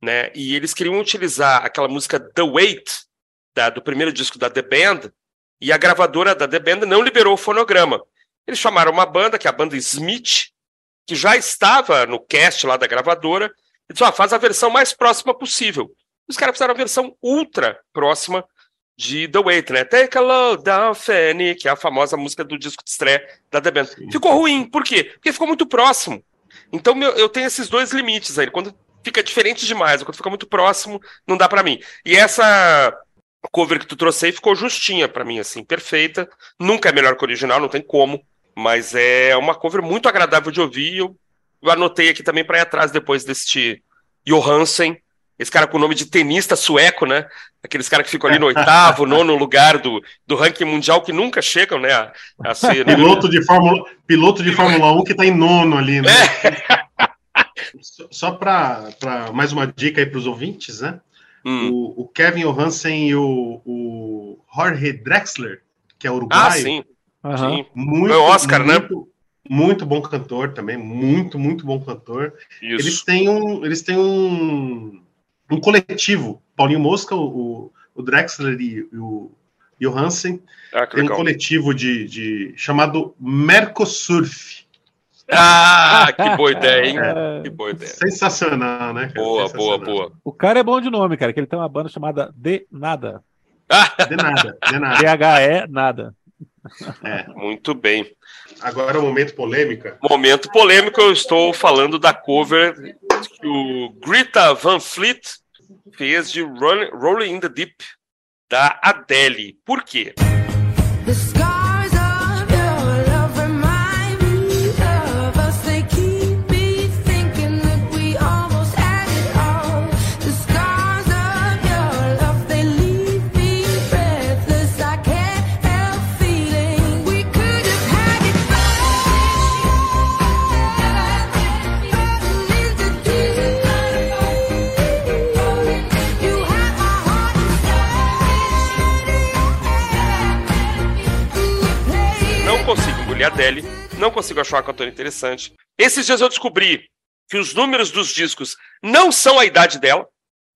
né? 0.01 0.31
E 0.35 0.55
eles 0.55 0.73
queriam 0.75 0.99
utilizar 0.99 1.65
aquela 1.65 1.89
música 1.89 2.19
The 2.21 2.43
Wait 2.43 2.91
da- 3.55 3.71
do 3.71 3.83
primeiro 3.83 4.13
disco 4.13 4.39
da 4.39 4.49
The 4.49 4.63
Band 4.63 5.11
e 5.61 5.73
a 5.73 5.77
gravadora 5.77 6.35
da 6.35 6.47
The 6.49 6.59
Band 6.59 6.87
não 6.87 7.03
liberou 7.03 7.35
o 7.35 7.39
fonograma. 7.39 8.01
Eles 8.47 8.59
chamaram 8.59 8.93
uma 8.93 9.05
banda, 9.07 9.39
que 9.39 9.47
é 9.47 9.51
a 9.51 9.53
banda 9.53 9.77
Smith, 9.77 10.51
que 11.07 11.15
já 11.15 11.37
estava 11.37 12.07
no 12.07 12.19
cast 12.21 12.67
lá 12.67 12.77
da 12.77 12.87
gravadora, 12.87 13.53
e 13.89 13.93
disse, 13.93 14.05
ó, 14.05 14.13
faz 14.13 14.33
a 14.33 14.39
versão 14.39 14.71
mais 14.71 14.93
próxima 14.93 15.37
possível. 15.37 15.93
Os 16.29 16.37
caras 16.37 16.55
fizeram 16.55 16.73
a 16.73 16.77
versão 16.77 17.17
ultra 17.21 17.79
próxima 17.93 18.47
de 19.01 19.27
The 19.29 19.39
Wait, 19.39 19.71
né? 19.71 19.83
Take 19.83 20.19
a 20.19 20.21
load 20.21 20.63
down, 20.63 20.95
Fanny, 20.95 21.55
que 21.55 21.67
é 21.67 21.71
a 21.71 21.77
famosa 21.77 22.19
música 22.19 22.45
do 22.45 22.59
disco 22.59 22.85
de 22.85 22.91
estreia 22.91 23.27
da 23.51 23.59
The 23.59 23.71
Band. 23.71 23.87
Ficou 24.13 24.33
ruim, 24.33 24.67
por 24.67 24.85
quê? 24.85 25.05
Porque 25.05 25.33
ficou 25.33 25.47
muito 25.47 25.65
próximo. 25.65 26.23
Então 26.71 26.95
meu, 26.95 27.11
eu 27.13 27.27
tenho 27.27 27.47
esses 27.47 27.71
dois 27.71 27.93
limites 27.93 28.39
aí. 28.39 28.51
Quando 28.51 28.75
fica 29.03 29.23
diferente 29.23 29.65
demais, 29.65 30.03
quando 30.03 30.17
fica 30.17 30.29
muito 30.29 30.47
próximo, 30.47 31.01
não 31.27 31.39
dá 31.39 31.49
pra 31.49 31.63
mim. 31.63 31.81
E 32.05 32.15
essa 32.15 32.95
cover 33.51 33.79
que 33.79 33.87
tu 33.87 33.97
trouxe 33.97 34.27
aí 34.27 34.33
ficou 34.33 34.55
justinha 34.55 35.09
pra 35.09 35.25
mim, 35.25 35.39
assim, 35.39 35.65
perfeita. 35.65 36.29
Nunca 36.59 36.91
é 36.91 36.93
melhor 36.93 37.17
que 37.17 37.25
o 37.25 37.27
original, 37.27 37.59
não 37.59 37.69
tem 37.69 37.81
como. 37.81 38.23
Mas 38.55 38.95
é 38.95 39.35
uma 39.35 39.55
cover 39.55 39.81
muito 39.81 40.11
agradável 40.11 40.53
de 40.53 40.61
ouvir. 40.61 40.99
Eu, 40.99 41.17
eu 41.63 41.71
anotei 41.71 42.11
aqui 42.11 42.23
também 42.23 42.45
pra 42.45 42.59
ir 42.59 42.63
atrás 42.63 42.91
depois 42.91 43.25
deste 43.25 43.83
Johansen. 44.27 45.01
Esse 45.41 45.51
cara 45.51 45.67
com 45.67 45.79
o 45.79 45.81
nome 45.81 45.95
de 45.95 46.05
tenista 46.05 46.55
sueco, 46.55 47.07
né? 47.07 47.27
Aqueles 47.65 47.89
caras 47.89 48.05
que 48.05 48.11
ficam 48.13 48.29
ali 48.29 48.39
no 48.39 48.47
oitavo, 48.53 49.07
nono 49.07 49.35
lugar 49.37 49.79
do, 49.79 50.03
do 50.27 50.37
ranking 50.37 50.67
mundial, 50.67 51.01
que 51.03 51.13
nunca 51.15 51.41
chegam, 51.41 51.81
né? 51.81 51.91
A, 51.93 52.13
a 52.45 52.55
ser. 52.55 52.85
Piloto 52.87 53.27
de 53.29 53.43
Fórmula, 53.45 53.83
piloto 54.07 54.43
de 54.43 54.53
Fórmula 54.53 54.93
1 54.93 55.05
que 55.05 55.13
está 55.13 55.25
em 55.25 55.35
nono 55.35 55.79
ali, 55.79 56.03
né? 56.03 56.11
Só- 57.81 58.07
Só 58.11 58.31
para 58.33 58.91
mais 59.33 59.53
uma 59.53 59.67
dica 59.67 60.01
aí 60.01 60.07
para 60.07 60.19
os 60.19 60.27
ouvintes, 60.27 60.81
né? 60.81 61.01
Hum. 61.45 61.71
O, 61.73 62.03
o 62.03 62.09
Kevin 62.09 62.43
Johansen 62.43 63.09
e 63.09 63.15
o, 63.15 63.63
o 63.65 64.39
Jorge 64.55 64.93
Drexler, 64.93 65.63
que 65.99 66.07
é 66.07 66.11
Ah, 66.11 66.15
uruguaio, 66.15 66.63
sim. 66.63 66.85
Aham. 67.25 67.57
sim. 67.57 67.67
muito, 67.75 68.09
Foi 68.09 68.17
o 68.17 68.23
Oscar, 68.25 68.65
né? 68.65 68.79
muito, 68.79 69.09
muito 69.49 69.87
bom 69.87 70.03
cantor 70.03 70.53
também, 70.53 70.77
muito, 70.77 71.39
muito 71.39 71.65
bom 71.65 71.81
cantor. 71.81 72.35
Eles 72.61 72.85
Isso. 72.87 73.05
têm 73.07 73.29
um, 73.29 73.65
eles 73.65 73.81
têm 73.83 73.97
um, 73.97 75.03
um 75.51 75.61
coletivo. 75.61 76.43
Paulinho 76.57 76.81
Mosca, 76.81 77.15
o, 77.15 77.73
o 77.95 78.03
Drexler 78.03 78.61
e, 78.61 78.89
o 78.93 79.31
Johansen 79.81 80.43
Ah, 80.75 80.87
tem 80.87 81.05
um 81.05 81.09
coletivo 81.09 81.75
de, 81.75 82.07
de 82.07 82.53
chamado 82.57 83.15
Mercosurf. 83.19 84.65
Ah, 85.33 86.09
que 86.15 86.29
boa 86.37 86.53
ideia, 86.53 86.87
hein? 86.87 86.99
É. 86.99 87.43
Que 87.43 87.51
boa 87.51 87.71
ideia. 87.71 87.91
Sensacional, 87.91 88.93
né? 88.93 89.09
cara? 89.09 89.15
Boa, 89.15 89.49
boa, 89.49 89.49
Sensacional. 89.49 89.85
boa. 89.87 90.13
O 90.25 90.33
cara 90.33 90.59
é 90.61 90.63
bom 90.63 90.81
de 90.81 90.91
nome, 90.91 91.17
cara, 91.17 91.33
que 91.33 91.41
ele 91.41 91.47
tem 91.47 91.59
uma 91.59 91.69
banda 91.69 91.89
chamada 91.89 92.33
De 92.37 92.67
Nada. 92.71 93.23
Ah, 93.69 93.89
De 94.05 94.17
nada, 94.17 94.59
de 94.69 94.79
nada. 94.81 94.99
T-H-E 94.99 95.67
Nada. 95.69 96.15
É. 97.05 97.27
muito 97.35 97.75
bem. 97.75 98.11
Agora 98.61 98.97
é 98.97 99.01
o 99.01 99.03
momento 99.03 99.35
polêmica. 99.35 99.99
Momento 100.03 100.51
polêmico, 100.51 101.01
eu 101.01 101.13
estou 101.13 101.53
falando 101.53 101.99
da 101.99 102.13
cover 102.13 102.75
que 103.41 103.47
o 103.47 103.91
Greta 104.05 104.53
Van 104.55 104.79
Fleet 104.81 105.21
fez 105.97 106.31
de 106.31 106.43
Roll- 106.43 106.91
Rolling 106.93 107.35
in 107.37 107.41
the 107.41 107.49
Deep, 107.49 107.75
da 108.49 108.79
Adele. 108.83 109.57
Por 109.65 109.83
quê? 109.85 110.15
The 111.07 111.15
scars 111.15 111.60
a 143.23 143.29
Adele, 143.29 143.63
não 143.99 144.11
consigo 144.11 144.41
achar 144.41 144.57
uma 144.57 144.63
cantora 144.63 144.89
interessante. 144.91 145.53
Esses 145.79 146.07
dias 146.07 146.21
eu 146.21 146.29
descobri 146.29 146.85
que 147.29 147.39
os 147.39 147.55
números 147.55 147.91
dos 147.91 148.09
discos 148.09 148.57
não 148.83 149.11
são 149.13 149.39
a 149.39 149.45
idade 149.45 149.79
dela. 149.79 150.07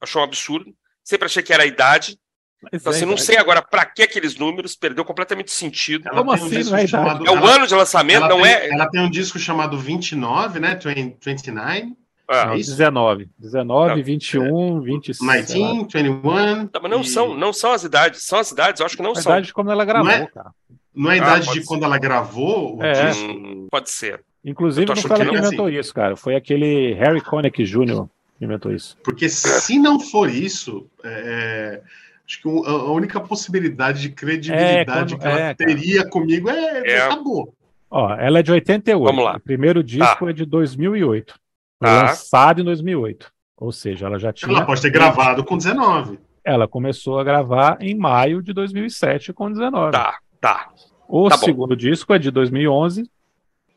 Achei 0.01 0.21
um 0.21 0.25
absurdo. 0.25 0.73
Sempre 1.03 1.27
achei 1.27 1.43
que 1.43 1.53
era 1.53 1.63
a 1.63 1.67
idade. 1.67 2.19
Mas 2.63 2.81
Então, 2.81 2.93
é, 2.93 2.97
assim, 2.97 3.05
não 3.05 3.17
sei 3.17 3.37
agora 3.37 3.61
pra 3.63 3.85
que 3.85 4.03
aqueles 4.03 4.37
números, 4.37 4.75
perdeu 4.75 5.05
completamente 5.05 5.49
o 5.49 5.53
sentido. 5.53 6.09
Ela 6.09 6.17
Como 6.19 6.33
tem 6.33 6.43
um 6.43 6.47
assim, 6.47 6.57
disco 6.57 6.73
não 6.73 6.79
é 6.79 6.87
chamado- 6.87 7.27
É 7.27 7.31
o 7.31 7.37
ela- 7.37 7.51
ano 7.57 7.67
de 7.67 7.75
lançamento, 7.75 8.17
ela 8.25 8.29
não 8.29 8.41
tem- 8.43 8.51
é. 8.53 8.71
Ela 8.71 8.91
tem 8.91 9.01
um 9.03 9.11
disco 9.11 9.39
chamado 9.39 9.79
29, 9.79 10.59
né? 10.61 10.75
20, 10.83 11.17
29, 11.25 11.93
Ah, 12.27 12.47
Não, 12.47 12.53
é 12.55 12.57
isso? 12.59 12.71
19. 12.71 13.29
19, 13.39 13.97
Não. 13.97 14.03
21, 14.03 14.81
25. 14.81 15.31
19, 15.31 15.79
21. 15.93 16.23
Não, 16.23 16.71
mas 16.81 16.91
não 16.91 17.01
e- 17.03 17.07
são, 17.07 17.35
não 17.35 17.53
são 17.53 17.71
as 17.73 17.85
idades. 17.85 18.23
São 18.23 18.39
as 18.39 18.51
idades, 18.51 18.81
eu 18.81 18.87
acho 18.87 18.97
que 18.97 19.03
não 19.03 19.13
Na 19.13 19.21
são. 19.21 19.31
verdade, 19.31 19.53
quando 19.53 19.71
ela 19.71 19.85
gravou, 19.85 20.07
Não 20.11 20.11
é? 20.17 20.27
cara. 20.29 20.51
Não 20.95 21.11
é 21.11 21.19
a 21.19 21.23
Ah, 21.23 21.27
idade 21.27 21.47
pode 21.47 21.59
de 21.59 21.65
ser. 21.65 21.69
quando 21.69 21.85
ela 21.85 21.99
gravou 21.99 22.79
o 22.79 22.83
É. 22.85 22.93
disco? 23.11 23.25
Hum, 23.33 23.69
pode 23.71 23.91
ser. 23.91 24.21
Inclusive, 24.45 24.87
não 24.87 24.97
foi 24.97 25.11
ela 25.11 25.25
que 25.31 25.35
é 25.37 25.39
inventou 25.39 25.69
isso, 25.71 25.93
cara. 25.95 26.17
Foi 26.17 26.35
aquele 26.37 26.93
Harry 26.95 27.21
Connick 27.21 27.65
Jr. 27.65 28.07
que 28.39 28.45
inventou 28.45 28.73
isso. 28.73 28.97
Porque 29.03 29.29
se 29.29 29.79
não 29.79 29.99
for 29.99 30.29
isso, 30.31 30.87
é, 31.03 31.81
acho 32.27 32.43
que 32.43 32.49
a 32.49 32.91
única 32.93 33.19
possibilidade 33.21 34.03
de 34.03 34.11
credibilidade 34.11 34.81
É, 34.81 34.85
quando- 34.85 35.19
que 35.19 35.27
ela 35.27 35.35
é, 35.41 35.55
cara. 35.55 35.55
teria 35.57 36.09
comigo 36.09 36.49
é, 36.51 36.83
É. 36.91 37.01
acabou. 37.03 37.55
Ó, 37.91 38.13
ela 38.15 38.41
é 38.41 38.43
de 38.43 38.53
88. 38.53 39.05
Vamos 39.15 39.25
lá. 39.25 39.37
O 39.37 39.41
primeiro 39.41 39.83
disco 39.83 40.29
é 40.29 40.33
de 40.33 40.45
2008. 40.45 41.35
Foi 41.79 41.89
Tá. 41.89 42.03
lançado 42.03 42.61
em 42.61 42.65
2008. 42.65 43.31
Ou 43.57 43.71
seja, 43.73 44.07
ela 44.07 44.19
já 44.19 44.33
tinha. 44.33 44.51
Ela 44.51 44.67
pode 44.67 44.83
ter 44.83 44.91
gravado 44.91 45.45
com 45.45 45.57
19. 45.57 46.19
Ela 46.45 46.67
começou 46.69 47.19
a 47.19 47.25
gravar 47.25 47.79
em 47.81 47.95
maio 47.95 48.43
de 48.43 48.53
2007 48.53 49.33
com 49.33 49.51
19. 49.51 49.93
Tá, 49.93 50.19
tá. 50.49 50.69
O 51.09 51.29
Tá 51.29 51.37
bom. 51.37 51.45
segundo 51.45 51.77
disco 51.77 52.13
é 52.15 52.19
de 52.19 52.31
2011. 52.31 53.09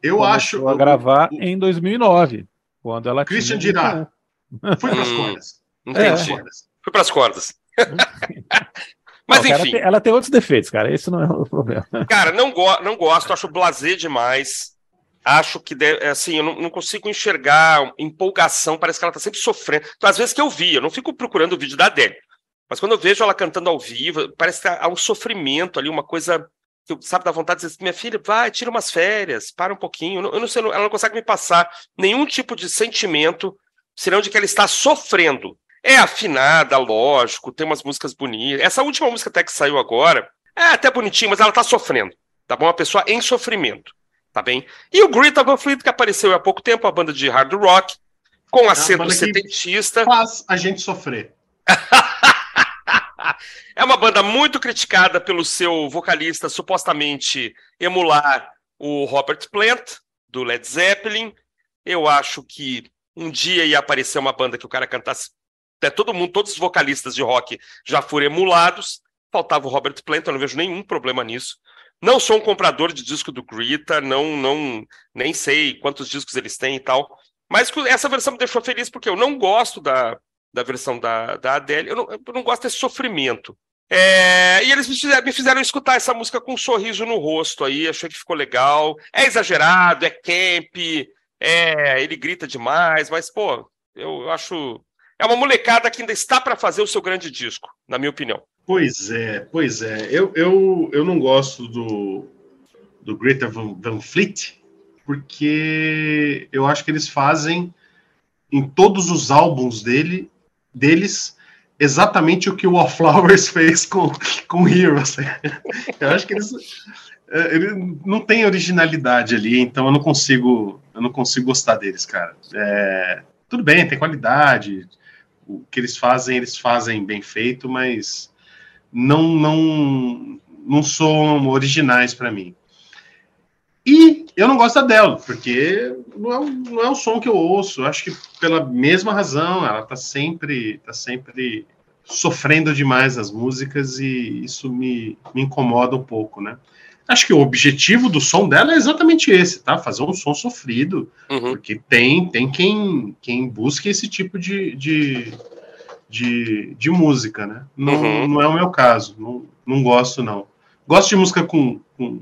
Eu 0.03 0.23
acho. 0.23 0.67
a 0.67 0.75
gravar 0.75 1.29
o- 1.31 1.35
em 1.41 1.57
2009, 1.57 2.45
quando 2.83 3.09
ela 3.09 3.25
Christian 3.25 3.57
tinha 3.57 3.73
dirá. 3.73 4.07
21. 4.51 4.77
Fui 4.79 4.89
pras 4.91 5.07
Hum. 5.09 5.17
cordas. 5.17 5.61
Entendi. 5.85 6.29
Cordas. 6.29 6.69
Fui 6.83 6.91
pras 6.93 7.11
cordas. 7.11 7.55
Mas 9.29 9.43
Não, 9.43 9.49
cara, 9.49 9.61
enfim, 9.61 9.69
ela, 9.69 9.71
tem, 9.79 9.81
ela 9.87 10.01
tem 10.01 10.13
outros 10.13 10.29
defeitos, 10.29 10.69
cara. 10.69 10.93
Esse 10.93 11.09
não 11.11 11.21
é 11.21 11.25
o 11.25 11.43
problema. 11.49 11.85
cara, 12.09 12.31
não, 12.31 12.51
go 12.51 12.81
não 12.81 12.95
gosto, 12.95 13.33
acho 13.33 13.47
blasé 13.49 13.95
demais. 13.95 14.75
Acho 15.25 15.59
que, 15.59 15.75
deve, 15.75 16.05
assim, 16.05 16.37
eu 16.37 16.43
não, 16.43 16.55
não 16.61 16.69
consigo 16.69 17.09
enxergar 17.09 17.91
empolgação, 17.99 18.77
parece 18.77 18.97
que 18.99 19.03
ela 19.03 19.11
tá 19.11 19.19
sempre 19.19 19.37
sofrendo. 19.39 19.85
Então, 19.97 20.09
às 20.09 20.17
vezes 20.17 20.33
que 20.33 20.39
eu 20.39 20.49
vi, 20.49 20.75
eu 20.75 20.81
não 20.81 20.89
fico 20.89 21.13
procurando 21.13 21.53
o 21.53 21.57
vídeo 21.57 21.75
da 21.75 21.87
Adele, 21.87 22.15
mas 22.69 22.79
quando 22.79 22.93
eu 22.93 22.97
vejo 22.97 23.21
ela 23.21 23.33
cantando 23.33 23.69
ao 23.69 23.77
vivo, 23.77 24.31
parece 24.37 24.61
que 24.61 24.67
há 24.69 24.87
um 24.87 24.95
sofrimento 24.95 25.77
ali, 25.79 25.89
uma 25.89 26.03
coisa 26.03 26.47
que, 26.87 26.93
eu, 26.93 26.99
sabe, 27.01 27.25
dá 27.25 27.31
vontade 27.31 27.59
de 27.61 27.67
dizer, 27.67 27.81
minha 27.81 27.93
filha, 27.93 28.19
vai, 28.25 28.49
tira 28.49 28.71
umas 28.71 28.89
férias, 28.89 29.51
para 29.51 29.73
um 29.73 29.77
pouquinho. 29.77 30.25
Eu 30.25 30.39
não, 30.39 30.47
sei, 30.47 30.61
ela 30.63 30.79
não 30.79 30.89
consegue 30.89 31.15
me 31.15 31.21
passar 31.21 31.69
nenhum 31.97 32.25
tipo 32.25 32.55
de 32.55 32.69
sentimento, 32.69 33.55
senão 33.95 34.21
de 34.21 34.29
que 34.29 34.37
ela 34.37 34.45
está 34.45 34.67
sofrendo. 34.67 35.57
É 35.83 35.97
afinada, 35.97 36.77
lógico, 36.77 37.51
tem 37.51 37.65
umas 37.65 37.83
músicas 37.83 38.13
bonitas. 38.13 38.61
Essa 38.65 38.81
última 38.83 39.09
música 39.09 39.29
até 39.29 39.43
que 39.43 39.51
saiu 39.51 39.77
agora, 39.77 40.27
é 40.55 40.63
até 40.63 40.89
bonitinha, 40.89 41.29
mas 41.29 41.39
ela 41.39 41.51
tá 41.51 41.63
sofrendo. 41.63 42.15
Tá 42.47 42.55
bom? 42.55 42.65
Uma 42.65 42.73
pessoa 42.73 43.03
em 43.07 43.21
sofrimento. 43.21 43.91
Tá 44.31 44.41
bem? 44.41 44.65
E 44.91 45.03
o 45.03 45.09
Greta 45.09 45.43
Van 45.43 45.57
Fleet, 45.57 45.81
que 45.81 45.89
apareceu 45.89 46.33
há 46.33 46.39
pouco 46.39 46.61
tempo, 46.61 46.87
a 46.87 46.91
banda 46.91 47.11
de 47.11 47.27
hard 47.29 47.53
rock, 47.53 47.95
com 48.49 48.69
acento 48.69 48.99
banda 48.99 49.11
que- 49.11 49.19
setentista. 49.19 50.05
Faz 50.05 50.45
a 50.47 50.55
gente 50.55 50.81
sofrer. 50.81 51.33
É 53.75 53.83
uma 53.83 53.97
banda 53.97 54.21
muito 54.21 54.59
criticada 54.59 55.19
pelo 55.19 55.43
seu 55.43 55.89
vocalista 55.89 56.49
supostamente 56.49 57.53
emular 57.79 58.51
o 58.77 59.05
Robert 59.05 59.49
Plant, 59.51 59.97
do 60.27 60.43
Led 60.43 60.67
Zeppelin. 60.67 61.33
Eu 61.85 62.07
acho 62.07 62.43
que 62.43 62.91
um 63.15 63.29
dia 63.31 63.65
ia 63.65 63.79
aparecer 63.79 64.19
uma 64.19 64.33
banda 64.33 64.57
que 64.57 64.65
o 64.65 64.69
cara 64.69 64.87
cantasse. 64.87 65.31
Até 65.79 65.89
todo 65.89 66.13
mundo, 66.13 66.31
todos 66.31 66.53
os 66.53 66.57
vocalistas 66.57 67.15
de 67.15 67.21
rock 67.21 67.59
já 67.85 68.01
foram 68.01 68.25
emulados. 68.25 69.01
Faltava 69.31 69.67
o 69.67 69.69
Robert 69.69 69.95
Plant, 70.03 70.25
eu 70.25 70.33
não 70.33 70.39
vejo 70.39 70.57
nenhum 70.57 70.83
problema 70.83 71.23
nisso. 71.23 71.57
Não 72.01 72.19
sou 72.19 72.37
um 72.37 72.41
comprador 72.41 72.93
de 72.93 73.03
disco 73.03 73.31
do 73.31 73.43
Greta, 73.43 73.99
não, 73.99 74.37
não, 74.37 74.85
nem 75.13 75.33
sei 75.33 75.73
quantos 75.79 76.07
discos 76.07 76.35
eles 76.35 76.57
têm 76.57 76.75
e 76.75 76.79
tal. 76.79 77.07
Mas 77.49 77.71
essa 77.87 78.09
versão 78.09 78.33
me 78.33 78.39
deixou 78.39 78.61
feliz 78.61 78.89
porque 78.89 79.09
eu 79.09 79.15
não 79.15 79.37
gosto 79.37 79.81
da, 79.81 80.19
da 80.57 80.63
versão 80.63 80.97
da, 80.97 81.37
da 81.37 81.53
Adele. 81.53 81.89
Eu 81.89 81.95
não, 81.95 82.07
eu 82.09 82.33
não 82.33 82.41
gosto 82.41 82.63
desse 82.63 82.77
sofrimento. 82.77 83.55
É, 83.87 84.63
e 84.65 84.71
eles 84.71 84.87
me 84.89 84.95
fizeram, 84.95 85.23
me 85.23 85.31
fizeram 85.31 85.61
escutar 85.61 85.95
essa 85.95 86.15
música 86.15 86.41
com 86.41 86.55
um 86.55 86.57
sorriso 86.57 87.05
no 87.05 87.17
rosto 87.17 87.63
aí, 87.63 87.87
achei 87.87 88.09
que 88.09 88.17
ficou 88.17 88.35
legal. 88.35 88.95
É 89.13 89.25
exagerado, 89.25 90.03
é 90.03 90.09
camp, 90.09 90.75
é, 91.39 92.01
ele 92.03 92.15
grita 92.15 92.47
demais, 92.47 93.07
mas, 93.09 93.31
pô, 93.31 93.69
eu, 93.95 94.23
eu 94.23 94.31
acho. 94.31 94.81
É 95.19 95.25
uma 95.25 95.35
molecada 95.35 95.91
que 95.91 96.01
ainda 96.01 96.11
está 96.11 96.41
para 96.41 96.55
fazer 96.55 96.81
o 96.81 96.87
seu 96.87 97.01
grande 97.01 97.29
disco, 97.29 97.69
na 97.87 97.99
minha 97.99 98.09
opinião. 98.09 98.41
Pois 98.65 99.11
é, 99.11 99.41
pois 99.41 99.83
é. 99.83 100.07
Eu, 100.11 100.31
eu, 100.35 100.89
eu 100.91 101.05
não 101.05 101.19
gosto 101.19 101.67
do, 101.67 102.27
do 103.01 103.15
Greta 103.15 103.47
Van, 103.47 103.75
Van 103.79 104.01
Fleet, 104.01 104.59
porque 105.05 106.49
eu 106.51 106.65
acho 106.65 106.83
que 106.83 106.91
eles 106.91 107.07
fazem 107.07 107.73
em 108.51 108.67
todos 108.67 109.09
os 109.09 109.31
álbuns 109.31 109.81
dele, 109.81 110.29
deles 110.77 111.35
exatamente 111.79 112.49
o 112.49 112.55
que 112.55 112.67
o 112.67 112.73
Wallflowers 112.73 113.47
fez 113.49 113.85
com, 113.85 114.11
com 114.47 114.67
Heroes. 114.67 115.17
Eu 115.99 116.09
acho 116.09 116.25
que 116.25 116.33
eles, 116.33 116.51
é, 117.29 117.55
ele 117.55 117.97
não 118.05 118.21
tem 118.21 118.45
originalidade 118.45 119.35
ali, 119.35 119.59
então 119.59 119.85
eu 119.85 119.91
não 119.91 119.99
consigo 119.99 120.81
eu 120.93 121.01
não 121.01 121.11
consigo 121.11 121.47
gostar 121.47 121.75
deles, 121.75 122.05
cara. 122.05 122.35
É, 122.53 123.21
tudo 123.49 123.63
bem, 123.63 123.87
tem 123.87 123.99
qualidade, 123.99 124.87
o 125.45 125.63
que 125.69 125.79
eles 125.79 125.97
fazem, 125.97 126.37
eles 126.37 126.57
fazem 126.57 127.05
bem 127.05 127.21
feito, 127.21 127.69
mas 127.69 128.31
não 128.91 129.35
não 129.35 130.39
não 130.65 130.83
são 130.83 131.47
originais 131.47 132.13
para 132.13 132.31
mim. 132.31 132.55
E 133.89 134.25
eu 134.35 134.47
não 134.49 134.57
gosto 134.57 134.75
da 134.75 134.81
dela, 134.81 135.15
porque 135.15 135.95
não 136.17 136.33
é, 136.33 136.39
um- 136.39 136.63
não 136.69 136.81
é 136.83 136.89
um 136.89 136.95
som 136.95 137.19
que 137.21 137.29
eu 137.29 137.35
ouço. 137.37 137.85
Acho 137.85 138.03
que 138.03 138.17
pela 138.39 138.65
mesma 138.65 139.13
razão, 139.13 139.65
ela 139.65 139.81
tá 139.83 139.95
sempre 139.95 140.79
tá 140.85 140.91
sempre 140.91 141.65
sofrendo 142.03 142.73
demais 142.73 143.15
nas 143.15 143.31
músicas 143.31 143.97
e 143.99 144.43
isso 144.43 144.69
me, 144.71 145.17
me 145.33 145.41
incomoda 145.43 145.95
um 145.95 146.03
pouco, 146.03 146.41
né? 146.41 146.57
Acho 147.07 147.25
que 147.27 147.33
o 147.33 147.39
objetivo 147.39 148.09
do 148.09 148.19
som 148.19 148.49
dela 148.49 148.73
é 148.73 148.75
exatamente 148.75 149.31
esse, 149.31 149.63
tá? 149.63 149.77
Fazer 149.77 150.03
um 150.03 150.11
som 150.13 150.33
sofrido, 150.33 151.09
Uhum. 151.29 151.51
porque 151.51 151.79
tem, 151.87 152.27
tem 152.29 152.51
quem, 152.51 153.15
quem 153.21 153.47
busca 153.47 153.87
esse 153.89 154.09
tipo 154.09 154.37
de, 154.37 154.75
de, 154.75 155.33
de, 156.09 156.75
de 156.77 156.89
música, 156.89 157.45
né? 157.47 157.63
Não, 157.75 157.93
Uhum. 157.93 158.27
não 158.27 158.41
é 158.41 158.47
o 158.47 158.53
meu 158.53 158.69
caso, 158.69 159.15
não, 159.17 159.45
não 159.65 159.81
gosto, 159.83 160.21
não. 160.21 160.45
Gosto 160.87 161.09
de 161.09 161.15
música 161.15 161.43
com, 161.43 161.79
com 161.97 162.21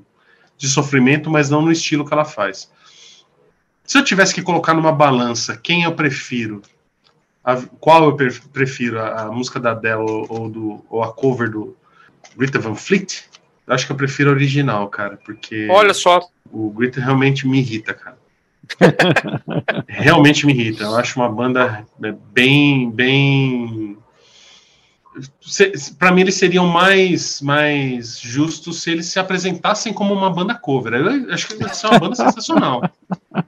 de 0.57 0.67
sofrimento, 0.67 1.29
mas 1.29 1.49
não 1.49 1.61
no 1.61 1.71
estilo 1.71 2.05
que 2.05 2.13
ela 2.13 2.25
faz. 2.25 2.69
Se 3.83 3.97
eu 3.97 4.03
tivesse 4.03 4.33
que 4.33 4.41
colocar 4.41 4.73
numa 4.73 4.91
balança 4.91 5.55
quem 5.57 5.83
eu 5.83 5.93
prefiro, 5.93 6.61
a- 7.43 7.61
qual 7.79 8.03
eu 8.05 8.15
pre- 8.15 8.39
prefiro, 8.51 8.99
a, 8.99 9.23
a 9.23 9.31
música 9.31 9.59
da 9.59 9.71
Adele 9.71 10.01
ou, 10.01 10.25
ou 10.29 10.49
do, 10.49 10.85
ou 10.89 11.03
a 11.03 11.13
cover 11.13 11.49
do 11.51 11.75
Greta 12.35 12.57
Van 12.59 12.75
Fleet, 12.75 13.23
eu 13.67 13.73
acho 13.73 13.85
que 13.85 13.91
eu 13.91 13.95
prefiro 13.95 14.29
a 14.29 14.33
original, 14.33 14.87
cara, 14.89 15.17
porque 15.23 15.67
Olha 15.69 15.93
só, 15.93 16.19
o 16.51 16.69
Greta 16.71 16.99
realmente 16.99 17.47
me 17.47 17.59
irrita, 17.59 17.93
cara. 17.93 18.17
Realmente 19.87 20.43
me 20.45 20.51
irrita. 20.53 20.83
Eu 20.83 20.95
acho 20.95 21.19
uma 21.19 21.29
banda 21.31 21.85
é, 22.03 22.11
bem, 22.31 22.89
bem. 22.89 23.95
Para 25.97 26.11
mim, 26.11 26.21
eles 26.21 26.35
seriam 26.35 26.67
mais, 26.67 27.41
mais 27.41 28.19
justos 28.19 28.81
se 28.81 28.91
eles 28.91 29.05
se 29.07 29.19
apresentassem 29.19 29.93
como 29.93 30.13
uma 30.13 30.29
banda 30.29 30.55
cover. 30.55 30.93
Eu 30.93 31.33
acho 31.33 31.47
que 31.47 31.63
eles 31.63 31.77
são 31.77 31.91
uma 31.91 31.99
banda 31.99 32.15
sensacional. 32.15 32.81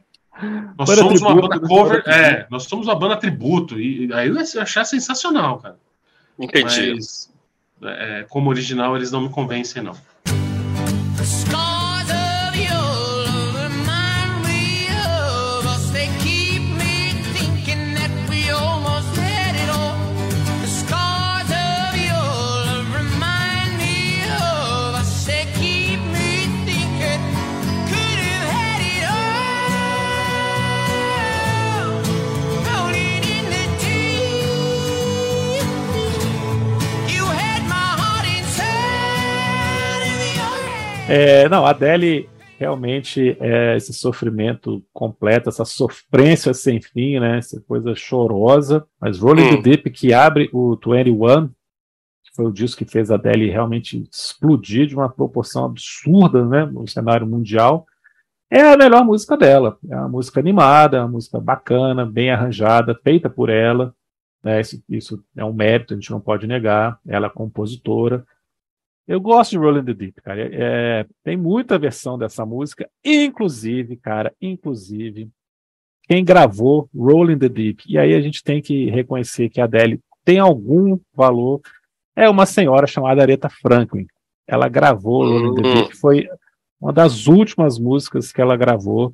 Nós 0.77 0.87
Banda 0.89 1.01
somos 1.01 1.21
uma 1.21 1.31
tributo, 1.31 1.49
banda 1.49 1.61
né? 1.61 1.67
cover, 1.67 2.03
é, 2.05 2.47
nós 2.51 2.63
somos 2.65 2.85
uma 2.85 2.95
banda 2.95 3.17
tributo, 3.17 3.79
e 3.79 4.13
aí 4.13 4.27
eu 4.27 4.35
ia 4.35 4.61
achar 4.61 4.85
sensacional, 4.85 5.57
cara. 5.57 5.79
Entendi. 6.37 6.93
Mas 6.93 7.33
é, 7.83 8.25
como 8.29 8.49
original 8.49 8.95
eles 8.95 9.11
não 9.11 9.21
me 9.21 9.29
convencem, 9.29 9.81
não. 9.81 9.95
É, 41.09 41.47
não, 41.47 41.65
a 41.65 41.69
Adele 41.69 42.29
realmente 42.59 43.37
é 43.39 43.75
esse 43.77 43.93
sofrimento 43.93 44.83
completo, 44.93 45.49
essa 45.49 45.63
sofrência 45.63 46.53
sem 46.53 46.81
fim, 46.81 47.19
né? 47.19 47.37
Essa 47.37 47.61
coisa 47.61 47.95
chorosa. 47.95 48.85
Mas 48.99 49.19
Rolling 49.19 49.43
Hum. 49.43 49.55
the 49.57 49.69
Deep, 49.69 49.89
que 49.91 50.13
abre 50.13 50.49
o 50.51 50.75
21, 50.75 51.47
que 51.47 52.35
foi 52.35 52.45
o 52.45 52.51
disco 52.51 52.83
que 52.83 52.91
fez 52.91 53.09
a 53.11 53.15
Adele 53.15 53.49
realmente 53.49 54.03
explodir 54.11 54.87
de 54.87 54.95
uma 54.95 55.07
proporção 55.09 55.65
absurda, 55.65 56.45
né? 56.45 56.65
No 56.65 56.87
cenário 56.87 57.27
mundial. 57.27 57.85
É 58.49 58.61
a 58.61 58.77
melhor 58.77 59.03
música 59.05 59.37
dela. 59.37 59.77
É 59.89 59.95
uma 59.95 60.09
música 60.09 60.39
animada, 60.39 61.01
uma 61.01 61.07
música 61.09 61.39
bacana, 61.39 62.05
bem 62.05 62.31
arranjada, 62.31 62.97
feita 63.03 63.29
por 63.29 63.49
ela. 63.49 63.93
né? 64.43 64.59
Isso, 64.61 64.81
isso 64.89 65.23
é 65.35 65.43
um 65.45 65.53
mérito, 65.53 65.93
a 65.93 65.97
gente 65.97 66.11
não 66.11 66.19
pode 66.19 66.47
negar. 66.47 66.97
Ela 67.07 67.27
é 67.27 67.29
compositora. 67.29 68.25
Eu 69.07 69.21
gosto 69.21 69.51
de 69.51 69.57
Rolling 69.57 69.85
the 69.85 69.93
Deep, 69.93 70.21
cara. 70.21 70.41
É, 70.41 70.49
é, 70.53 71.05
tem 71.23 71.37
muita 71.37 71.79
versão 71.79 72.17
dessa 72.17 72.45
música, 72.45 72.89
inclusive, 73.03 73.95
cara, 73.95 74.33
inclusive, 74.41 75.29
quem 76.03 76.25
gravou 76.25 76.89
Rolling 76.93 77.39
the 77.39 77.47
Deep, 77.47 77.83
e 77.87 77.97
aí 77.97 78.13
a 78.13 78.19
gente 78.19 78.43
tem 78.43 78.61
que 78.61 78.89
reconhecer 78.89 79.49
que 79.49 79.61
a 79.61 79.63
Adele 79.63 80.01
tem 80.25 80.39
algum 80.39 80.99
valor, 81.13 81.61
é 82.15 82.29
uma 82.29 82.45
senhora 82.45 82.85
chamada 82.85 83.21
Aretha 83.21 83.49
Franklin. 83.49 84.07
Ela 84.45 84.67
gravou 84.67 85.23
Rolling 85.23 85.61
the 85.61 85.67
Hum. 85.67 85.73
Deep, 85.75 85.95
foi 85.95 86.27
uma 86.79 86.91
das 86.91 87.27
últimas 87.27 87.79
músicas 87.79 88.31
que 88.31 88.41
ela 88.41 88.57
gravou 88.57 89.13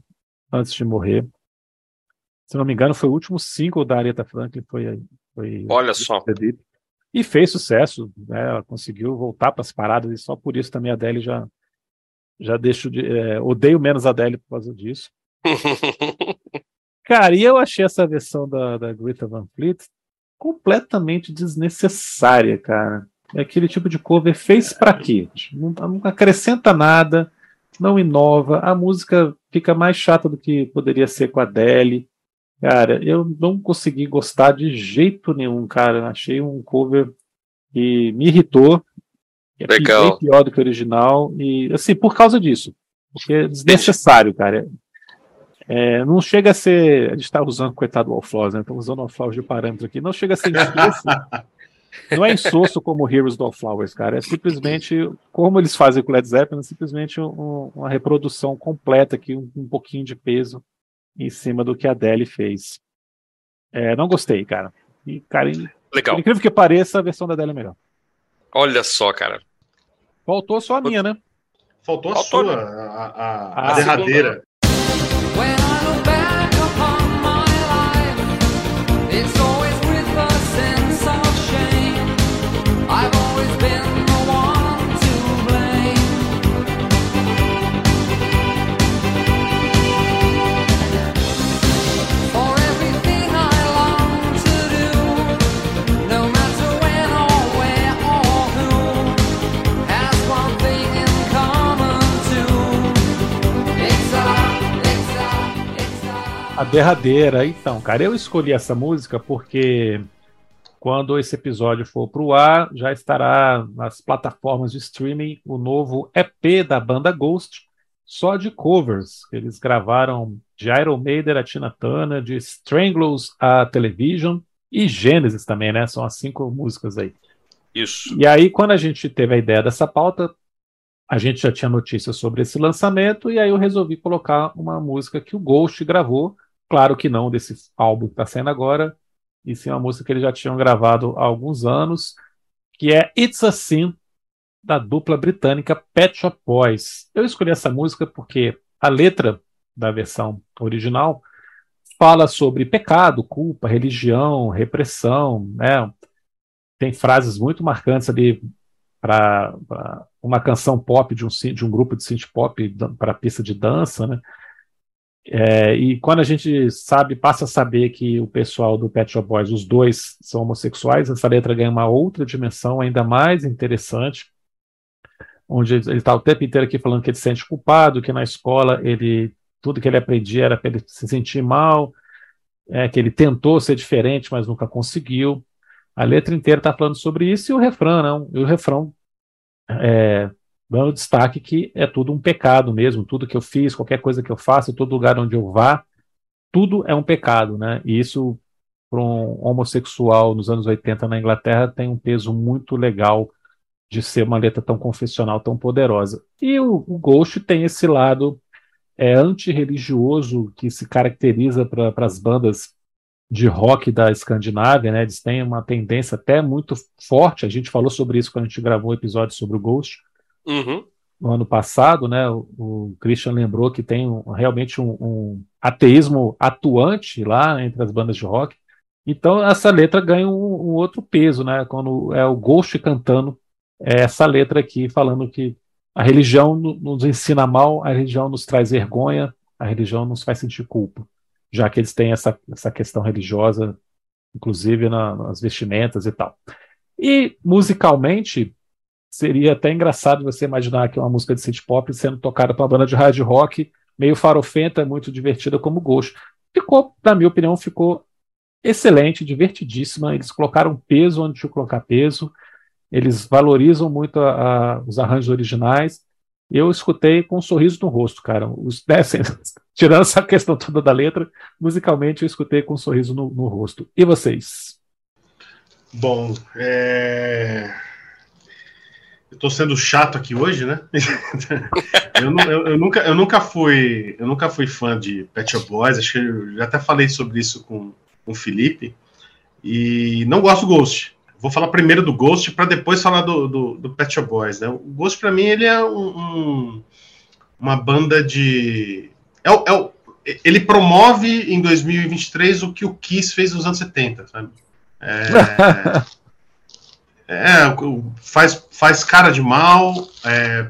antes 0.52 0.74
de 0.74 0.84
morrer. 0.84 1.26
Se 2.48 2.58
não 2.58 2.66
me 2.66 2.74
engano, 2.74 2.94
foi 2.94 3.10
o 3.10 3.14
último 3.14 3.40
single 3.40 3.86
da 3.86 3.98
Aretha 3.98 4.24
Franklin, 4.24 4.64
foi, 4.68 5.02
foi 5.36 5.66
Olha 5.70 5.94
só. 5.94 6.20
The 6.22 6.34
Deep. 6.34 6.60
E 7.14 7.24
fez 7.24 7.52
sucesso, 7.52 8.12
né? 8.18 8.50
Ela 8.50 8.64
conseguiu 8.64 9.16
voltar 9.16 9.52
para 9.52 9.62
as 9.62 9.72
paradas 9.72 10.12
e 10.12 10.18
só 10.18 10.36
por 10.36 10.58
isso 10.58 10.72
também 10.72 10.92
a 10.92 10.96
Adele 10.96 11.22
já 11.22 11.48
já 12.40 12.58
deixo 12.58 12.90
de 12.90 13.06
é, 13.06 13.40
odeio 13.40 13.80
menos 13.80 14.06
a 14.06 14.10
Adele 14.10 14.38
por 14.38 14.50
causa 14.50 14.74
disso. 14.74 15.12
Cara, 17.06 17.36
e 17.36 17.44
eu 17.44 17.58
achei 17.58 17.86
essa 17.86 18.08
versão 18.08 18.48
da, 18.48 18.78
da 18.78 18.94
Greta 18.94 19.28
Van 19.28 19.46
Fleet 19.56 19.86
completamente 20.38 21.32
desnecessária, 21.32 22.58
cara. 22.58 23.06
É 23.36 23.42
aquele 23.42 23.68
tipo 23.68 23.90
de 23.90 24.00
cover 24.00 24.36
fez 24.36 24.74
pra 24.74 24.94
quê? 24.94 25.28
Não, 25.52 25.70
não 25.70 26.02
acrescenta 26.04 26.74
nada, 26.74 27.32
não 27.80 27.98
inova, 27.98 28.60
a 28.60 28.76
música 28.76 29.36
fica 29.52 29.74
mais 29.74 29.98
chata 29.98 30.30
do 30.30 30.38
que 30.38 30.66
poderia 30.68 31.08
ser 31.08 31.30
com 31.30 31.40
a 31.40 31.44
Adele. 31.44 32.08
Cara, 32.64 33.04
eu 33.04 33.30
não 33.42 33.60
consegui 33.60 34.06
gostar 34.08 34.54
de 34.54 34.74
jeito 34.74 35.34
nenhum, 35.34 35.68
cara. 35.68 36.08
Achei 36.08 36.40
um 36.40 36.62
cover 36.64 37.10
que 37.74 38.14
me 38.14 38.28
irritou. 38.28 38.80
que 39.58 39.66
é 39.66 39.68
Legal. 39.68 40.12
bem 40.12 40.20
pior 40.20 40.44
do 40.46 40.50
que 40.52 40.60
o 40.60 40.64
original. 40.64 41.34
E, 41.38 41.70
assim, 41.74 41.94
por 41.94 42.16
causa 42.16 42.40
disso. 42.40 42.74
Porque 43.12 43.34
é 43.34 43.48
desnecessário, 43.50 44.34
cara. 44.34 44.66
É, 45.68 46.06
não 46.06 46.22
chega 46.22 46.52
a 46.52 46.54
ser. 46.54 47.10
A 47.10 47.16
gente 47.16 47.26
está 47.26 47.44
usando, 47.44 47.74
coitado 47.74 48.08
do 48.10 48.16
Allflaws, 48.16 48.54
né? 48.54 48.62
Estamos 48.62 48.86
usando 48.86 49.00
o 49.00 49.02
Allflaws 49.04 49.36
de 49.36 49.42
parâmetro 49.42 49.86
aqui. 49.86 50.00
Não 50.00 50.14
chega 50.14 50.34
a 50.34 50.38
ser 50.38 50.52
insosso. 50.52 51.04
não 52.16 52.24
é 52.24 52.32
insosso 52.34 52.82
como 52.82 53.10
Heroes 53.10 53.36
do 53.36 53.44
Allflowers, 53.44 53.94
cara. 53.94 54.18
É 54.18 54.22
simplesmente, 54.22 55.10
como 55.34 55.60
eles 55.60 55.76
fazem 55.76 56.02
com 56.02 56.14
Led 56.14 56.26
Zeppelin, 56.26 56.62
é 56.62 56.64
simplesmente 56.64 57.20
um- 57.20 57.72
uma 57.76 57.90
reprodução 57.90 58.56
completa 58.56 59.18
aqui, 59.18 59.36
um, 59.36 59.50
um 59.54 59.68
pouquinho 59.68 60.06
de 60.06 60.16
peso 60.16 60.64
em 61.18 61.30
cima 61.30 61.64
do 61.64 61.76
que 61.76 61.88
a 61.88 61.92
Adele 61.92 62.26
fez. 62.26 62.80
É, 63.72 63.96
não 63.96 64.08
gostei, 64.08 64.44
cara. 64.46 64.74
E, 65.06 65.20
cara, 65.22 65.52
Legal. 65.94 66.20
incrível 66.20 66.42
que 66.42 66.50
pareça, 66.52 67.00
a 67.00 67.02
versão 67.02 67.28
da 67.28 67.34
Adele 67.34 67.52
é 67.52 67.54
melhor. 67.54 67.76
Olha 68.54 68.84
só, 68.84 69.12
cara. 69.14 69.42
Faltou 70.26 70.62
só 70.62 70.78
a 70.78 70.82
minha, 70.82 71.02
né? 71.04 71.16
Faltou 71.84 72.12
a 72.12 72.16
Faltou, 72.16 72.46
sua, 72.46 72.56
né? 72.56 72.62
a, 72.62 72.86
a- 72.86 73.54
Ah, 73.56 73.72
a 73.72 73.76
derradeira. 73.76 74.44
When 75.36 75.50
I 75.50 75.86
look 75.86 76.04
back 76.06 76.56
upon 76.56 77.04
my 77.22 77.44
life, 77.74 79.18
it's 79.18 79.40
always 79.40 79.53
a. 106.64 106.66
Derradeira. 106.66 107.46
Então, 107.46 107.82
cara, 107.82 108.04
eu 108.04 108.16
escolhi 108.16 108.54
essa 108.54 108.74
música 108.74 109.20
porque 109.20 110.02
quando 110.80 111.20
esse 111.20 111.36
episódio 111.36 111.86
for 111.86 112.08
pro 112.08 112.34
ar, 112.34 112.70
já 112.74 112.92
estará 112.92 113.66
nas 113.76 114.02
plataformas 114.02 114.72
de 114.72 114.78
streaming 114.78 115.40
o 115.46 115.58
novo 115.58 116.10
EP 116.16 116.66
da 116.66 116.80
banda 116.80 117.12
Ghost, 117.12 117.68
só 118.06 118.38
de 118.38 118.50
covers. 118.50 119.22
Eles 119.32 119.60
gravaram 119.60 120.38
de 120.56 120.70
Iron 120.70 120.98
Maiden 120.98 121.38
a 121.38 121.44
Tina 121.44 121.70
Turner, 121.70 122.22
de 122.22 122.36
Stranglers 122.38 123.36
a 123.40 123.66
Television 123.66 124.40
e 124.72 124.88
Genesis 124.88 125.46
também, 125.46 125.72
né? 125.72 125.86
São 125.88 126.04
as 126.04 126.18
cinco 126.18 126.50
músicas 126.50 126.98
aí. 126.98 127.14
Isso. 127.74 128.16
E 128.20 128.26
aí, 128.26 128.50
quando 128.50 128.72
a 128.72 128.78
gente 128.78 129.10
teve 129.10 129.36
a 129.36 129.38
ideia 129.38 129.64
dessa 129.64 129.88
pauta, 129.88 130.34
a 131.10 131.18
gente 131.18 131.42
já 131.42 131.52
tinha 131.52 131.70
notícias 131.70 132.16
sobre 132.16 132.42
esse 132.42 132.58
lançamento, 132.58 133.30
e 133.30 133.38
aí 133.38 133.50
eu 133.50 133.58
resolvi 133.58 133.98
colocar 133.98 134.52
uma 134.56 134.80
música 134.80 135.20
que 135.20 135.36
o 135.36 135.40
Ghost 135.40 135.84
gravou, 135.84 136.36
claro 136.74 136.98
que 136.98 137.08
não 137.08 137.30
desse 137.30 137.70
álbum 137.78 138.08
que 138.08 138.14
está 138.14 138.26
saindo 138.26 138.50
agora, 138.50 138.98
e 139.46 139.56
sim 139.56 139.70
uma 139.70 139.80
música 139.80 140.04
que 140.04 140.12
eles 140.12 140.24
já 140.24 140.34
tinham 140.34 140.58
gravado 140.58 141.16
há 141.20 141.24
alguns 141.24 141.66
anos, 141.66 142.16
que 142.80 142.92
é 142.92 143.14
It's 143.16 143.44
a 143.44 143.52
Sin, 143.52 143.96
da 144.64 144.80
dupla 144.80 145.16
britânica 145.16 145.76
Pet 145.94 146.18
Shop 146.18 146.36
Boys. 146.44 147.12
Eu 147.14 147.24
escolhi 147.24 147.52
essa 147.52 147.70
música 147.70 148.08
porque 148.08 148.58
a 148.82 148.90
letra 148.90 149.40
da 149.78 149.92
versão 149.92 150.42
original 150.60 151.22
fala 152.00 152.28
sobre 152.28 152.66
pecado, 152.66 153.24
culpa, 153.24 153.68
religião, 153.68 154.50
repressão, 154.50 155.48
né? 155.54 155.94
Tem 156.80 156.92
frases 156.92 157.38
muito 157.38 157.64
marcantes 157.64 158.10
ali 158.10 158.42
para 159.00 159.54
uma 160.20 160.40
canção 160.40 160.80
pop 160.80 161.14
de 161.14 161.24
um, 161.24 161.28
de 161.28 161.64
um 161.64 161.70
grupo 161.70 161.96
de 161.96 162.04
synth 162.04 162.32
pop 162.34 162.68
para 162.98 163.14
pista 163.14 163.44
de 163.44 163.54
dança, 163.54 164.08
né? 164.08 164.20
É, 165.26 165.74
e 165.76 166.00
quando 166.00 166.20
a 166.20 166.24
gente 166.24 166.70
sabe, 166.70 167.16
passa 167.16 167.46
a 167.46 167.48
saber 167.48 167.90
que 167.90 168.20
o 168.20 168.28
pessoal 168.28 168.78
do 168.78 168.90
Pet 168.90 169.12
Shop 169.12 169.28
Boys, 169.28 169.52
os 169.52 169.66
dois 169.66 170.18
são 170.22 170.42
homossexuais, 170.42 171.10
essa 171.10 171.28
letra 171.28 171.54
ganha 171.54 171.70
uma 171.70 171.88
outra 171.88 172.26
dimensão 172.26 172.82
ainda 172.82 173.04
mais 173.04 173.46
interessante, 173.46 174.32
onde 175.48 175.76
ele 175.76 175.98
está 175.98 176.14
o 176.14 176.20
tempo 176.20 176.44
inteiro 176.44 176.68
aqui 176.68 176.78
falando 176.78 177.02
que 177.02 177.10
ele 177.10 177.18
se 177.18 177.24
sente 177.24 177.48
culpado, 177.48 178.02
que 178.02 178.12
na 178.12 178.24
escola 178.24 178.82
ele 178.84 179.34
tudo 179.62 179.80
que 179.80 179.88
ele 179.88 179.98
aprendia 179.98 180.46
era 180.46 180.58
para 180.58 180.70
ele 180.72 180.84
se 180.86 181.08
sentir 181.08 181.42
mal, 181.42 181.94
é, 182.70 182.90
que 182.90 183.00
ele 183.00 183.10
tentou 183.10 183.60
ser 183.62 183.76
diferente, 183.76 184.32
mas 184.32 184.46
nunca 184.48 184.68
conseguiu. 184.68 185.44
A 185.96 186.04
letra 186.04 186.36
inteira 186.36 186.60
está 186.60 186.74
falando 186.74 186.98
sobre 186.98 187.32
isso 187.32 187.52
e 187.52 187.56
o 187.56 187.60
refrão, 187.60 188.04
não. 188.04 188.30
E 188.34 188.40
o 188.40 188.46
refrão 188.46 188.94
é, 189.70 190.30
dando 190.70 190.94
destaque 190.94 191.40
que 191.40 191.72
é 191.76 191.86
tudo 191.86 192.12
um 192.12 192.20
pecado 192.20 192.74
mesmo, 192.74 193.06
tudo 193.06 193.28
que 193.28 193.38
eu 193.38 193.42
fiz, 193.42 193.76
qualquer 193.76 194.02
coisa 194.02 194.24
que 194.24 194.32
eu 194.32 194.38
faça, 194.38 194.74
todo 194.74 194.92
lugar 194.92 195.20
onde 195.20 195.36
eu 195.36 195.52
vá, 195.52 195.84
tudo 196.52 196.84
é 196.88 196.96
um 196.96 197.04
pecado, 197.04 197.58
né? 197.58 197.82
E 197.86 198.00
isso, 198.00 198.40
para 198.90 199.02
um 199.02 199.44
homossexual 199.46 200.36
nos 200.36 200.50
anos 200.50 200.66
80 200.68 201.08
na 201.08 201.20
Inglaterra, 201.20 201.68
tem 201.68 201.88
um 201.90 201.98
peso 201.98 202.34
muito 202.34 202.76
legal 202.76 203.30
de 203.92 204.02
ser 204.02 204.24
uma 204.24 204.38
letra 204.38 204.62
tão 204.62 204.78
confessional, 204.78 205.40
tão 205.40 205.58
poderosa. 205.58 206.24
E 206.42 206.60
o, 206.60 206.84
o 206.88 206.98
Ghost 206.98 207.40
tem 207.42 207.64
esse 207.64 207.88
lado 207.88 208.40
é, 208.98 209.14
antirreligioso 209.14 210.52
que 210.56 210.70
se 210.70 210.88
caracteriza 210.88 211.66
para 211.66 211.94
as 212.06 212.20
bandas 212.20 212.74
de 213.30 213.48
rock 213.48 213.92
da 213.92 214.12
Escandinávia, 214.12 214.92
né? 214.92 215.02
Eles 215.02 215.22
têm 215.22 215.42
uma 215.42 215.62
tendência 215.64 216.16
até 216.16 216.42
muito 216.42 216.76
forte. 217.08 217.46
A 217.46 217.50
gente 217.50 217.70
falou 217.70 217.90
sobre 217.90 218.20
isso 218.20 218.32
quando 218.32 218.46
a 218.46 218.48
gente 218.48 218.62
gravou 218.62 218.92
um 218.92 218.94
episódio 218.94 219.36
sobre 219.36 219.58
o 219.58 219.60
Ghost 219.60 219.98
Uhum. 220.46 220.84
no 221.20 221.32
ano 221.32 221.46
passado, 221.46 222.08
né? 222.08 222.30
O, 222.30 222.48
o 222.58 222.98
Christian 223.00 223.32
lembrou 223.32 223.72
que 223.72 223.82
tem 223.82 224.08
um- 224.10 224.32
realmente 224.32 224.82
um, 224.82 224.98
um 225.00 225.44
ateísmo 225.62 226.36
atuante 226.40 227.24
lá 227.24 227.64
entre 227.64 227.82
as 227.82 227.92
bandas 227.92 228.18
de 228.18 228.26
rock. 228.26 228.56
Então 229.06 229.44
essa 229.46 229.70
letra 229.72 230.02
ganha 230.02 230.28
um, 230.28 230.32
um 230.32 230.74
outro 230.74 231.02
peso, 231.02 231.44
né? 231.44 231.66
Quando 231.66 232.14
é 232.14 232.26
o 232.26 232.36
Ghost 232.36 232.78
cantando 232.80 233.38
essa 233.80 234.26
letra 234.26 234.60
aqui, 234.60 234.90
falando 234.90 235.30
que 235.30 235.56
a 235.96 236.04
religião 236.04 236.56
no- 236.56 236.76
nos 236.76 237.04
ensina 237.04 237.46
mal, 237.48 237.86
a 237.86 237.90
religião 237.90 238.28
nos 238.30 238.46
traz 238.46 238.72
vergonha, 238.72 239.34
a 239.60 239.66
religião 239.66 240.06
nos 240.06 240.24
faz 240.24 240.40
sentir 240.40 240.66
culpa, 240.68 241.08
já 241.52 241.70
que 241.70 241.80
eles 241.80 241.94
têm 241.94 242.12
essa, 242.12 242.38
essa 242.52 242.72
questão 242.72 243.02
religiosa, 243.02 243.78
inclusive 244.36 244.90
na- 244.90 245.16
nas 245.16 245.40
vestimentas 245.40 246.06
e 246.06 246.12
tal. 246.12 246.38
E 247.00 247.38
musicalmente, 247.44 248.54
seria 249.14 249.54
até 249.54 249.72
engraçado 249.72 250.24
você 250.24 250.46
imaginar 250.46 250.90
que 250.90 250.98
uma 250.98 251.08
música 251.08 251.36
de 251.36 251.42
synth 251.42 251.60
pop 251.68 251.94
sendo 251.94 252.18
tocada 252.18 252.52
por 252.52 252.64
uma 252.64 252.68
banda 252.68 252.86
de 252.88 252.96
hard 252.96 253.20
rock, 253.20 253.72
meio 253.98 254.16
farofenta, 254.16 254.84
muito 254.84 255.12
divertida 255.12 255.60
como 255.60 255.80
Ghost. 255.80 256.16
Ficou, 256.52 256.96
na 257.04 257.14
minha 257.14 257.28
opinião, 257.28 257.56
ficou 257.56 258.04
excelente, 258.64 259.24
divertidíssima. 259.24 260.16
Eles 260.16 260.32
colocaram 260.32 260.82
peso 260.88 261.22
onde 261.24 261.40
tinha 261.40 261.48
que 261.48 261.54
colocar 261.54 261.82
peso. 261.82 262.34
Eles 262.92 263.28
valorizam 263.28 263.88
muito 263.88 264.20
a- 264.20 264.78
a- 264.78 264.82
os 264.82 264.98
arranjos 264.98 265.30
originais. 265.30 266.02
Eu 266.50 266.72
escutei 266.72 267.22
com 267.22 267.38
um 267.38 267.42
sorriso 267.42 267.78
no 267.84 267.90
rosto, 267.90 268.20
cara. 268.24 268.50
Os, 268.50 268.84
né, 268.88 269.02
assim, 269.02 269.20
tirando 269.76 270.02
essa 270.02 270.24
questão 270.24 270.58
toda 270.58 270.82
da 270.82 270.92
letra, 270.92 271.30
musicalmente 271.62 272.24
eu 272.24 272.26
escutei 272.26 272.64
com 272.64 272.74
um 272.74 272.78
sorriso 272.78 273.14
no, 273.14 273.30
no 273.30 273.48
rosto. 273.48 273.88
E 273.96 274.04
vocês? 274.04 274.80
Bom, 275.94 276.34
é... 276.56 277.93
eu 279.34 279.38
tô 279.40 279.50
sendo 279.50 279.76
chato 279.76 280.18
aqui 280.18 280.36
hoje, 280.36 280.66
né? 280.66 280.80
eu, 282.22 282.40
eu- 282.52 282.68
eu 282.68 282.78
nunca, 282.78 283.00
eu 283.02 283.16
nunca 283.16 283.42
fui, 283.42 284.16
eu 284.20 284.28
nunca 284.28 284.50
fui 284.50 284.68
fã 284.68 284.98
de 285.00 285.26
Pet 285.34 285.52
Shop 285.52 285.68
Boys. 285.70 285.98
Acho 285.98 286.12
que 286.14 286.18
eu 286.20 286.54
já 286.56 286.64
até 286.66 286.80
falei 286.80 287.10
sobre 287.10 287.40
isso 287.40 287.64
com, 287.64 287.92
com 288.26 288.32
o 288.32 288.36
Felipe. 288.36 288.96
E 289.64 290.26
não 290.28 290.42
gosto 290.42 290.66
do 290.66 290.76
Ghost. 290.76 291.14
Vou 291.40 291.52
falar 291.52 291.68
primeiro 291.70 292.02
do 292.02 292.14
Ghost 292.14 292.52
para 292.52 292.66
depois 292.66 293.02
falar 293.02 293.22
do, 293.22 293.48
do, 293.48 293.74
do 293.76 293.90
Pet 293.90 294.14
Shop 294.14 294.28
Boys. 294.30 294.60
Né? 294.60 294.68
O 294.68 294.78
Ghost 294.78 295.20
para 295.20 295.32
mim 295.32 295.44
ele 295.44 295.66
é 295.66 295.84
um- 295.84 296.18
um- 296.18 296.84
uma 297.60 297.76
banda 297.76 298.24
de, 298.24 299.10
é, 299.44 299.50
é 299.52 299.90
ele 300.46 300.60
promove 300.62 301.54
em 301.54 301.62
2023 301.62 302.64
o 302.64 302.72
que 302.74 302.86
o 302.86 302.94
Kiss 302.94 303.34
fez 303.34 303.54
nos 303.54 303.66
anos 303.66 303.78
70, 303.78 304.28
sabe? 304.28 304.50
É, 305.02 305.28
é, 307.34 307.76
faz, 308.22 308.66
faz 308.72 309.04
cara 309.04 309.32
de 309.32 309.42
mal, 309.42 310.08
é, 310.24 310.68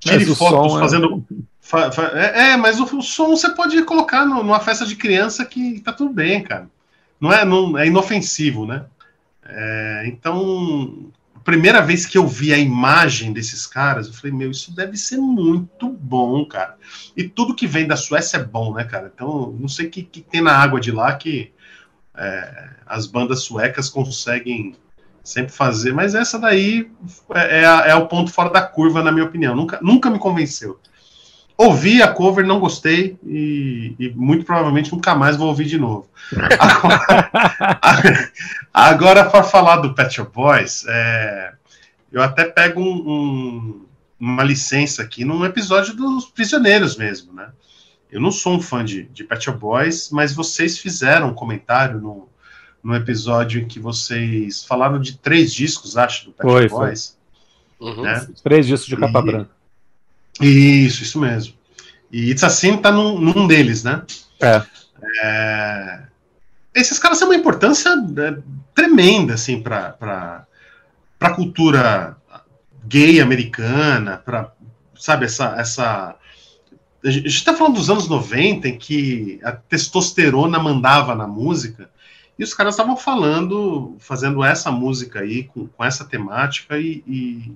tire 0.00 0.34
fotos 0.34 0.76
é- 0.76 0.78
fazendo. 0.80 1.24
fa- 1.60 1.90
fa- 1.92 2.12
é, 2.14 2.50
é, 2.50 2.56
mas 2.56 2.78
o, 2.80 2.84
o 2.96 3.02
som 3.02 3.28
você 3.30 3.50
pode 3.50 3.82
colocar 3.84 4.24
no- 4.26 4.42
numa 4.42 4.60
festa 4.60 4.86
de 4.86 4.96
criança 4.96 5.44
que 5.44 5.80
tá 5.80 5.92
tudo 5.92 6.12
bem, 6.12 6.42
cara. 6.42 6.68
Não 7.20 7.32
é, 7.32 7.44
não, 7.44 7.78
é 7.78 7.86
inofensivo, 7.86 8.66
né? 8.66 8.84
É, 9.46 10.04
então, 10.06 11.10
a 11.34 11.40
primeira 11.40 11.80
vez 11.80 12.06
que 12.06 12.18
eu 12.18 12.26
vi 12.26 12.52
a 12.52 12.58
imagem 12.58 13.32
desses 13.32 13.66
caras, 13.66 14.06
eu 14.06 14.12
falei, 14.12 14.32
meu, 14.32 14.50
isso 14.50 14.74
deve 14.74 14.96
ser 14.96 15.16
muito 15.18 15.88
bom, 15.88 16.44
cara. 16.44 16.76
E 17.16 17.24
tudo 17.24 17.54
que 17.54 17.66
vem 17.66 17.86
da 17.86 17.96
Suécia 17.96 18.38
é 18.38 18.44
bom, 18.44 18.74
né, 18.74 18.84
cara? 18.84 19.10
Então, 19.14 19.54
não 19.58 19.68
sei 19.68 19.86
o 19.86 19.90
que, 19.90 20.02
que 20.02 20.20
tem 20.20 20.40
na 20.42 20.56
água 20.56 20.80
de 20.80 20.90
lá 20.90 21.14
que 21.14 21.52
é, 22.16 22.68
as 22.86 23.06
bandas 23.06 23.42
suecas 23.42 23.88
conseguem 23.88 24.76
sempre 25.24 25.52
fazer, 25.52 25.92
mas 25.92 26.14
essa 26.14 26.38
daí 26.38 26.90
é, 27.34 27.62
é, 27.62 27.90
é 27.90 27.94
o 27.94 28.06
ponto 28.06 28.30
fora 28.30 28.50
da 28.50 28.60
curva, 28.62 29.02
na 29.02 29.10
minha 29.10 29.24
opinião. 29.24 29.56
Nunca, 29.56 29.78
nunca 29.82 30.10
me 30.10 30.18
convenceu. 30.18 30.78
Ouvi 31.56 32.02
a 32.02 32.08
cover, 32.08 32.44
não 32.44 32.58
gostei 32.58 33.16
e, 33.24 33.94
e 33.98 34.10
muito 34.10 34.44
provavelmente 34.44 34.92
nunca 34.92 35.14
mais 35.14 35.36
vou 35.36 35.48
ouvir 35.48 35.64
de 35.66 35.78
novo. 35.78 36.08
Agora, 36.58 38.30
agora 38.74 39.24
para 39.30 39.42
falar 39.44 39.76
do 39.76 39.94
Pet 39.94 40.12
Shop 40.14 40.32
Boys, 40.34 40.84
é, 40.88 41.52
eu 42.12 42.22
até 42.22 42.44
pego 42.44 42.80
um- 42.80 42.84
um- 43.08 43.84
uma 44.18 44.42
licença 44.42 45.02
aqui 45.02 45.24
num 45.24 45.44
episódio 45.44 45.94
dos 45.94 46.26
Prisioneiros 46.26 46.96
mesmo, 46.96 47.32
né? 47.32 47.48
Eu 48.10 48.20
não 48.20 48.30
sou 48.30 48.54
um 48.54 48.60
fã 48.60 48.84
de, 48.84 49.04
de 49.04 49.24
Pet 49.24 49.44
Shop 49.44 49.58
Boys, 49.58 50.10
mas 50.10 50.32
vocês 50.32 50.78
fizeram 50.78 51.28
um 51.28 51.34
comentário 51.34 52.00
no, 52.00 52.28
no 52.84 52.94
episódio 52.94 53.62
em 53.62 53.66
que 53.66 53.80
vocês 53.80 54.62
falaram 54.62 55.00
de 55.00 55.16
três 55.16 55.52
discos, 55.54 55.96
acho, 55.96 56.26
do 56.26 56.32
Pet 56.32 56.42
Foi, 56.46 56.62
Shop 56.62 56.70
foi. 56.74 56.86
Boys. 56.86 57.16
Uhum. 57.80 58.02
Né? 58.02 58.28
Três 58.42 58.66
discos 58.66 58.86
de 58.88 58.96
capa 58.96 59.20
E- 59.20 59.22
branca. 59.22 59.50
Isso, 60.40 61.02
isso 61.02 61.18
mesmo. 61.18 61.54
E 62.12 62.30
It's 62.30 62.44
Assim 62.44 62.76
tá 62.76 62.92
num, 62.92 63.18
num 63.18 63.46
deles, 63.46 63.82
né? 63.82 64.02
É. 64.40 64.62
É, 65.22 66.02
Esses 66.74 66.98
caras 66.98 67.18
têm 67.18 67.26
uma 67.28 67.34
importância 67.34 67.90
é, 67.90 68.36
tremenda, 68.74 69.34
assim, 69.34 69.60
para 69.62 70.46
a 71.20 71.30
cultura 71.30 72.16
gay 72.86 73.20
americana, 73.20 74.18
para, 74.18 74.52
sabe, 74.98 75.24
essa, 75.24 75.54
essa... 75.58 76.16
A 77.04 77.10
gente 77.10 77.26
está 77.28 77.54
falando 77.54 77.74
dos 77.76 77.90
anos 77.90 78.08
90, 78.08 78.68
em 78.68 78.78
que 78.78 79.38
a 79.42 79.52
testosterona 79.52 80.58
mandava 80.58 81.14
na 81.14 81.26
música, 81.26 81.90
e 82.38 82.44
os 82.44 82.54
caras 82.54 82.74
estavam 82.74 82.96
falando, 82.96 83.96
fazendo 84.00 84.42
essa 84.44 84.70
música 84.72 85.20
aí, 85.20 85.44
com, 85.44 85.66
com 85.68 85.84
essa 85.84 86.04
temática, 86.04 86.78
e, 86.78 87.02
e, 87.06 87.52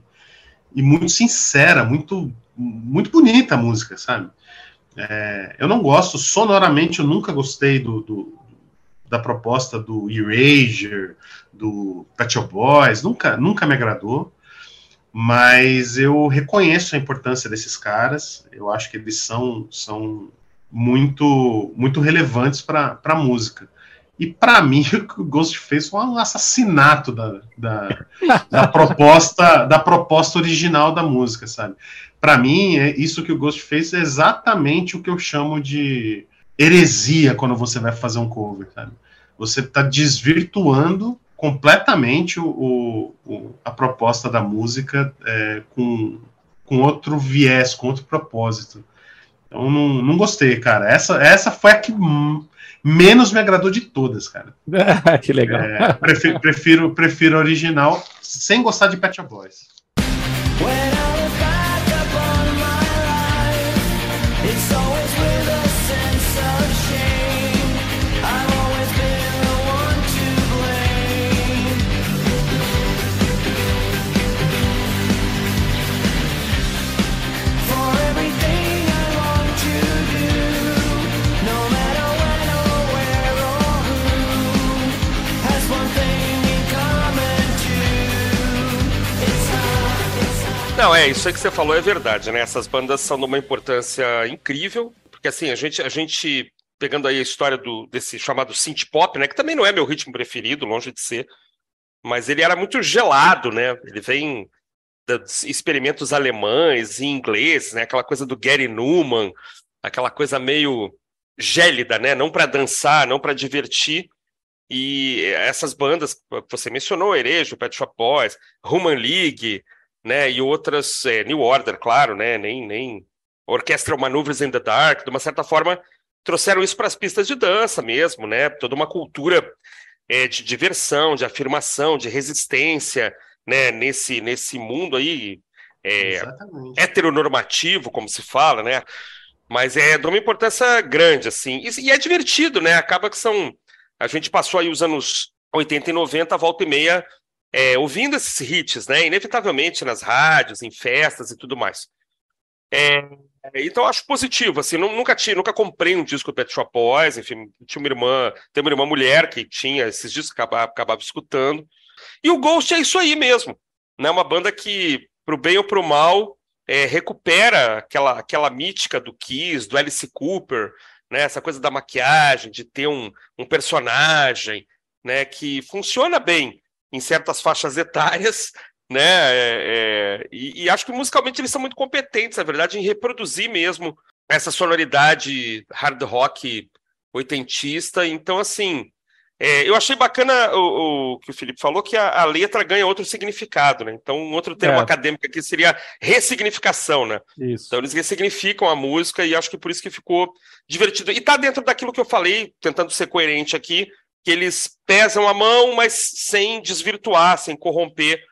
e 0.74 0.82
muito 0.82 1.08
sincera, 1.08 1.84
muito, 1.84 2.32
muito 2.56 3.10
bonita 3.10 3.54
a 3.54 3.58
música, 3.58 3.96
sabe? 3.98 4.30
É, 4.96 5.56
eu 5.58 5.68
não 5.68 5.82
gosto, 5.82 6.18
sonoramente 6.18 7.00
eu 7.00 7.06
nunca 7.06 7.32
gostei 7.32 7.78
do, 7.78 8.00
do- 8.02 8.38
da 9.08 9.18
proposta 9.18 9.78
do 9.78 10.10
Erasure, 10.10 11.16
do 11.52 12.06
Shop 12.28 12.52
Boys, 12.52 13.02
nunca, 13.02 13.36
nunca 13.36 13.66
me 13.66 13.74
agradou, 13.74 14.32
mas 15.12 15.98
eu 15.98 16.26
reconheço 16.28 16.94
a 16.94 16.98
importância 16.98 17.48
desses 17.50 17.76
caras, 17.76 18.46
eu 18.52 18.70
acho 18.70 18.90
que 18.90 18.96
eles 18.96 19.20
são, 19.20 19.66
são 19.70 20.28
muito, 20.70 21.72
muito 21.76 22.00
relevantes 22.00 22.60
para 22.62 22.98
a 23.04 23.14
música. 23.14 23.68
E 24.18 24.26
para 24.26 24.60
mim, 24.62 24.80
o 24.94 25.06
que 25.06 25.20
o 25.20 25.24
Ghost 25.24 25.58
fez 25.58 25.88
foi 25.88 26.00
um 26.00 26.18
assassinato 26.18 27.12
da, 27.12 27.40
da, 27.56 27.88
da 28.50 28.66
proposta 28.68 29.64
da 29.64 29.78
proposta 29.78 30.38
original 30.38 30.92
da 30.92 31.02
música, 31.02 31.46
sabe? 31.46 31.74
Para 32.20 32.36
mim, 32.36 32.76
é 32.78 32.96
isso 32.96 33.22
que 33.22 33.30
o 33.32 33.38
Ghost 33.38 33.62
fez 33.62 33.92
é 33.92 34.00
exatamente 34.00 34.96
o 34.96 35.02
que 35.02 35.10
eu 35.10 35.18
chamo 35.18 35.60
de 35.60 36.26
heresia 36.58 37.34
quando 37.34 37.54
você 37.54 37.78
vai 37.78 37.92
fazer 37.92 38.18
um 38.18 38.28
cover, 38.28 38.66
sabe? 38.74 38.90
Você 39.38 39.60
está 39.60 39.82
desvirtuando 39.82 41.18
completamente 41.36 42.40
o, 42.40 43.14
o- 43.24 43.54
a 43.64 43.70
proposta 43.70 44.28
da 44.28 44.40
música 44.42 45.14
é, 45.24 45.62
com, 45.70 46.18
com 46.64 46.78
outro 46.82 47.16
viés, 47.18 47.74
com 47.74 47.86
outro 47.86 48.02
propósito. 48.04 48.84
Então, 49.48 49.70
não, 49.70 50.02
não 50.02 50.16
gostei, 50.16 50.56
cara. 50.60 50.88
Essa, 50.88 51.20
essa 51.22 51.50
foi 51.50 51.72
a 51.72 51.78
que 51.78 51.92
menos 52.84 53.32
me 53.32 53.40
agradou 53.40 53.70
de 53.70 53.80
todas, 53.80 54.28
cara. 54.28 54.54
que 55.22 55.32
legal. 55.32 55.60
É, 55.60 55.92
prefiro, 55.94 56.40
prefiro, 56.40 56.94
prefiro 56.94 57.36
a 57.36 57.40
original 57.40 58.04
sem 58.22 58.62
gostar 58.62 58.88
de 58.88 58.98
Pet 58.98 59.16
Shop 59.16 59.28
Boys. 59.28 59.68
Não, 90.78 90.94
é, 90.94 91.08
isso 91.08 91.26
aí 91.26 91.34
que 91.34 91.40
você 91.40 91.50
falou 91.50 91.74
é 91.74 91.80
verdade, 91.80 92.30
né? 92.30 92.38
Essas 92.38 92.68
bandas 92.68 93.00
são 93.00 93.18
de 93.18 93.24
uma 93.24 93.36
importância 93.36 94.28
incrível, 94.28 94.94
porque 95.10 95.26
assim, 95.26 95.50
a 95.50 95.56
gente, 95.56 95.82
a 95.82 95.88
gente 95.88 96.52
pegando 96.78 97.08
aí 97.08 97.18
a 97.18 97.22
história 97.22 97.58
do, 97.58 97.88
desse 97.88 98.16
chamado 98.16 98.54
synth 98.54 98.84
pop, 98.88 99.18
né, 99.18 99.26
que 99.26 99.34
também 99.34 99.56
não 99.56 99.66
é 99.66 99.72
meu 99.72 99.84
ritmo 99.84 100.12
preferido, 100.12 100.64
longe 100.64 100.92
de 100.92 101.00
ser, 101.00 101.26
mas 102.00 102.28
ele 102.28 102.42
era 102.42 102.54
muito 102.54 102.80
gelado, 102.80 103.50
né? 103.50 103.76
Ele 103.86 104.00
vem 104.00 104.48
dos 105.04 105.42
experimentos 105.42 106.12
alemães 106.12 107.00
e 107.00 107.06
ingleses, 107.06 107.72
né? 107.72 107.82
Aquela 107.82 108.04
coisa 108.04 108.24
do 108.24 108.38
Gary 108.38 108.68
Newman, 108.68 109.32
aquela 109.82 110.12
coisa 110.12 110.38
meio 110.38 110.94
gélida, 111.36 111.98
né? 111.98 112.14
Não 112.14 112.30
para 112.30 112.46
dançar, 112.46 113.04
não 113.04 113.18
para 113.18 113.34
divertir. 113.34 114.08
E 114.70 115.24
essas 115.38 115.74
bandas 115.74 116.14
que 116.14 116.44
você 116.48 116.70
mencionou, 116.70 117.16
Herejo, 117.16 117.56
Pet 117.56 117.74
Shop 117.74 117.92
Boys, 117.98 118.38
Human 118.64 118.94
League, 118.94 119.64
né? 120.04 120.30
E 120.30 120.40
outras, 120.40 121.04
é, 121.04 121.24
New 121.24 121.40
Order, 121.40 121.78
claro, 121.78 122.16
né? 122.16 122.38
Nem, 122.38 122.66
nem 122.66 123.06
Orchestral 123.46 123.98
Maneuvers 123.98 124.40
in 124.40 124.50
the 124.50 124.60
Dark, 124.60 125.04
de 125.04 125.10
uma 125.10 125.18
certa 125.18 125.42
forma, 125.42 125.80
trouxeram 126.22 126.62
isso 126.62 126.76
para 126.76 126.86
as 126.86 126.96
pistas 126.96 127.26
de 127.26 127.34
dança 127.34 127.82
mesmo, 127.82 128.26
né? 128.26 128.48
Toda 128.48 128.74
uma 128.74 128.86
cultura 128.86 129.50
é, 130.08 130.26
de 130.28 130.42
diversão, 130.42 131.14
de 131.14 131.24
afirmação, 131.24 131.98
de 131.98 132.08
resistência, 132.08 133.14
né? 133.46 133.70
Nesse, 133.70 134.20
nesse 134.20 134.58
mundo 134.58 134.96
aí 134.96 135.40
é, 135.84 136.22
heteronormativo, 136.76 137.90
como 137.90 138.08
se 138.08 138.22
fala, 138.22 138.62
né? 138.62 138.82
Mas 139.48 139.76
é 139.76 139.96
de 139.96 140.06
uma 140.06 140.18
importância 140.18 140.80
grande, 140.82 141.28
assim. 141.28 141.62
E, 141.64 141.86
e 141.86 141.90
é 141.90 141.96
divertido, 141.96 142.60
né? 142.60 142.74
Acaba 142.74 143.08
que 143.08 143.16
são. 143.16 143.54
A 143.98 144.06
gente 144.06 144.30
passou 144.30 144.60
aí 144.60 144.68
os 144.68 144.82
anos 144.82 145.32
80 145.54 145.90
e 145.90 145.92
90, 145.92 146.36
volta 146.36 146.64
e 146.64 146.66
meia, 146.66 147.04
é, 147.52 147.78
ouvindo 147.78 148.16
esses 148.16 148.40
hits, 148.40 148.86
né? 148.88 149.06
Inevitavelmente 149.06 149.84
nas 149.84 150.02
rádios, 150.02 150.62
em 150.62 150.70
festas 150.70 151.30
e 151.30 151.36
tudo 151.36 151.56
mais. 151.56 151.88
É, 152.70 153.02
então 153.54 153.86
acho 153.86 154.04
positivo, 154.06 154.60
assim, 154.60 154.76
nu- 154.76 154.94
nunca 154.94 155.14
tinha, 155.14 155.34
nunca 155.34 155.54
comprei 155.54 155.96
um 155.96 156.04
disco 156.04 156.30
do 156.30 156.34
Pet 156.34 156.52
Shop 156.52 156.70
Boys, 156.72 157.16
enfim, 157.16 157.50
tinha 157.66 157.80
uma 157.80 157.88
irmã, 157.88 158.32
tem 158.52 158.60
uma 158.60 158.70
irmã 158.70 158.84
mulher 158.84 159.30
que 159.30 159.42
tinha 159.48 159.86
esses 159.86 160.12
discos, 160.12 160.32
acabava, 160.32 160.64
acabava 160.64 161.00
escutando. 161.00 161.66
E 162.22 162.30
o 162.30 162.38
Ghost 162.38 162.74
é 162.74 162.78
isso 162.78 162.98
aí 162.98 163.16
mesmo, 163.16 163.58
né? 163.98 164.10
Uma 164.10 164.24
banda 164.24 164.52
que, 164.52 165.08
pro 165.24 165.38
bem 165.38 165.56
ou 165.58 165.64
pro 165.64 165.82
mal, 165.82 166.36
é, 166.66 166.84
recupera 166.84 167.78
aquela, 167.78 168.18
aquela 168.18 168.50
mítica 168.50 169.00
do 169.00 169.14
Kiss, 169.14 169.66
do 169.66 169.78
Alice 169.78 170.06
Cooper, 170.12 170.72
né? 171.10 171.22
Essa 171.22 171.40
coisa 171.40 171.58
da 171.58 171.70
maquiagem, 171.70 172.50
de 172.50 172.64
ter 172.64 172.86
um, 172.86 173.10
um 173.38 173.46
personagem, 173.46 174.66
né? 175.02 175.24
Que 175.24 175.62
funciona 175.62 176.18
bem 176.18 176.60
em 176.92 177.00
certas 177.00 177.40
faixas 177.40 177.76
etárias, 177.76 178.52
né? 178.90 179.00
é, 179.02 180.22
é, 180.22 180.28
e, 180.32 180.64
e 180.64 180.70
acho 180.70 180.86
que 180.86 180.92
musicalmente 180.92 181.40
eles 181.40 181.50
são 181.50 181.60
muito 181.60 181.76
competentes, 181.76 182.38
na 182.38 182.44
verdade, 182.44 182.78
em 182.78 182.82
reproduzir 182.82 183.50
mesmo 183.50 183.96
essa 184.28 184.50
sonoridade 184.50 185.66
hard 185.72 186.02
rock 186.02 186.70
oitentista. 187.12 188.06
Então, 188.06 188.38
assim, 188.38 188.90
é, 189.40 189.68
eu 189.68 189.74
achei 189.76 189.94
bacana 189.94 190.52
o, 190.54 191.14
o 191.14 191.18
que 191.20 191.30
o 191.30 191.34
Felipe 191.34 191.60
falou, 191.60 191.82
que 191.82 191.96
a, 191.96 192.22
a 192.22 192.24
letra 192.24 192.64
ganha 192.64 192.86
outro 192.86 193.04
significado, 193.04 193.84
né? 193.84 193.92
Então, 193.94 194.18
um 194.18 194.32
outro 194.32 194.56
termo 194.56 194.78
É. 194.78 194.82
acadêmico 194.82 195.24
aqui 195.26 195.40
seria 195.42 195.78
ressignificação, 196.00 197.06
né? 197.06 197.20
Isso. 197.38 197.66
Então 197.66 197.78
eles 197.78 197.92
ressignificam 197.92 198.68
a 198.68 198.74
música 198.74 199.24
e 199.24 199.34
acho 199.36 199.48
que 199.48 199.56
por 199.58 199.70
isso 199.70 199.82
que 199.82 199.90
ficou 199.90 200.32
divertido. 200.68 201.12
E 201.12 201.20
tá 201.20 201.36
dentro 201.36 201.62
daquilo 201.62 201.92
que 201.92 202.00
eu 202.00 202.04
falei, 202.04 202.52
tentando 202.60 202.90
ser 202.90 203.06
coerente 203.06 203.54
aqui, 203.54 203.86
que 204.28 204.32
eles 204.32 204.76
pesam 204.84 205.26
a 205.26 205.32
mão, 205.32 205.74
mas 205.74 205.94
sem 206.16 206.60
desvirtuar, 206.60 207.38
sem 207.38 207.56
corromper 207.56 208.22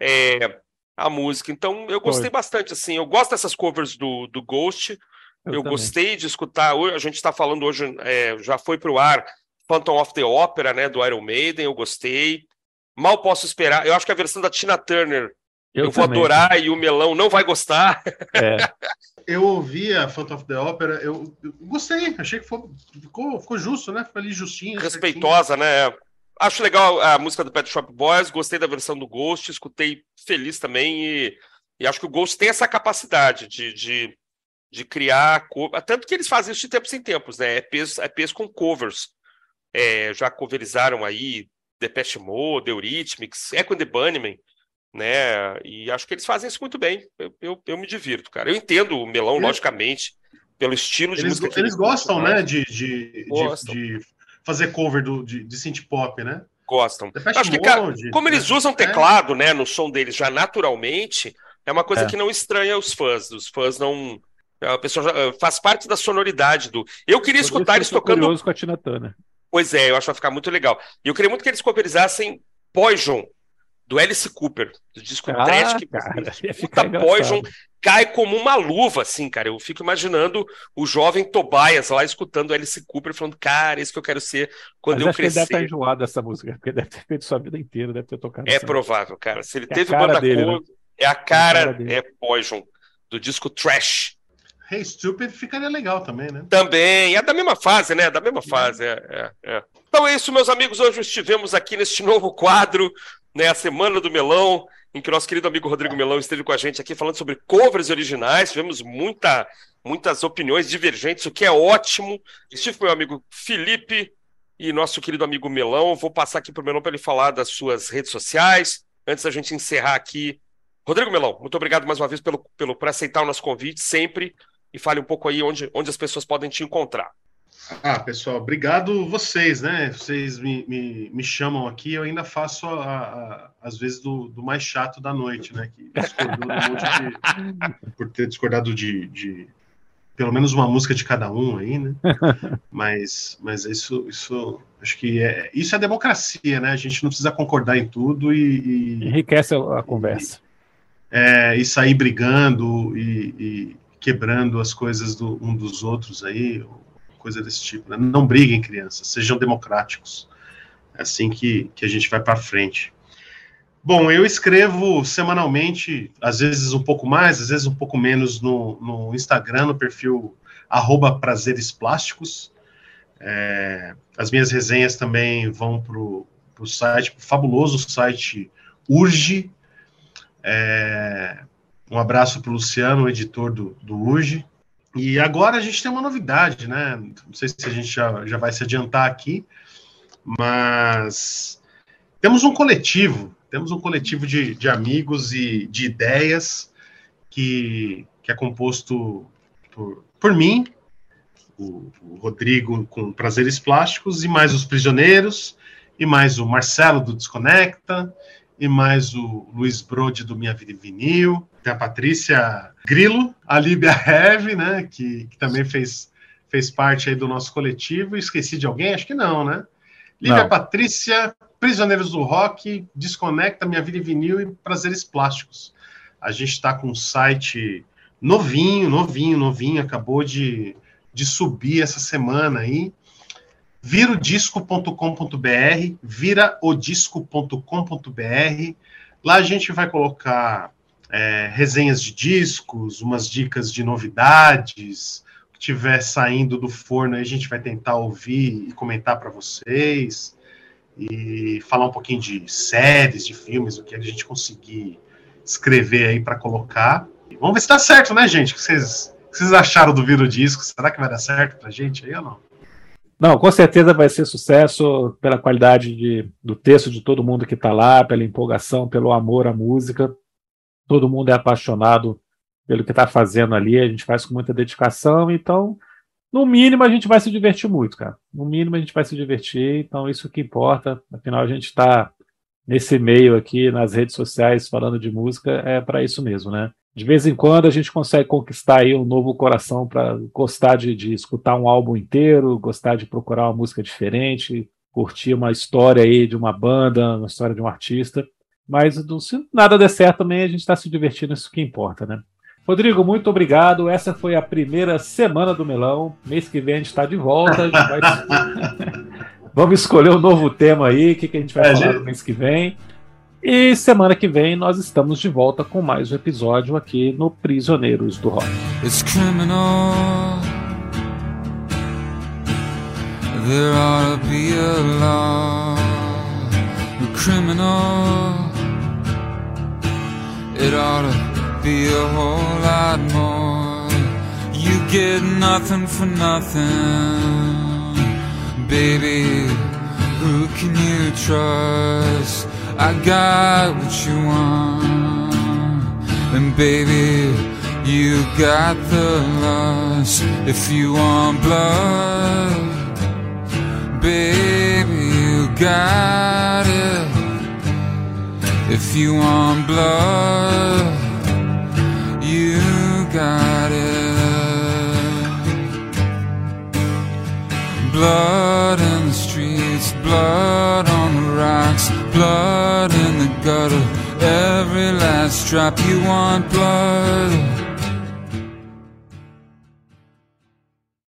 é, 0.00 0.58
a 0.96 1.08
música. 1.08 1.52
Então 1.52 1.86
eu 1.88 2.00
gostei 2.00 2.24
Foi. 2.24 2.30
bastante, 2.30 2.72
assim. 2.72 2.96
Eu 2.96 3.06
gosto 3.06 3.30
dessas 3.30 3.54
covers 3.54 3.96
do, 3.96 4.26
do 4.26 4.42
Ghost. 4.42 4.98
Eu, 5.46 5.52
também. 5.52 5.70
gostei 5.70 6.16
de 6.16 6.26
escutar. 6.26 6.74
Hoje, 6.74 6.96
a 6.96 6.98
gente 6.98 7.14
está 7.14 7.32
falando 7.32 7.64
hoje, 7.64 7.94
é, 8.00 8.36
já 8.38 8.58
foi 8.58 8.78
para 8.78 8.90
o 8.90 8.98
ar 8.98 9.24
Phantom 9.68 10.00
of 10.00 10.12
the 10.12 10.24
Opera, 10.24 10.74
né, 10.74 10.88
do 10.88 11.06
Iron 11.06 11.20
Maiden. 11.20 11.66
Eu 11.66 11.74
gostei. 11.74 12.42
Mal 12.98 13.22
posso 13.22 13.46
esperar. 13.46 13.86
Eu 13.86 13.94
acho 13.94 14.04
que 14.04 14.10
a 14.10 14.16
versão 14.16 14.42
da 14.42 14.50
Tina 14.50 14.76
Turner 14.76 15.30
eu, 15.74 15.90
vou 15.90 16.04
também. 16.04 16.18
adorar 16.20 16.58
e 16.62 16.70
o 16.70 16.76
Melão 16.76 17.14
não 17.14 17.28
vai 17.28 17.44
gostar. 17.44 18.02
É, 18.34 18.56
Eu 19.26 19.42
ouvi 19.42 19.94
a 19.96 20.06
Phantom 20.06 20.34
of 20.34 20.44
the 20.46 20.58
Opera, 20.58 20.96
eu, 21.02 21.34
eu 21.42 21.52
gostei, 21.62 22.14
achei 22.18 22.40
que 22.40 22.46
foi- 22.46 22.60
ficou, 23.00 23.40
ficou 23.40 23.56
justo, 23.58 23.90
né? 23.90 24.04
Ficou 24.04 24.20
ali 24.20 24.30
justinho. 24.34 24.78
respeitosa, 24.78 25.56
né? 25.56 25.90
Acho 26.38 26.62
legal 26.62 27.00
a 27.00 27.18
música 27.18 27.42
do 27.42 27.50
Pet 27.50 27.66
Shop 27.66 27.90
Boys, 27.90 28.28
gostei 28.30 28.58
da 28.58 28.66
versão 28.66 28.98
do 28.98 29.06
Ghost, 29.08 29.50
escutei 29.50 30.02
feliz 30.26 30.58
também 30.58 31.06
e, 31.06 31.38
e 31.80 31.86
acho 31.86 31.98
que 32.00 32.04
o 32.04 32.10
Ghost 32.10 32.36
tem 32.36 32.50
essa 32.50 32.68
capacidade 32.68 33.48
de, 33.48 33.72
de, 33.72 34.18
de 34.70 34.84
criar, 34.84 35.48
co- 35.48 35.70
tanto 35.86 36.06
que 36.06 36.12
eles 36.12 36.28
fazem 36.28 36.52
isso 36.52 36.60
de 36.60 36.68
tempos 36.68 36.92
em 36.92 37.00
tempos, 37.02 37.38
né? 37.38 37.56
EPs, 37.56 37.96
EPs 37.96 38.30
com 38.30 38.46
covers. 38.46 39.08
É, 39.72 40.12
já 40.12 40.30
coverizaram 40.30 41.02
aí 41.02 41.48
Depeche 41.80 42.18
Mode, 42.18 42.70
Eurythmics, 42.70 43.54
Echo 43.54 43.72
and 43.72 43.78
the 43.78 43.86
Bunnymen, 43.86 44.38
né? 44.94 45.58
E 45.64 45.90
acho 45.90 46.06
que 46.06 46.14
eles 46.14 46.24
fazem 46.24 46.48
isso 46.48 46.58
muito 46.60 46.78
bem. 46.78 47.06
Eu, 47.18 47.34
eu, 47.40 47.62
eu 47.66 47.76
me 47.78 47.86
divirto, 47.86 48.30
cara. 48.30 48.48
Eu 48.48 48.54
entendo 48.56 48.98
o 48.98 49.06
Melão, 49.06 49.34
Eles- 49.36 49.46
logicamente, 49.48 50.14
pelo 50.58 50.72
estilo 50.72 51.14
de 51.14 51.22
Eles, 51.22 51.32
música 51.32 51.48
que 51.52 51.60
eles 51.60 51.72
ele 51.74 51.78
gostam, 51.82 52.22
né, 52.22 52.40
de, 52.42 52.64
de, 52.64 53.10
de- 53.12 53.24
Gostam. 53.28 53.74
de 53.74 53.98
fazer 54.46 54.72
cover 54.72 55.02
do, 55.02 55.24
de, 55.24 55.42
de 55.44 55.56
synth 55.56 55.82
pop, 55.88 56.22
né? 56.22 56.42
Gostam. 56.66 57.10
Acho 57.36 57.50
que, 57.50 57.58
cara, 57.58 57.92
como 58.12 58.28
eles 58.28 58.48
né? 58.48 58.56
usam 58.56 58.72
É. 58.72 58.74
teclado, 58.76 59.34
né, 59.34 59.52
no 59.52 59.66
som 59.66 59.90
deles 59.90 60.14
já 60.16 60.30
naturalmente, 60.30 61.34
é 61.66 61.72
uma 61.72 61.84
coisa 61.84 62.04
É. 62.04 62.06
que 62.06 62.16
não 62.16 62.30
estranha 62.30 62.78
os 62.78 62.92
fãs. 62.94 63.30
Os 63.30 63.48
fãs 63.48 63.78
não. 63.78 64.18
A 64.60 64.78
pessoa 64.78 65.04
já, 65.04 65.32
faz 65.38 65.60
parte 65.60 65.86
da 65.88 65.96
sonoridade 65.96 66.70
do. 66.70 66.84
Eu 67.06 67.20
queria 67.20 67.40
por 67.42 67.46
escutar 67.46 67.76
eles 67.76 67.90
tocando. 67.90 68.20
curioso 68.20 68.42
com 68.44 68.50
a 68.50 68.54
Tina 68.54 68.76
Turner. 68.78 69.14
Pois 69.50 69.74
é, 69.74 69.90
eu 69.90 69.96
acho 69.96 70.04
que 70.04 70.06
vai 70.06 70.14
ficar 70.14 70.30
muito 70.30 70.50
legal. 70.50 70.80
E 71.04 71.08
eu 71.08 71.14
queria 71.14 71.28
muito 71.28 71.42
que 71.42 71.50
eles 71.50 71.60
coverizassem 71.60 72.40
Poison, 72.72 73.24
do 73.86 73.98
Alice 73.98 74.28
Cooper, 74.30 74.72
do 74.94 75.02
disco 75.02 75.30
Ah, 75.30 75.44
trash 75.44 75.74
que 75.74 75.86
cara, 75.86 76.32
ia 76.42 76.54
Puta. 76.58 76.90
Poison 76.98 77.42
cai 77.80 78.10
como 78.12 78.36
uma 78.36 78.56
luva, 78.56 79.02
assim, 79.02 79.28
cara. 79.28 79.48
Eu 79.48 79.58
fico 79.60 79.82
imaginando 79.82 80.46
o 80.74 80.86
jovem 80.86 81.24
Tobias 81.30 81.90
lá 81.90 82.04
escutando 82.04 82.54
Alice 82.54 82.82
Cooper 82.86 83.14
falando, 83.14 83.36
cara, 83.38 83.80
isso 83.80 83.92
que 83.92 83.98
eu 83.98 84.02
quero 84.02 84.20
ser 84.20 84.50
quando 84.80 85.00
Mas 85.00 85.06
eu 85.06 85.10
que 85.12 85.20
ele 85.22 85.30
deve 85.30 85.46
crescer. 85.46 85.46
estar 85.46 85.62
enjoado 85.62 86.00
dessa 86.00 86.22
música, 86.22 86.52
porque 86.54 86.72
deve 86.72 86.88
ter 86.88 87.04
feito 87.06 87.24
sua 87.24 87.38
vida 87.38 87.58
inteira, 87.58 87.92
deve 87.92 88.06
ter 88.06 88.18
tocado 88.18 88.48
É 88.48 88.58
essa 88.58 88.60
provável, 88.60 89.16
cara. 89.18 89.42
Se 89.42 89.58
ele 89.58 89.66
É 89.68 89.74
a 89.76 89.84
teve 89.84 89.84
cara 89.84 90.14
banda 90.14 90.20
dele, 90.20 90.44
cover, 90.44 90.62
é 90.98 91.06
a 91.06 91.14
cara, 91.14 91.70
cara 91.70 91.72
dele. 91.74 91.92
é 91.94 92.02
Poison, 92.20 92.62
do 93.10 93.18
disco 93.20 93.50
Trash. 93.50 94.13
Hey 94.70 94.84
Stupid 94.84 95.30
ficaria 95.30 95.68
legal 95.68 96.02
também, 96.02 96.30
né? 96.32 96.44
Também, 96.48 97.16
é 97.16 97.22
da 97.22 97.34
mesma 97.34 97.54
fase, 97.54 97.94
né? 97.94 98.10
Da 98.10 98.20
mesma 98.20 98.40
fase, 98.40 98.84
é, 98.84 99.32
é, 99.42 99.56
é. 99.56 99.62
Então 99.88 100.06
é 100.06 100.14
isso, 100.14 100.32
meus 100.32 100.48
amigos. 100.48 100.80
Hoje 100.80 101.00
estivemos 101.00 101.54
aqui 101.54 101.76
neste 101.76 102.02
novo 102.02 102.32
quadro, 102.32 102.90
né? 103.34 103.48
A 103.48 103.54
Semana 103.54 104.00
do 104.00 104.10
Melão, 104.10 104.66
em 104.94 105.02
que 105.02 105.10
nosso 105.10 105.28
querido 105.28 105.48
amigo 105.48 105.68
Rodrigo 105.68 105.94
Melão 105.94 106.18
esteve 106.18 106.42
com 106.42 106.52
a 106.52 106.56
gente 106.56 106.80
aqui 106.80 106.94
falando 106.94 107.16
sobre 107.16 107.36
covers 107.46 107.90
originais. 107.90 108.52
Tivemos 108.52 108.80
muita, 108.80 109.46
muitas 109.84 110.24
opiniões 110.24 110.68
divergentes, 110.68 111.26
o 111.26 111.30
que 111.30 111.44
é 111.44 111.50
ótimo. 111.50 112.20
Estive 112.50 112.78
com 112.78 112.84
meu 112.84 112.92
amigo 112.92 113.24
Felipe 113.28 114.12
e 114.58 114.72
nosso 114.72 115.00
querido 115.00 115.24
amigo 115.24 115.48
Melão. 115.50 115.94
Vou 115.94 116.10
passar 116.10 116.38
aqui 116.38 116.50
para 116.50 116.62
o 116.62 116.64
Melão 116.64 116.80
para 116.80 116.90
ele 116.90 116.98
falar 116.98 117.32
das 117.32 117.50
suas 117.50 117.90
redes 117.90 118.10
sociais. 118.10 118.84
Antes 119.06 119.24
da 119.24 119.30
gente 119.30 119.54
encerrar 119.54 119.94
aqui. 119.94 120.40
Rodrigo 120.86 121.10
Melão, 121.10 121.38
muito 121.40 121.54
obrigado 121.54 121.86
mais 121.86 121.98
uma 121.98 122.08
vez 122.08 122.20
pelo, 122.20 122.44
pelo, 122.56 122.74
por 122.76 122.88
aceitar 122.88 123.22
o 123.22 123.26
nosso 123.26 123.42
convite 123.42 123.80
sempre. 123.80 124.34
E 124.74 124.78
fale 124.78 124.98
um 125.00 125.04
pouco 125.04 125.28
aí 125.28 125.40
onde, 125.42 125.70
onde 125.72 125.88
as 125.88 125.96
pessoas 125.96 126.24
podem 126.24 126.50
te 126.50 126.64
encontrar. 126.64 127.12
Ah, 127.82 127.98
pessoal, 128.00 128.36
obrigado 128.38 129.06
vocês, 129.08 129.62
né? 129.62 129.90
Vocês 129.90 130.38
me, 130.38 130.66
me, 130.68 131.08
me 131.14 131.22
chamam 131.22 131.66
aqui, 131.68 131.94
eu 131.94 132.02
ainda 132.02 132.24
faço, 132.24 132.66
a, 132.66 132.98
a- 132.98 133.50
às 133.62 133.78
vezes, 133.78 134.00
do, 134.00 134.28
do 134.28 134.42
mais 134.42 134.62
chato 134.62 135.00
da 135.00 135.14
noite, 135.14 135.54
né? 135.54 135.70
Que 135.74 135.90
discordou 135.98 136.50
um 136.50 136.54
monte 136.70 136.82
de- 136.82 137.16
por 137.96 138.10
ter 138.10 138.26
discordado 138.26 138.74
de, 138.74 139.06
de 139.06 139.46
pelo 140.16 140.32
menos 140.32 140.52
uma 140.52 140.68
música 140.68 140.94
de 140.94 141.04
cada 141.04 141.30
um 141.32 141.56
aí, 141.56 141.78
né? 141.78 141.94
Mas, 142.70 143.38
mas 143.40 143.64
isso, 143.64 144.06
isso, 144.08 144.60
acho 144.82 144.98
que 144.98 145.22
é, 145.22 145.50
isso 145.54 145.74
é 145.74 145.78
democracia, 145.78 146.60
né? 146.60 146.72
A 146.72 146.76
gente 146.76 147.02
não 147.02 147.08
precisa 147.08 147.30
concordar 147.32 147.78
em 147.78 147.88
tudo 147.88 148.32
e, 148.34 148.98
e, 148.98 149.04
Enriquece 149.06 149.54
a, 149.54 149.82
conversa. 149.82 150.40
é, 151.10 151.56
e 151.56 151.64
sair 151.64 151.94
brigando 151.94 152.96
e, 152.98 153.34
e 153.38 153.76
quebrando 154.04 154.60
as 154.60 154.74
coisas 154.74 155.14
do, 155.14 155.42
um 155.42 155.56
dos 155.56 155.82
outros 155.82 156.22
aí, 156.22 156.62
coisa 157.16 157.40
desse 157.40 157.64
tipo. 157.64 157.88
Né? 157.88 157.96
Não 157.96 158.26
briguem, 158.26 158.60
crianças, 158.60 159.08
sejam 159.08 159.38
democráticos. 159.38 160.28
É 160.94 161.00
assim 161.00 161.30
que, 161.30 161.70
que 161.74 161.86
a 161.86 161.88
gente 161.88 162.10
vai 162.10 162.20
para 162.20 162.36
frente. 162.36 162.92
Bom, 163.82 164.10
eu 164.10 164.26
escrevo 164.26 165.02
semanalmente, 165.06 166.12
às 166.20 166.40
vezes 166.40 166.74
um 166.74 166.82
pouco 166.82 167.06
mais, 167.06 167.40
às 167.40 167.48
vezes 167.48 167.66
um 167.66 167.74
pouco 167.74 167.96
menos 167.96 168.42
no, 168.42 168.78
no 168.78 169.14
Instagram, 169.14 169.66
no 169.66 169.74
perfil 169.74 170.36
arroba 170.68 171.18
prazeres 171.18 171.72
plásticos. 171.72 172.52
É, 173.18 173.94
as 174.18 174.30
minhas 174.30 174.50
resenhas 174.50 174.96
também 174.96 175.50
vão 175.50 175.80
para 175.80 175.98
o 175.98 176.66
site, 176.66 177.12
pro 177.12 177.24
fabuloso 177.24 177.78
site 177.78 178.50
Urge. 178.86 179.50
É, 180.42 181.42
um 181.90 181.98
abraço 181.98 182.40
para 182.40 182.50
o 182.50 182.54
Luciano, 182.54 183.08
editor 183.08 183.52
do, 183.52 183.76
do 183.82 183.96
Urge. 183.96 184.44
E 184.96 185.18
agora 185.18 185.56
a 185.56 185.60
gente 185.60 185.82
tem 185.82 185.90
uma 185.90 186.00
novidade, 186.00 186.68
né? 186.68 186.96
Não 186.96 187.32
sei 187.32 187.48
se 187.48 187.56
a 187.66 187.70
gente 187.70 187.88
já, 187.88 188.24
já 188.26 188.38
vai 188.38 188.52
se 188.52 188.62
adiantar 188.62 189.10
aqui, 189.10 189.44
mas 190.24 191.60
temos 192.20 192.44
um 192.44 192.54
coletivo, 192.54 193.34
temos 193.50 193.70
um 193.72 193.80
coletivo 193.80 194.26
de, 194.26 194.54
de 194.54 194.68
amigos 194.68 195.32
e 195.32 195.66
de 195.66 195.86
ideias 195.86 196.72
que, 197.28 198.06
que 198.22 198.30
é 198.30 198.34
composto 198.34 199.26
por, 199.72 200.04
por 200.20 200.32
mim, 200.32 200.66
o, 201.58 201.90
o 202.00 202.14
Rodrigo 202.16 202.86
com 202.86 203.12
Prazeres 203.12 203.58
Plásticos, 203.58 204.24
e 204.24 204.28
mais 204.28 204.54
os 204.54 204.64
Prisioneiros, 204.64 205.56
e 205.98 206.06
mais 206.06 206.38
o 206.38 206.46
Marcelo 206.46 207.00
do 207.00 207.12
Desconecta, 207.12 208.14
e 208.58 208.68
mais 208.68 209.14
o 209.14 209.48
Luiz 209.52 209.82
Brode 209.82 210.24
do 210.24 210.36
Minha 210.36 210.54
Vida 210.54 210.70
em 210.70 210.76
Vinil, 210.76 211.48
tem 211.64 211.72
a 211.72 211.76
Patrícia 211.76 212.70
Grilo, 212.86 213.34
a 213.46 213.58
Líbia 213.58 213.90
Heve, 213.90 214.54
né, 214.54 214.86
que, 214.88 215.24
que 215.24 215.38
também 215.38 215.64
fez, 215.64 216.12
fez 216.48 216.70
parte 216.70 217.08
aí 217.08 217.16
do 217.16 217.26
nosso 217.26 217.52
coletivo. 217.52 218.16
Esqueci 218.16 218.56
de 218.58 218.66
alguém? 218.66 218.94
Acho 218.94 219.06
que 219.06 219.14
não, 219.14 219.44
né? 219.44 219.64
Lívia 220.20 220.42
Não. 220.42 220.48
Patrícia, 220.48 221.34
Prisioneiros 221.58 222.12
do 222.12 222.22
Rock, 222.22 222.86
Desconecta 222.94 223.66
Minha 223.66 223.82
Vida 223.82 223.98
em 223.98 224.02
Vinil 224.02 224.40
e 224.40 224.46
Prazeres 224.46 225.02
Plásticos. 225.02 225.74
A 226.20 226.30
gente 226.30 226.52
está 226.52 226.72
com 226.74 226.90
um 226.90 226.94
site 226.94 227.84
novinho, 228.20 228.90
novinho, 228.90 229.38
novinho, 229.38 229.82
acabou 229.82 230.22
de, 230.22 230.76
de 231.12 231.26
subir 231.26 231.82
essa 231.82 231.98
semana 231.98 232.60
aí. 232.60 232.92
virodisco.com.br, 233.82 235.96
viraodisco.com.br. 236.02 238.74
Lá 239.22 239.34
a 239.36 239.42
gente 239.42 239.72
vai 239.72 239.90
colocar 239.90 240.73
é, 241.14 241.48
resenhas 241.54 242.02
de 242.02 242.12
discos, 242.12 243.00
umas 243.00 243.28
dicas 243.28 243.72
de 243.72 243.84
novidades, 243.84 245.24
o 245.48 245.52
que 245.52 245.60
tiver 245.60 246.00
saindo 246.00 246.58
do 246.58 246.68
forno 246.68 247.14
a 247.14 247.22
gente 247.22 247.48
vai 247.48 247.60
tentar 247.60 247.94
ouvir 247.94 248.66
e 248.68 248.72
comentar 248.72 249.20
para 249.20 249.30
vocês 249.30 250.36
e 250.98 251.60
falar 251.68 251.86
um 251.86 251.92
pouquinho 251.92 252.20
de 252.20 252.50
séries, 252.50 253.24
de 253.24 253.32
filmes, 253.32 253.78
o 253.78 253.84
que 253.84 253.94
a 253.94 254.00
gente 254.00 254.24
conseguir 254.24 254.98
escrever 255.44 256.08
aí 256.08 256.20
para 256.20 256.34
colocar. 256.34 257.06
E 257.30 257.36
vamos 257.36 257.54
ver 257.54 257.60
se 257.60 257.68
dá 257.68 257.78
certo, 257.78 258.12
né, 258.12 258.26
gente? 258.26 258.52
O 258.52 258.56
que 258.56 258.62
vocês, 258.62 259.14
o 259.28 259.30
que 259.30 259.38
vocês 259.38 259.52
acharam 259.52 259.94
do 259.94 260.04
Viro 260.04 260.26
Disco? 260.26 260.64
Será 260.64 260.90
que 260.90 260.98
vai 260.98 261.08
dar 261.08 261.18
certo 261.18 261.60
pra 261.60 261.70
gente 261.70 262.04
aí 262.04 262.14
ou 262.16 262.22
não? 262.22 262.38
Não, 263.20 263.38
com 263.38 263.52
certeza 263.52 263.94
vai 263.94 264.08
ser 264.08 264.24
sucesso 264.24 265.16
pela 265.20 265.38
qualidade 265.38 265.94
de, 265.94 266.28
do 266.42 266.56
texto 266.56 266.90
de 266.90 267.00
todo 267.00 267.22
mundo 267.22 267.46
que 267.46 267.54
está 267.54 267.72
lá, 267.72 268.02
pela 268.02 268.24
empolgação, 268.24 268.88
pelo 268.88 269.12
amor 269.12 269.46
à 269.46 269.52
música. 269.52 270.12
Todo 270.86 271.08
mundo 271.08 271.30
é 271.30 271.32
apaixonado 271.32 272.20
pelo 272.66 272.84
que 272.84 272.92
está 272.92 273.06
fazendo 273.06 273.54
ali, 273.54 273.78
a 273.78 273.86
gente 273.86 274.04
faz 274.04 274.24
com 274.24 274.34
muita 274.34 274.54
dedicação, 274.54 275.30
então, 275.30 275.76
no 276.32 276.44
mínimo, 276.44 276.82
a 276.82 276.88
gente 276.88 277.06
vai 277.06 277.20
se 277.20 277.30
divertir 277.30 277.68
muito, 277.68 277.96
cara. 277.96 278.16
No 278.32 278.44
mínimo, 278.44 278.74
a 278.74 278.78
gente 278.80 278.92
vai 278.92 279.04
se 279.04 279.14
divertir, 279.14 279.84
então, 279.84 280.08
isso 280.08 280.28
que 280.28 280.40
importa. 280.40 281.00
Afinal, 281.12 281.40
a 281.40 281.46
gente 281.46 281.66
está 281.66 282.10
nesse 282.66 282.98
meio 282.98 283.36
aqui, 283.36 283.70
nas 283.70 283.92
redes 283.94 284.14
sociais, 284.14 284.68
falando 284.68 284.98
de 284.98 285.10
música, 285.10 285.50
é 285.64 285.80
para 285.80 286.02
isso 286.02 286.22
mesmo, 286.22 286.50
né? 286.50 286.72
De 286.94 287.04
vez 287.04 287.26
em 287.26 287.34
quando 287.34 287.66
a 287.66 287.70
gente 287.70 287.92
consegue 287.92 288.28
conquistar 288.28 288.80
aí 288.80 288.94
um 288.94 289.04
novo 289.04 289.34
coração 289.34 289.86
para 289.86 290.16
gostar 290.32 290.76
de, 290.76 290.94
de 290.94 291.12
escutar 291.12 291.56
um 291.56 291.68
álbum 291.68 291.96
inteiro, 291.96 292.58
gostar 292.58 292.96
de 292.96 293.04
procurar 293.04 293.48
uma 293.48 293.56
música 293.56 293.82
diferente, 293.82 294.68
curtir 294.92 295.34
uma 295.34 295.50
história 295.50 296.04
aí 296.04 296.26
de 296.26 296.36
uma 296.36 296.52
banda, 296.52 297.16
uma 297.16 297.26
história 297.26 297.54
de 297.54 297.60
um 297.60 297.66
artista. 297.66 298.24
Mas 298.68 299.02
do- 299.04 299.20
se 299.20 299.46
nada 299.52 299.76
der 299.78 299.88
certo 299.90 300.18
também, 300.18 300.42
a 300.42 300.48
gente 300.48 300.60
está 300.60 300.74
se 300.74 300.88
divertindo, 300.88 301.34
isso 301.34 301.50
que 301.50 301.60
importa, 301.60 302.06
né? 302.06 302.20
Rodrigo, 302.66 303.04
muito 303.04 303.28
obrigado. 303.28 303.90
Essa 303.90 304.14
foi 304.14 304.34
a 304.34 304.40
primeira 304.40 304.98
semana 304.98 305.52
do 305.52 305.66
Melão. 305.66 306.16
Mês 306.24 306.48
que 306.48 306.60
vem 306.62 306.74
a 306.74 306.78
gente 306.78 306.86
está 306.86 307.04
de 307.04 307.14
volta. 307.16 307.68
Vai- 307.68 308.00
Vamos 309.54 309.80
escolher 309.80 310.10
um 310.10 310.18
novo 310.18 310.48
tema 310.50 310.88
aí, 310.88 311.12
o 311.12 311.16
que, 311.16 311.28
que 311.28 311.36
a 311.36 311.40
gente 311.40 311.54
vai 311.54 311.70
É, 311.70 311.74
falar 311.74 311.86
gente- 311.86 311.98
no 311.98 312.04
mês 312.04 312.22
que 312.22 312.32
vem. 312.32 312.76
E 313.42 313.76
semana 313.76 314.14
que 314.16 314.26
vem 314.26 314.56
nós 314.56 314.78
estamos 314.78 315.18
de 315.20 315.28
volta 315.28 315.62
com 315.62 315.82
mais 315.82 316.10
um 316.10 316.14
episódio 316.14 316.74
aqui 316.74 317.12
no 317.12 317.30
Prisioneiros 317.30 318.16
do 318.16 318.30
Rock. 318.30 318.46
It's 318.82 319.02
criminal. 319.02 319.92
There 323.46 323.74
ought 323.76 324.22
to 324.22 324.26
be 324.26 324.54
a 324.58 325.04
law. 325.04 325.74
A 327.02 327.06
criminal. 327.18 328.53
It 330.56 330.72
ought 330.72 331.02
to 331.02 331.62
be 331.64 331.86
a 331.88 332.08
whole 332.08 332.60
lot 332.62 333.00
more. 333.12 333.88
You 334.52 334.78
get 334.88 335.22
nothing 335.22 335.86
for 335.86 336.06
nothing. 336.06 336.64
Baby, 338.68 339.48
who 340.20 340.46
can 340.58 340.76
you 340.76 341.10
trust? 341.26 342.46
I 342.78 342.92
got 343.04 343.76
what 343.76 344.06
you 344.06 344.16
want. 344.24 345.34
And 346.34 346.56
baby, 346.56 347.34
you 347.84 348.22
got 348.38 348.76
the 348.90 349.20
lust. 349.42 350.22
If 350.46 350.70
you 350.70 350.92
want 350.94 351.42
blood, 351.42 353.00
baby, 354.00 355.02
you 355.18 355.48
got 355.56 356.66
it. 356.66 357.13
If 358.70 358.96
you 358.96 359.14
want 359.14 359.66
blood, 359.66 360.98
you 362.22 362.60
got 363.12 363.70
it. 363.70 364.04
Blood 367.92 368.80
in 368.80 369.08
the 369.08 369.12
streets, 369.12 369.92
blood 370.02 370.88
on 370.88 371.14
the 371.14 371.30
rocks, 371.32 371.90
blood 372.12 372.92
in 372.92 373.18
the 373.18 373.30
gutter. 373.44 373.84
Every 374.20 374.92
last 374.92 375.46
drop 375.48 375.78
you 375.86 376.00
want 376.02 376.50
blood. 376.50 377.53